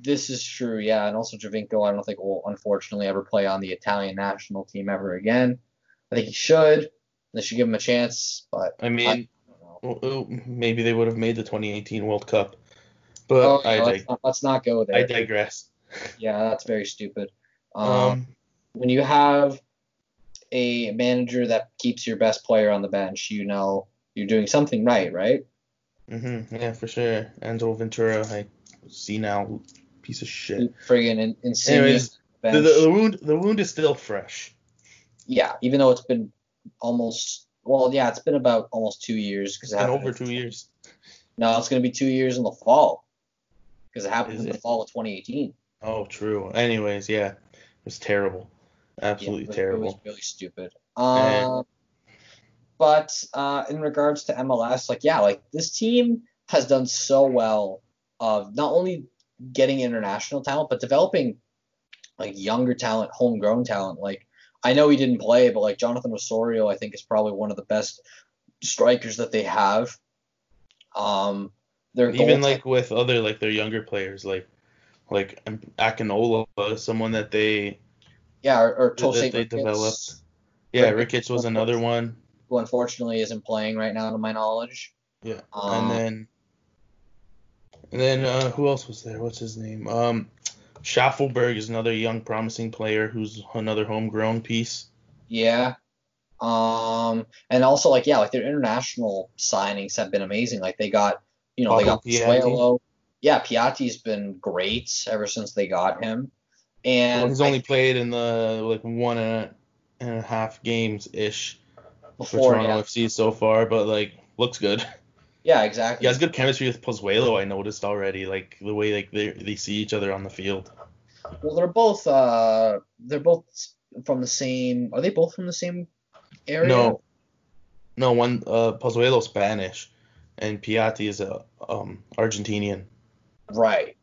This 0.01 0.29
is 0.29 0.41
true, 0.43 0.79
yeah, 0.79 1.07
and 1.07 1.17
also 1.17 1.37
Giovinco, 1.37 1.87
I 1.87 1.91
don't 1.91 2.03
think 2.03 2.19
will 2.19 2.41
unfortunately 2.45 3.07
ever 3.07 3.21
play 3.21 3.45
on 3.45 3.59
the 3.59 3.71
Italian 3.71 4.15
national 4.15 4.63
team 4.65 4.87
ever 4.87 5.15
again. 5.15 5.59
I 6.11 6.15
think 6.15 6.27
he 6.27 6.33
should. 6.33 6.89
They 7.33 7.41
should 7.41 7.57
give 7.57 7.67
him 7.67 7.75
a 7.75 7.79
chance, 7.79 8.47
but 8.51 8.75
I 8.81 8.89
mean, 8.89 9.07
I 9.07 9.27
don't 9.49 9.61
know. 9.61 9.79
well, 9.83 9.99
oh, 10.01 10.27
maybe 10.47 10.81
they 10.81 10.93
would 10.93 11.07
have 11.07 11.17
made 11.17 11.35
the 11.35 11.43
2018 11.43 12.05
World 12.05 12.25
Cup, 12.25 12.55
but 13.27 13.45
Oh, 13.45 13.61
I, 13.65 13.75
yeah, 13.75 13.83
let's, 13.83 13.97
dig- 13.99 14.09
not, 14.09 14.19
let's 14.23 14.43
not 14.43 14.63
go 14.63 14.85
there. 14.85 14.95
I 14.95 15.03
digress. 15.03 15.69
Yeah, 16.17 16.49
that's 16.49 16.63
very 16.63 16.85
stupid. 16.85 17.29
Um, 17.75 17.91
Um, 17.91 18.27
when 18.73 18.89
you 18.89 19.01
have 19.01 19.59
a 20.51 20.91
manager 20.91 21.47
that 21.47 21.69
keeps 21.77 22.05
your 22.07 22.17
best 22.17 22.43
player 22.43 22.69
on 22.69 22.81
the 22.81 22.87
bench, 22.87 23.29
you 23.31 23.45
know 23.45 23.87
you're 24.15 24.27
doing 24.27 24.47
something 24.47 24.83
right, 24.83 25.11
right? 25.13 25.45
Mm-hmm. 26.09 26.55
yeah, 26.55 26.73
for 26.73 26.87
sure. 26.87 27.27
Angelo 27.41 27.73
Ventura, 27.73 28.25
I 28.27 28.45
see 28.87 29.17
now, 29.17 29.61
piece 30.01 30.21
of 30.21 30.27
shit. 30.27 30.73
Friggin' 30.87 31.19
in, 31.19 31.35
insane. 31.43 31.77
Anyways, 31.77 32.17
the, 32.41 32.51
the, 32.51 32.81
the 32.81 32.91
wound, 32.91 33.19
the 33.21 33.37
wound 33.37 33.59
is 33.59 33.69
still 33.69 33.93
fresh. 33.93 34.53
yeah, 35.27 35.53
even 35.61 35.79
though 35.79 35.91
it's 35.91 36.01
been 36.01 36.31
almost 36.81 37.47
well, 37.63 37.93
yeah, 37.93 38.09
it's 38.09 38.19
been 38.19 38.35
about 38.35 38.69
almost 38.71 39.03
two 39.03 39.15
years 39.15 39.55
because 39.55 39.73
it 39.73 39.77
happened. 39.77 39.99
over 39.99 40.11
two 40.11 40.31
years. 40.31 40.69
No, 41.37 41.57
it's 41.57 41.69
going 41.69 41.81
to 41.81 41.87
be 41.87 41.91
two 41.91 42.07
years 42.07 42.37
in 42.37 42.43
the 42.43 42.51
fall 42.51 43.05
because 43.89 44.05
it 44.05 44.11
happened 44.11 44.39
Is 44.39 44.45
in 44.45 44.51
the 44.51 44.57
fall 44.57 44.81
of 44.81 44.89
2018. 44.89 45.53
Oh, 45.81 46.05
true. 46.05 46.49
Anyways, 46.49 47.07
yeah, 47.07 47.27
it 47.27 47.37
was 47.85 47.99
terrible. 47.99 48.49
Yeah, 49.01 49.09
Absolutely 49.09 49.47
was, 49.47 49.55
terrible. 49.55 49.83
It 49.83 49.85
was 49.85 49.95
really 50.05 50.21
stupid. 50.21 50.71
Um, 50.97 51.65
But 52.77 53.11
uh, 53.33 53.65
in 53.69 53.81
regards 53.81 54.23
to 54.25 54.33
MLS, 54.33 54.89
like 54.89 55.03
yeah, 55.03 55.19
like 55.19 55.41
this 55.51 55.77
team 55.77 56.23
has 56.47 56.65
done 56.65 56.85
so 56.85 57.25
well 57.25 57.81
of 58.19 58.55
not 58.55 58.71
only 58.71 59.05
getting 59.53 59.81
international 59.81 60.43
talent, 60.43 60.69
but 60.69 60.79
developing 60.79 61.37
like 62.17 62.33
younger 62.37 62.73
talent, 62.73 63.11
homegrown 63.13 63.65
talent. 63.65 63.99
Like 63.99 64.25
I 64.63 64.73
know 64.73 64.89
he 64.89 64.97
didn't 64.97 65.19
play, 65.19 65.49
but 65.49 65.61
like 65.61 65.77
Jonathan 65.77 66.13
Osorio, 66.13 66.67
I 66.67 66.75
think 66.75 66.93
is 66.93 67.01
probably 67.01 67.33
one 67.33 67.51
of 67.51 67.57
the 67.57 67.63
best 67.63 68.01
strikers 68.63 69.17
that 69.17 69.31
they 69.31 69.43
have. 69.43 69.95
Um, 70.95 71.51
their 71.93 72.11
even 72.11 72.41
like 72.41 72.65
with 72.65 72.91
other 72.91 73.19
like 73.21 73.39
their 73.39 73.49
younger 73.49 73.83
players, 73.83 74.25
like 74.25 74.47
like 75.09 75.43
Akinola, 75.77 76.77
someone 76.77 77.11
that 77.11 77.31
they 77.31 77.79
yeah, 78.43 78.61
or, 78.61 78.75
or 78.75 78.95
Tose 78.95 79.21
that 79.21 79.31
they 79.31 79.45
developed. 79.45 80.15
Yeah, 80.73 80.89
Ricketts 80.89 81.29
was 81.29 81.45
another 81.45 81.79
one. 81.79 82.15
Who 82.49 82.57
unfortunately 82.57 83.21
isn't 83.21 83.43
playing 83.45 83.77
right 83.77 83.93
now, 83.93 84.11
to 84.11 84.17
my 84.17 84.31
knowledge. 84.31 84.93
Yeah, 85.23 85.41
um, 85.53 85.91
and 85.91 85.91
then 85.91 86.27
and 87.91 88.01
then 88.01 88.25
uh, 88.25 88.51
who 88.51 88.67
else 88.67 88.87
was 88.87 89.03
there? 89.03 89.19
What's 89.19 89.39
his 89.39 89.57
name? 89.57 89.87
Um, 89.87 90.29
Shaffelburg 90.83 91.57
is 91.57 91.69
another 91.69 91.93
young, 91.93 92.21
promising 92.21 92.71
player 92.71 93.07
who's 93.07 93.43
another 93.53 93.85
homegrown 93.85 94.41
piece. 94.41 94.85
Yeah. 95.27 95.75
Um, 96.39 97.25
and 97.49 97.63
also 97.63 97.89
like 97.89 98.07
yeah, 98.07 98.19
like 98.19 98.31
their 98.31 98.47
international 98.47 99.29
signings 99.37 99.97
have 99.97 100.11
been 100.11 100.21
amazing. 100.21 100.61
Like 100.61 100.77
they 100.77 100.89
got, 100.89 101.21
you 101.57 101.65
know, 101.65 101.71
Pablo 101.71 102.01
they 102.05 102.19
got 102.19 102.43
Suelo. 102.43 102.79
Yeah, 103.21 103.39
Piatti's 103.39 103.97
been 103.97 104.37
great 104.37 105.05
ever 105.09 105.27
since 105.27 105.51
they 105.53 105.67
got 105.67 106.03
him. 106.03 106.31
And 106.85 107.21
well, 107.21 107.29
he's 107.29 107.41
only 107.41 107.59
I, 107.59 107.61
played 107.61 107.97
in 107.97 108.09
the 108.09 108.61
like 108.63 108.81
one 108.83 109.17
and 109.17 109.45
a, 109.45 109.55
and 109.99 110.19
a 110.19 110.21
half 110.21 110.63
games 110.63 111.07
ish 111.13 111.59
for 112.17 112.51
Toronto 112.51 112.77
yeah. 112.77 112.81
FC 112.81 113.11
so 113.11 113.31
far, 113.31 113.65
but 113.65 113.87
like 113.87 114.13
looks 114.37 114.57
good. 114.57 114.85
Yeah, 115.43 115.63
exactly. 115.63 116.03
He 116.03 116.07
has 116.07 116.17
good 116.17 116.33
chemistry 116.33 116.67
with 116.67 116.81
Pozuelo. 116.81 117.39
I 117.39 117.45
noticed 117.45 117.85
already, 117.85 118.25
like 118.25 118.57
the 118.61 118.73
way 118.73 118.93
like 118.93 119.09
they 119.11 119.29
they 119.29 119.55
see 119.55 119.75
each 119.75 119.93
other 119.93 120.11
on 120.11 120.23
the 120.23 120.29
field. 120.29 120.71
Well, 121.41 121.55
they're 121.55 121.67
both 121.67 122.05
uh 122.05 122.79
they're 122.99 123.19
both 123.19 123.45
from 124.05 124.21
the 124.21 124.27
same. 124.27 124.89
Are 124.93 125.01
they 125.01 125.09
both 125.09 125.33
from 125.33 125.45
the 125.45 125.53
same 125.53 125.87
area? 126.47 126.67
No, 126.67 127.01
no. 127.95 128.11
One 128.11 128.43
uh 128.45 128.73
Pozuelo 128.73 129.23
Spanish, 129.23 129.89
and 130.37 130.61
Piatti 130.61 131.07
is 131.07 131.21
a 131.21 131.45
um 131.67 132.03
Argentinian. 132.17 132.83
Right. 133.49 133.95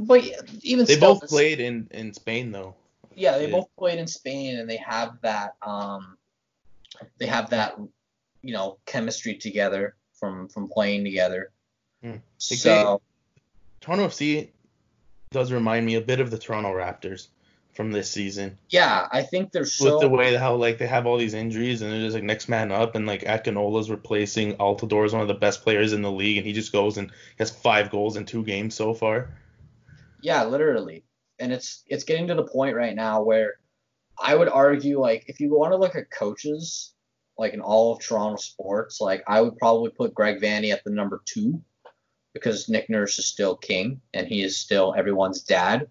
But 0.00 0.24
even 0.62 0.86
they 0.86 0.98
both 0.98 1.28
played 1.28 1.60
in 1.60 1.88
in 1.90 2.14
Spain 2.14 2.52
though. 2.52 2.74
Yeah, 3.14 3.36
they 3.36 3.50
both 3.50 3.68
played 3.78 3.98
in 3.98 4.06
Spain, 4.06 4.58
and 4.58 4.68
they 4.68 4.78
have 4.78 5.20
that 5.20 5.56
um 5.60 6.16
they 7.18 7.26
have 7.26 7.50
that 7.50 7.78
you 8.42 8.52
know 8.54 8.78
chemistry 8.86 9.34
together 9.34 9.94
from 10.14 10.48
from 10.48 10.68
playing 10.68 11.04
together. 11.04 11.52
Hmm. 12.02 12.16
So 12.38 13.02
Toronto 13.82 14.08
FC 14.08 14.48
does 15.30 15.52
remind 15.52 15.84
me 15.84 15.96
a 15.96 16.00
bit 16.00 16.20
of 16.20 16.30
the 16.30 16.38
Toronto 16.38 16.70
Raptors 16.70 17.28
from 17.74 17.92
this 17.92 18.10
season. 18.10 18.58
Yeah, 18.70 19.06
I 19.12 19.22
think 19.22 19.52
they're 19.52 19.66
so 19.66 19.92
with 19.92 20.00
the 20.00 20.08
way 20.08 20.34
how 20.34 20.54
like 20.54 20.78
they 20.78 20.86
have 20.86 21.06
all 21.06 21.18
these 21.18 21.34
injuries 21.34 21.82
and 21.82 21.92
they're 21.92 22.00
just 22.00 22.14
like 22.14 22.24
next 22.24 22.48
man 22.48 22.72
up 22.72 22.94
and 22.94 23.06
like 23.06 23.24
Akinola's 23.24 23.90
replacing 23.90 24.56
Altidore 24.56 25.04
is 25.04 25.12
one 25.12 25.22
of 25.22 25.28
the 25.28 25.34
best 25.34 25.62
players 25.62 25.92
in 25.92 26.00
the 26.00 26.10
league 26.10 26.38
and 26.38 26.46
he 26.46 26.54
just 26.54 26.72
goes 26.72 26.96
and 26.96 27.12
has 27.38 27.50
five 27.50 27.90
goals 27.90 28.16
in 28.16 28.24
two 28.24 28.44
games 28.44 28.74
so 28.74 28.94
far. 28.94 29.28
Yeah, 30.22 30.44
literally. 30.44 31.04
And 31.38 31.52
it's 31.52 31.82
it's 31.86 32.04
getting 32.04 32.28
to 32.28 32.34
the 32.34 32.44
point 32.44 32.76
right 32.76 32.94
now 32.94 33.22
where 33.22 33.54
I 34.18 34.34
would 34.34 34.48
argue 34.48 35.00
like 35.00 35.24
if 35.28 35.40
you 35.40 35.50
want 35.50 35.72
to 35.72 35.76
look 35.76 35.96
at 35.96 36.10
coaches 36.10 36.92
like 37.38 37.54
in 37.54 37.60
all 37.60 37.94
of 37.94 38.00
Toronto 38.00 38.36
sports, 38.36 39.00
like 39.00 39.24
I 39.26 39.40
would 39.40 39.56
probably 39.56 39.90
put 39.90 40.14
Greg 40.14 40.40
Vanney 40.40 40.72
at 40.72 40.84
the 40.84 40.90
number 40.90 41.22
two 41.24 41.62
because 42.34 42.68
Nick 42.68 42.90
Nurse 42.90 43.18
is 43.18 43.26
still 43.26 43.56
king 43.56 44.02
and 44.12 44.26
he 44.26 44.42
is 44.42 44.58
still 44.58 44.94
everyone's 44.96 45.42
dad. 45.42 45.88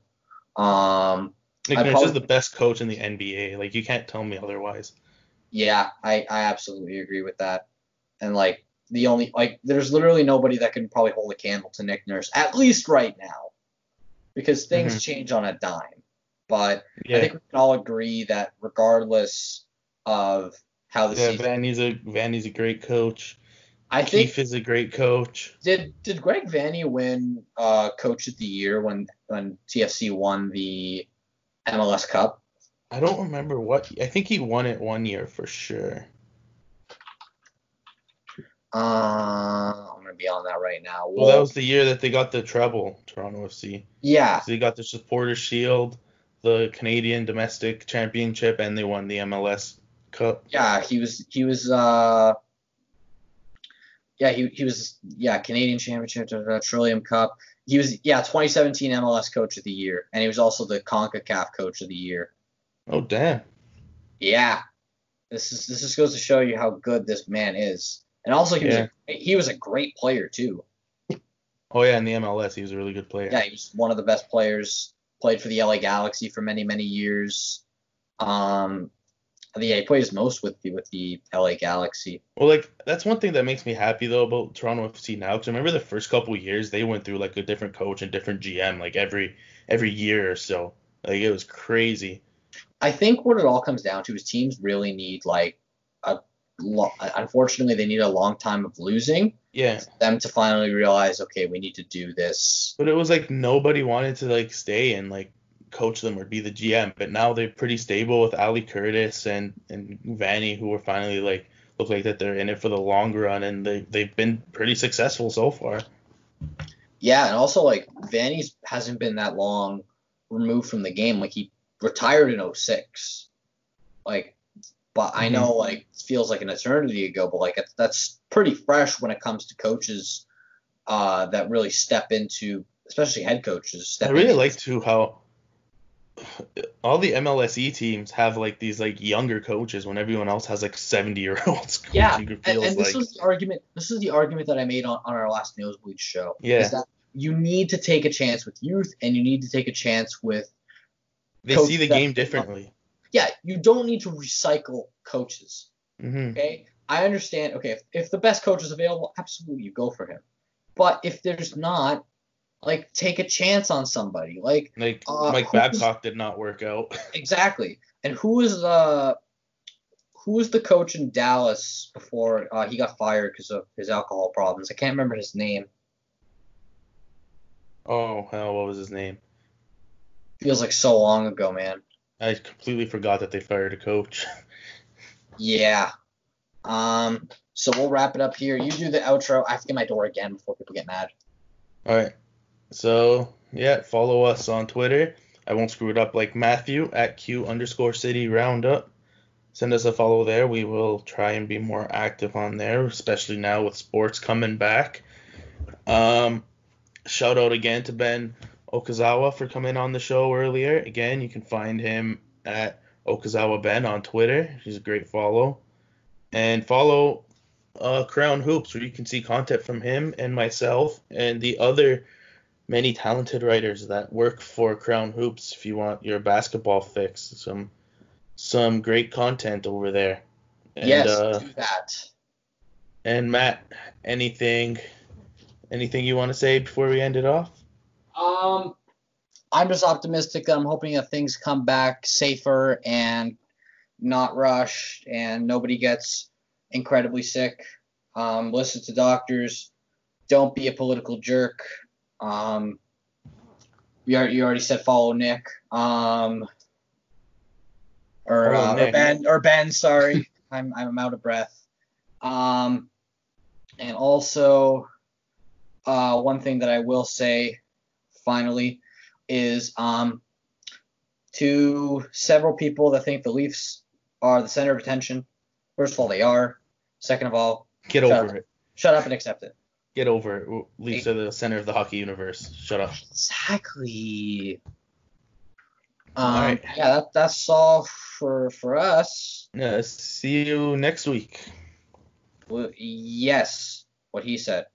Um, 0.56 1.34
Nick 1.68 1.80
Nurse 1.80 1.92
probably, 1.92 2.08
is 2.08 2.14
the 2.14 2.22
best 2.22 2.56
coach 2.56 2.82
in 2.82 2.88
the 2.88 2.98
NBA. 2.98 3.58
Like 3.58 3.74
you 3.74 3.84
can't 3.84 4.08
tell 4.08 4.24
me 4.24 4.38
otherwise. 4.38 4.94
Yeah, 5.50 5.90
I, 6.04 6.28
I 6.30 6.42
absolutely 6.42 7.00
agree 7.00 7.24
with 7.24 7.38
that. 7.40 7.68
And 8.22 8.36
like 8.36 8.64
the 8.92 9.08
only 9.08 9.32
like 9.34 9.60
there's 9.64 9.92
literally 9.92 10.24
nobody 10.24 10.58
that 10.60 10.74
can 10.74 10.88
probably 10.90 11.12
hold 11.12 11.32
a 11.32 11.36
candle 11.36 11.72
to 11.72 11.84
Nick 11.84 12.04
Nurse 12.08 12.30
at 12.36 12.56
least 12.56 12.88
right 12.88 13.16
now 13.20 13.49
because 14.40 14.68
things 14.68 14.94
mm-hmm. 14.94 15.00
change 15.00 15.32
on 15.34 15.44
a 15.44 15.54
dime. 15.60 15.82
But 16.48 16.86
yeah. 17.06 17.18
I 17.18 17.20
think 17.20 17.34
we 17.34 17.40
can 17.52 17.60
all 17.60 17.74
agree 17.74 18.24
that 18.24 18.54
regardless 18.62 19.66
of 20.06 20.54
how 20.88 21.08
the 21.08 21.20
yeah, 21.20 21.32
season. 21.32 21.46
Vanney's 21.46 21.80
a 21.80 21.94
Vanney's 21.96 22.46
a 22.46 22.50
great 22.50 22.82
coach. 22.82 23.38
I 23.92 24.04
Keefe 24.04 24.36
think 24.36 24.38
is 24.38 24.54
a 24.54 24.62
great 24.62 24.94
coach. 24.94 25.58
Did 25.62 25.94
did 26.04 26.22
Greg 26.22 26.48
Vanney 26.48 26.86
win 26.86 27.44
uh, 27.58 27.90
Coach 28.00 28.28
of 28.30 28.38
the 28.38 28.46
Year 28.46 28.82
when 28.82 29.08
when 29.28 29.58
TFC 29.68 30.10
won 30.10 30.50
the 30.50 31.06
MLS 31.68 32.08
Cup? 32.08 32.42
I 32.92 33.02
don't 33.02 33.22
remember 33.22 33.60
what. 33.60 33.92
I 34.02 34.06
think 34.06 34.28
he 34.28 34.40
won 34.40 34.66
it 34.66 34.80
one 34.80 35.06
year 35.06 35.28
for 35.28 35.46
sure. 35.46 36.08
Uh, 38.74 39.94
I'm 39.96 40.04
gonna 40.04 40.14
be 40.14 40.28
on 40.28 40.44
that 40.44 40.60
right 40.62 40.82
now. 40.84 41.08
Well, 41.08 41.26
well, 41.26 41.36
that 41.36 41.40
was 41.40 41.54
the 41.54 41.64
year 41.64 41.86
that 41.86 42.00
they 42.00 42.10
got 42.10 42.32
the 42.32 42.42
treble, 42.42 43.00
Toronto 43.08 43.46
FC. 43.48 43.84
Yeah. 44.02 44.42
So 44.42 44.52
they 44.52 44.58
got 44.60 44.76
the 44.76 44.84
Supporter 44.84 45.36
Shield, 45.36 45.98
the 46.42 46.70
Canadian 46.74 47.26
Domestic 47.26 47.86
Championship, 47.86 48.60
and 48.60 48.78
they 48.78 48.84
won 48.84 49.08
the 49.08 49.18
MLS 49.18 49.80
Cup. 50.12 50.46
Yeah, 50.50 50.82
he 50.82 51.00
was 51.00 51.26
he 51.30 51.46
was 51.46 51.70
uh 51.70 52.34
yeah, 54.20 54.32
he, 54.32 54.48
he 54.48 54.64
was 54.64 54.98
yeah 55.04 55.38
Canadian 55.40 55.80
Championship, 55.80 56.30
uh, 56.32 56.60
Trillium 56.62 57.02
Cup. 57.02 57.38
He 57.66 57.78
was 57.78 57.98
yeah 58.04 58.20
2017 58.20 58.92
MLS 58.92 59.34
Coach 59.34 59.58
of 59.58 59.64
the 59.64 59.72
Year, 59.72 60.06
and 60.14 60.22
he 60.22 60.28
was 60.28 60.40
also 60.40 60.66
the 60.66 60.80
Concacaf 60.82 61.48
Coach 61.58 61.82
of 61.82 61.88
the 61.88 61.96
Year. 61.96 62.32
Oh 62.88 63.02
damn. 63.02 63.42
Yeah, 64.20 64.62
this 65.32 65.52
is 65.52 65.68
this 65.68 65.82
just 65.82 65.98
goes 65.98 66.14
to 66.14 66.20
show 66.20 66.42
you 66.42 66.58
how 66.58 66.72
good 66.72 67.08
this 67.08 67.28
man 67.28 67.56
is, 67.56 68.04
and 68.26 68.34
also 68.34 68.60
he 68.60 68.68
yeah. 68.68 68.82
was 68.82 68.90
a, 69.08 69.14
he 69.14 69.36
was 69.36 69.48
a 69.48 69.56
great 69.56 69.96
player 69.96 70.28
too. 70.28 70.64
Oh 71.72 71.84
yeah, 71.84 71.98
in 71.98 72.04
the 72.04 72.14
MLS 72.14 72.56
he 72.56 72.62
was 72.62 72.72
a 72.72 72.78
really 72.78 72.94
good 72.94 73.10
player. 73.10 73.30
Yeah, 73.32 73.42
he 73.42 73.52
was 73.52 73.72
one 73.76 73.92
of 73.92 73.98
the 73.98 74.04
best 74.04 74.30
players. 74.30 74.94
Played 75.22 75.42
for 75.42 75.50
the 75.50 75.62
LA 75.62 75.78
Galaxy 75.78 76.30
for 76.30 76.42
many 76.42 76.64
many 76.64 76.84
years. 76.84 77.64
Um, 78.20 78.90
yeah, 79.58 79.78
he 79.78 79.82
plays 79.84 80.12
most 80.14 80.44
with 80.44 80.62
the 80.62 80.72
with 80.72 80.90
the 80.92 81.22
LA 81.34 81.56
Galaxy. 81.56 82.22
Well, 82.38 82.50
like 82.50 82.72
that's 82.86 83.06
one 83.06 83.20
thing 83.20 83.34
that 83.34 83.46
makes 83.46 83.66
me 83.66 83.74
happy 83.74 84.08
though 84.08 84.24
about 84.24 84.56
Toronto 84.56 84.88
FC 84.88 85.18
now. 85.18 85.34
Because 85.34 85.48
remember 85.48 85.72
the 85.72 85.80
first 85.80 86.10
couple 86.10 86.36
years 86.36 86.70
they 86.70 86.84
went 86.84 87.04
through 87.04 87.18
like 87.18 87.36
a 87.38 87.42
different 87.42 87.74
coach 87.74 88.02
and 88.02 88.12
different 88.12 88.42
GM 88.42 88.80
like 88.80 88.96
every 88.96 89.36
every 89.68 89.90
year 89.90 90.32
or 90.32 90.36
so. 90.36 90.74
Like 91.06 91.22
it 91.22 91.32
was 91.32 91.44
crazy. 91.44 92.22
I 92.82 92.92
think 92.92 93.26
what 93.26 93.40
it 93.40 93.46
all 93.46 93.62
comes 93.62 93.82
down 93.82 94.04
to 94.04 94.16
is 94.16 94.24
teams 94.24 94.60
really 94.62 94.94
need 94.94 95.26
like 95.26 95.60
a 96.04 96.20
lo- 96.60 96.92
unfortunately 97.16 97.76
they 97.76 97.86
need 97.86 98.00
a 98.00 98.08
long 98.08 98.38
time 98.38 98.66
of 98.66 98.78
losing. 98.80 99.34
Yeah. 99.52 99.82
Them 100.00 100.20
to 100.20 100.30
finally 100.30 100.74
realize, 100.74 101.22
okay, 101.22 101.48
we 101.48 101.60
need 101.60 101.76
to 101.76 101.84
do 101.84 102.14
this. 102.14 102.76
But 102.78 102.88
it 102.88 102.94
was 102.94 103.10
like 103.10 103.30
nobody 103.30 103.84
wanted 103.84 104.18
to 104.18 104.26
like 104.26 104.54
stay 104.54 104.94
and 104.94 105.10
like 105.10 105.32
coach 105.72 106.02
them 106.02 106.18
or 106.18 106.26
be 106.26 106.40
the 106.40 106.52
GM. 106.52 106.94
But 106.96 107.12
now 107.12 107.34
they're 107.34 107.50
pretty 107.50 107.78
stable 107.78 108.22
with 108.22 108.34
Ali 108.34 108.62
Curtis 108.62 109.26
and 109.26 109.54
and 109.70 110.00
Vanney, 110.06 110.58
who 110.58 110.74
are 110.74 110.80
finally 110.80 111.20
like 111.20 111.50
look 111.80 111.90
like 111.90 112.04
that 112.04 112.20
they're 112.20 112.36
in 112.36 112.50
it 112.50 112.60
for 112.60 112.70
the 112.70 112.78
long 112.78 113.14
run, 113.14 113.44
and 113.44 113.66
they 113.66 113.82
they've 113.90 114.16
been 114.16 114.44
pretty 114.52 114.76
successful 114.76 115.30
so 115.30 115.52
far. 115.52 115.82
Yeah, 117.00 117.28
and 117.28 117.36
also 117.36 117.64
like 117.64 117.88
Vanney's 118.12 118.56
hasn't 118.66 119.00
been 119.00 119.16
that 119.16 119.36
long 119.36 119.84
removed 120.30 120.70
from 120.70 120.84
the 120.84 120.92
game. 120.92 121.20
Like 121.20 121.32
he 121.32 121.52
retired 121.82 122.34
in 122.34 122.54
06. 122.54 123.28
Like, 124.06 124.36
but 125.00 125.14
I 125.16 125.30
know 125.30 125.52
mm-hmm. 125.52 125.60
like 125.60 125.78
it 125.94 126.04
feels 126.06 126.30
like 126.30 126.42
an 126.42 126.50
eternity 126.50 127.06
ago, 127.06 127.30
but 127.32 127.38
like 127.38 127.58
that's 127.78 128.20
pretty 128.30 128.54
fresh 128.54 129.00
when 129.00 129.12
it 129.12 129.22
comes 129.22 129.46
to 129.46 129.56
coaches 129.56 130.26
uh, 130.88 131.28
that 131.28 131.50
really 131.50 131.70
step 131.70 132.12
into, 132.12 132.66
especially 132.86 133.24
head 133.24 133.42
coaches. 133.42 133.98
I 134.04 134.10
really 134.10 134.34
like 134.34 134.58
to 134.58 134.82
how 134.82 135.20
all 136.84 136.98
the 136.98 137.14
MLSE 137.14 137.74
teams 137.74 138.12
have 138.12 138.36
like 138.36 138.60
these 138.60 138.78
like 138.82 139.00
younger 139.00 139.40
coaches 139.40 139.88
when 139.88 139.98
everyone 139.98 140.28
else 140.28 140.46
has 140.48 140.62
like 140.64 140.78
70 140.78 141.22
year 141.22 141.38
olds. 141.48 141.82
Yeah, 141.94 142.18
and, 142.18 142.32
and 142.32 142.62
this 142.62 142.94
like. 142.94 142.96
is 142.98 143.14
the 143.14 143.22
argument. 143.22 143.62
This 143.76 143.92
is 143.92 144.02
the 144.02 144.10
argument 144.10 144.48
that 144.48 144.60
I 144.60 144.66
made 144.66 144.84
on, 144.84 145.00
on 145.06 145.14
our 145.14 145.30
last 145.30 145.58
Nosebleed 145.58 145.98
show. 145.98 146.36
Yeah. 146.42 146.60
Is 146.60 146.72
that 146.72 146.84
you 147.14 147.38
need 147.38 147.70
to 147.70 147.78
take 147.78 148.04
a 148.04 148.12
chance 148.12 148.46
with 148.46 148.58
youth, 148.60 148.94
and 149.02 149.16
you 149.16 149.24
need 149.24 149.44
to 149.44 149.50
take 149.50 149.70
a 149.70 149.72
chance 149.72 150.22
with. 150.22 150.52
They 151.46 151.56
see 151.56 151.78
the 151.78 151.88
game 151.88 152.12
differently. 152.12 152.74
Yeah, 153.12 153.28
you 153.44 153.58
don't 153.58 153.88
need 153.88 154.02
to 154.02 154.12
recycle 154.12 154.86
coaches. 155.04 155.70
Mm-hmm. 156.02 156.32
Okay, 156.32 156.66
I 156.88 157.06
understand. 157.06 157.54
Okay, 157.54 157.72
if, 157.72 157.82
if 157.94 158.12
the 158.12 158.18
best 158.18 158.44
coach 158.44 158.64
is 158.64 158.72
available, 158.72 159.14
absolutely 159.18 159.64
you 159.64 159.72
go 159.72 159.90
for 159.90 160.06
him. 160.06 160.20
But 160.76 161.02
if 161.04 161.22
there's 161.22 161.58
not, 161.58 162.06
like 162.62 162.92
take 162.94 163.20
a 163.20 163.28
chance 163.28 163.72
on 163.72 163.86
somebody. 163.86 164.40
Like 164.42 164.72
like 164.78 165.04
uh, 165.08 165.32
Mike 165.32 165.52
Babcock 165.52 166.02
did 166.02 166.18
not 166.18 166.38
work 166.38 166.64
out. 166.64 166.98
exactly. 167.14 167.80
And 168.04 168.14
who 168.14 168.42
is 168.42 168.64
uh 168.64 169.14
who 170.26 170.34
was 170.34 170.50
the 170.50 170.60
coach 170.60 170.96
in 170.96 171.12
Dallas 171.12 171.92
before 171.94 172.48
uh, 172.52 172.68
he 172.68 172.78
got 172.78 172.98
fired 172.98 173.32
because 173.34 173.52
of 173.52 173.66
his 173.78 173.90
alcohol 173.90 174.32
problems? 174.34 174.70
I 174.70 174.74
can't 174.74 174.94
remember 174.94 175.16
his 175.16 175.36
name. 175.36 175.66
Oh 177.86 178.28
hell, 178.30 178.54
what 178.56 178.68
was 178.68 178.78
his 178.78 178.92
name? 178.92 179.18
Feels 180.40 180.62
like 180.62 180.72
so 180.72 181.00
long 181.00 181.28
ago, 181.28 181.52
man. 181.52 181.82
I 182.20 182.34
completely 182.34 182.86
forgot 182.86 183.22
that 183.22 183.32
they 183.32 183.40
fired 183.40 183.74
a 183.74 183.78
coach. 183.78 184.26
Yeah. 185.38 185.92
Um. 186.66 187.30
So 187.54 187.72
we'll 187.76 187.90
wrap 187.90 188.16
it 188.16 188.22
up 188.22 188.36
here. 188.36 188.58
You 188.58 188.72
do 188.72 188.92
the 188.92 189.00
outro. 189.00 189.44
I 189.48 189.52
have 189.52 189.62
to 189.62 189.68
get 189.68 189.76
my 189.76 189.86
door 189.86 190.06
again 190.06 190.34
before 190.34 190.56
people 190.56 190.76
get 190.76 190.88
mad. 190.88 191.10
All 191.86 191.96
right. 191.96 192.14
So 192.72 193.34
yeah, 193.52 193.82
follow 193.82 194.24
us 194.24 194.50
on 194.50 194.68
Twitter. 194.68 195.16
I 195.48 195.54
won't 195.54 195.72
screw 195.72 195.90
it 195.90 195.98
up 195.98 196.14
like 196.14 196.36
Matthew 196.36 196.90
at 196.94 197.18
Q 197.18 197.48
underscore 197.48 197.94
City 197.94 198.28
Roundup. 198.28 198.92
Send 199.54 199.74
us 199.74 199.86
a 199.86 199.92
follow 199.92 200.24
there. 200.24 200.48
We 200.48 200.64
will 200.64 201.00
try 201.00 201.32
and 201.32 201.48
be 201.48 201.58
more 201.58 201.88
active 201.90 202.36
on 202.36 202.58
there, 202.58 202.86
especially 202.86 203.38
now 203.38 203.64
with 203.64 203.76
sports 203.76 204.20
coming 204.20 204.58
back. 204.58 205.02
Um, 205.88 206.44
shout 207.08 207.38
out 207.38 207.52
again 207.52 207.84
to 207.84 207.94
Ben 207.94 208.36
Okazawa 208.72 209.34
for 209.34 209.48
coming 209.48 209.78
on 209.78 209.92
the 209.92 210.00
show 210.00 210.34
earlier. 210.34 210.80
Again, 210.80 211.22
you 211.22 211.30
can 211.30 211.42
find 211.42 211.80
him 211.80 212.20
at 212.46 212.82
Okazawa 213.08 213.62
Ben 213.62 213.86
on 213.86 214.02
Twitter. 214.02 214.44
He's 214.64 214.78
a 214.78 214.82
great 214.82 215.08
follow. 215.08 215.60
And 216.32 216.66
follow 216.66 217.24
uh, 217.80 218.04
Crown 218.06 218.42
Hoops, 218.42 218.74
where 218.74 218.84
you 218.84 218.92
can 218.92 219.06
see 219.06 219.22
content 219.22 219.64
from 219.64 219.82
him 219.82 220.14
and 220.20 220.34
myself 220.34 221.00
and 221.10 221.42
the 221.42 221.58
other 221.58 222.06
many 222.68 222.94
talented 222.94 223.42
writers 223.42 223.88
that 223.88 224.14
work 224.14 224.42
for 224.42 224.76
Crown 224.76 225.12
Hoops. 225.12 225.54
If 225.54 225.66
you 225.66 225.76
want 225.76 226.06
your 226.06 226.20
basketball 226.20 226.82
fix, 226.82 227.22
some 227.22 227.72
some 228.36 228.82
great 228.82 229.12
content 229.12 229.68
over 229.68 229.92
there. 229.92 230.22
And, 230.76 230.88
yes, 230.88 231.08
uh, 231.08 231.40
do 231.40 231.50
that. 231.58 232.10
and 233.04 233.32
Matt, 233.32 233.66
anything 234.06 234.78
anything 235.72 236.06
you 236.06 236.16
want 236.16 236.30
to 236.30 236.34
say 236.34 236.60
before 236.60 236.90
we 236.90 237.02
end 237.02 237.16
it 237.16 237.26
off? 237.26 237.52
Um, 238.20 238.76
I'm 239.52 239.68
just 239.68 239.84
optimistic 239.84 240.46
that 240.46 240.58
I'm 240.58 240.66
hoping 240.66 240.94
that 240.94 241.10
things 241.10 241.38
come 241.38 241.66
back 241.66 242.06
safer 242.06 242.80
and 242.86 243.38
not 244.00 244.36
rushed, 244.36 245.08
and 245.08 245.48
nobody 245.48 245.78
gets 245.78 246.30
incredibly 246.72 247.24
sick. 247.24 247.64
Um, 248.16 248.52
listen 248.52 248.82
to 248.84 248.94
doctors. 248.94 249.72
Don't 250.28 250.54
be 250.54 250.68
a 250.68 250.74
political 250.74 251.20
jerk. 251.20 251.62
Um, 252.20 252.80
you 254.06 254.18
already, 254.18 254.36
you 254.36 254.44
already 254.44 254.60
said 254.60 254.82
follow 254.82 255.14
Nick. 255.14 255.48
Um, 255.72 256.48
or, 258.26 258.54
uh, 258.54 258.74
or 258.74 258.92
Ben. 258.92 259.26
Or 259.28 259.40
Ben. 259.40 259.72
Sorry, 259.72 260.30
I'm 260.52 260.74
I'm 260.76 260.98
out 261.00 261.14
of 261.14 261.24
breath. 261.24 261.56
Um, 262.22 262.90
and 263.78 263.96
also, 263.96 264.90
uh, 265.86 266.22
one 266.22 266.42
thing 266.42 266.60
that 266.60 266.70
I 266.70 266.80
will 266.80 267.06
say, 267.06 267.60
finally, 268.26 268.80
is 269.28 269.74
um, 269.78 270.22
to 271.34 272.06
several 272.12 272.54
people 272.54 272.92
that 272.92 273.06
think 273.06 273.24
the 273.24 273.32
Leafs 273.32 273.84
are 274.22 274.42
the 274.42 274.48
center 274.48 274.72
of 274.72 274.78
attention. 274.80 275.26
First 275.78 275.94
of 275.94 276.00
all, 276.00 276.08
they 276.08 276.22
are. 276.22 276.60
Second 277.00 277.28
of 277.28 277.34
all, 277.34 277.68
Get 277.88 278.04
over 278.04 278.30
up. 278.30 278.36
it. 278.36 278.48
shut 278.76 278.94
up 278.94 279.06
and 279.06 279.14
accept 279.14 279.44
it. 279.44 279.56
Get 279.96 280.08
over 280.08 280.38
it. 280.38 280.66
Leafs 280.78 281.08
are 281.08 281.14
the 281.14 281.32
center 281.32 281.58
of 281.58 281.66
the 281.66 281.74
hockey 281.74 281.98
universe. 281.98 282.54
Shut 282.54 282.80
up. 282.82 282.92
Exactly. 283.12 284.62
Um, 286.16 286.26
Alright. 286.36 286.64
Yeah, 286.76 286.96
that, 286.96 287.14
that's 287.14 287.48
all 287.50 287.88
for 288.18 288.50
for 288.50 288.78
us. 288.78 289.48
Yeah, 289.54 289.80
see 289.82 290.44
you 290.46 290.76
next 290.78 291.08
week. 291.08 291.40
Well, 292.50 292.72
yes, 292.78 293.86
what 294.12 294.24
he 294.24 294.38
said. 294.38 294.66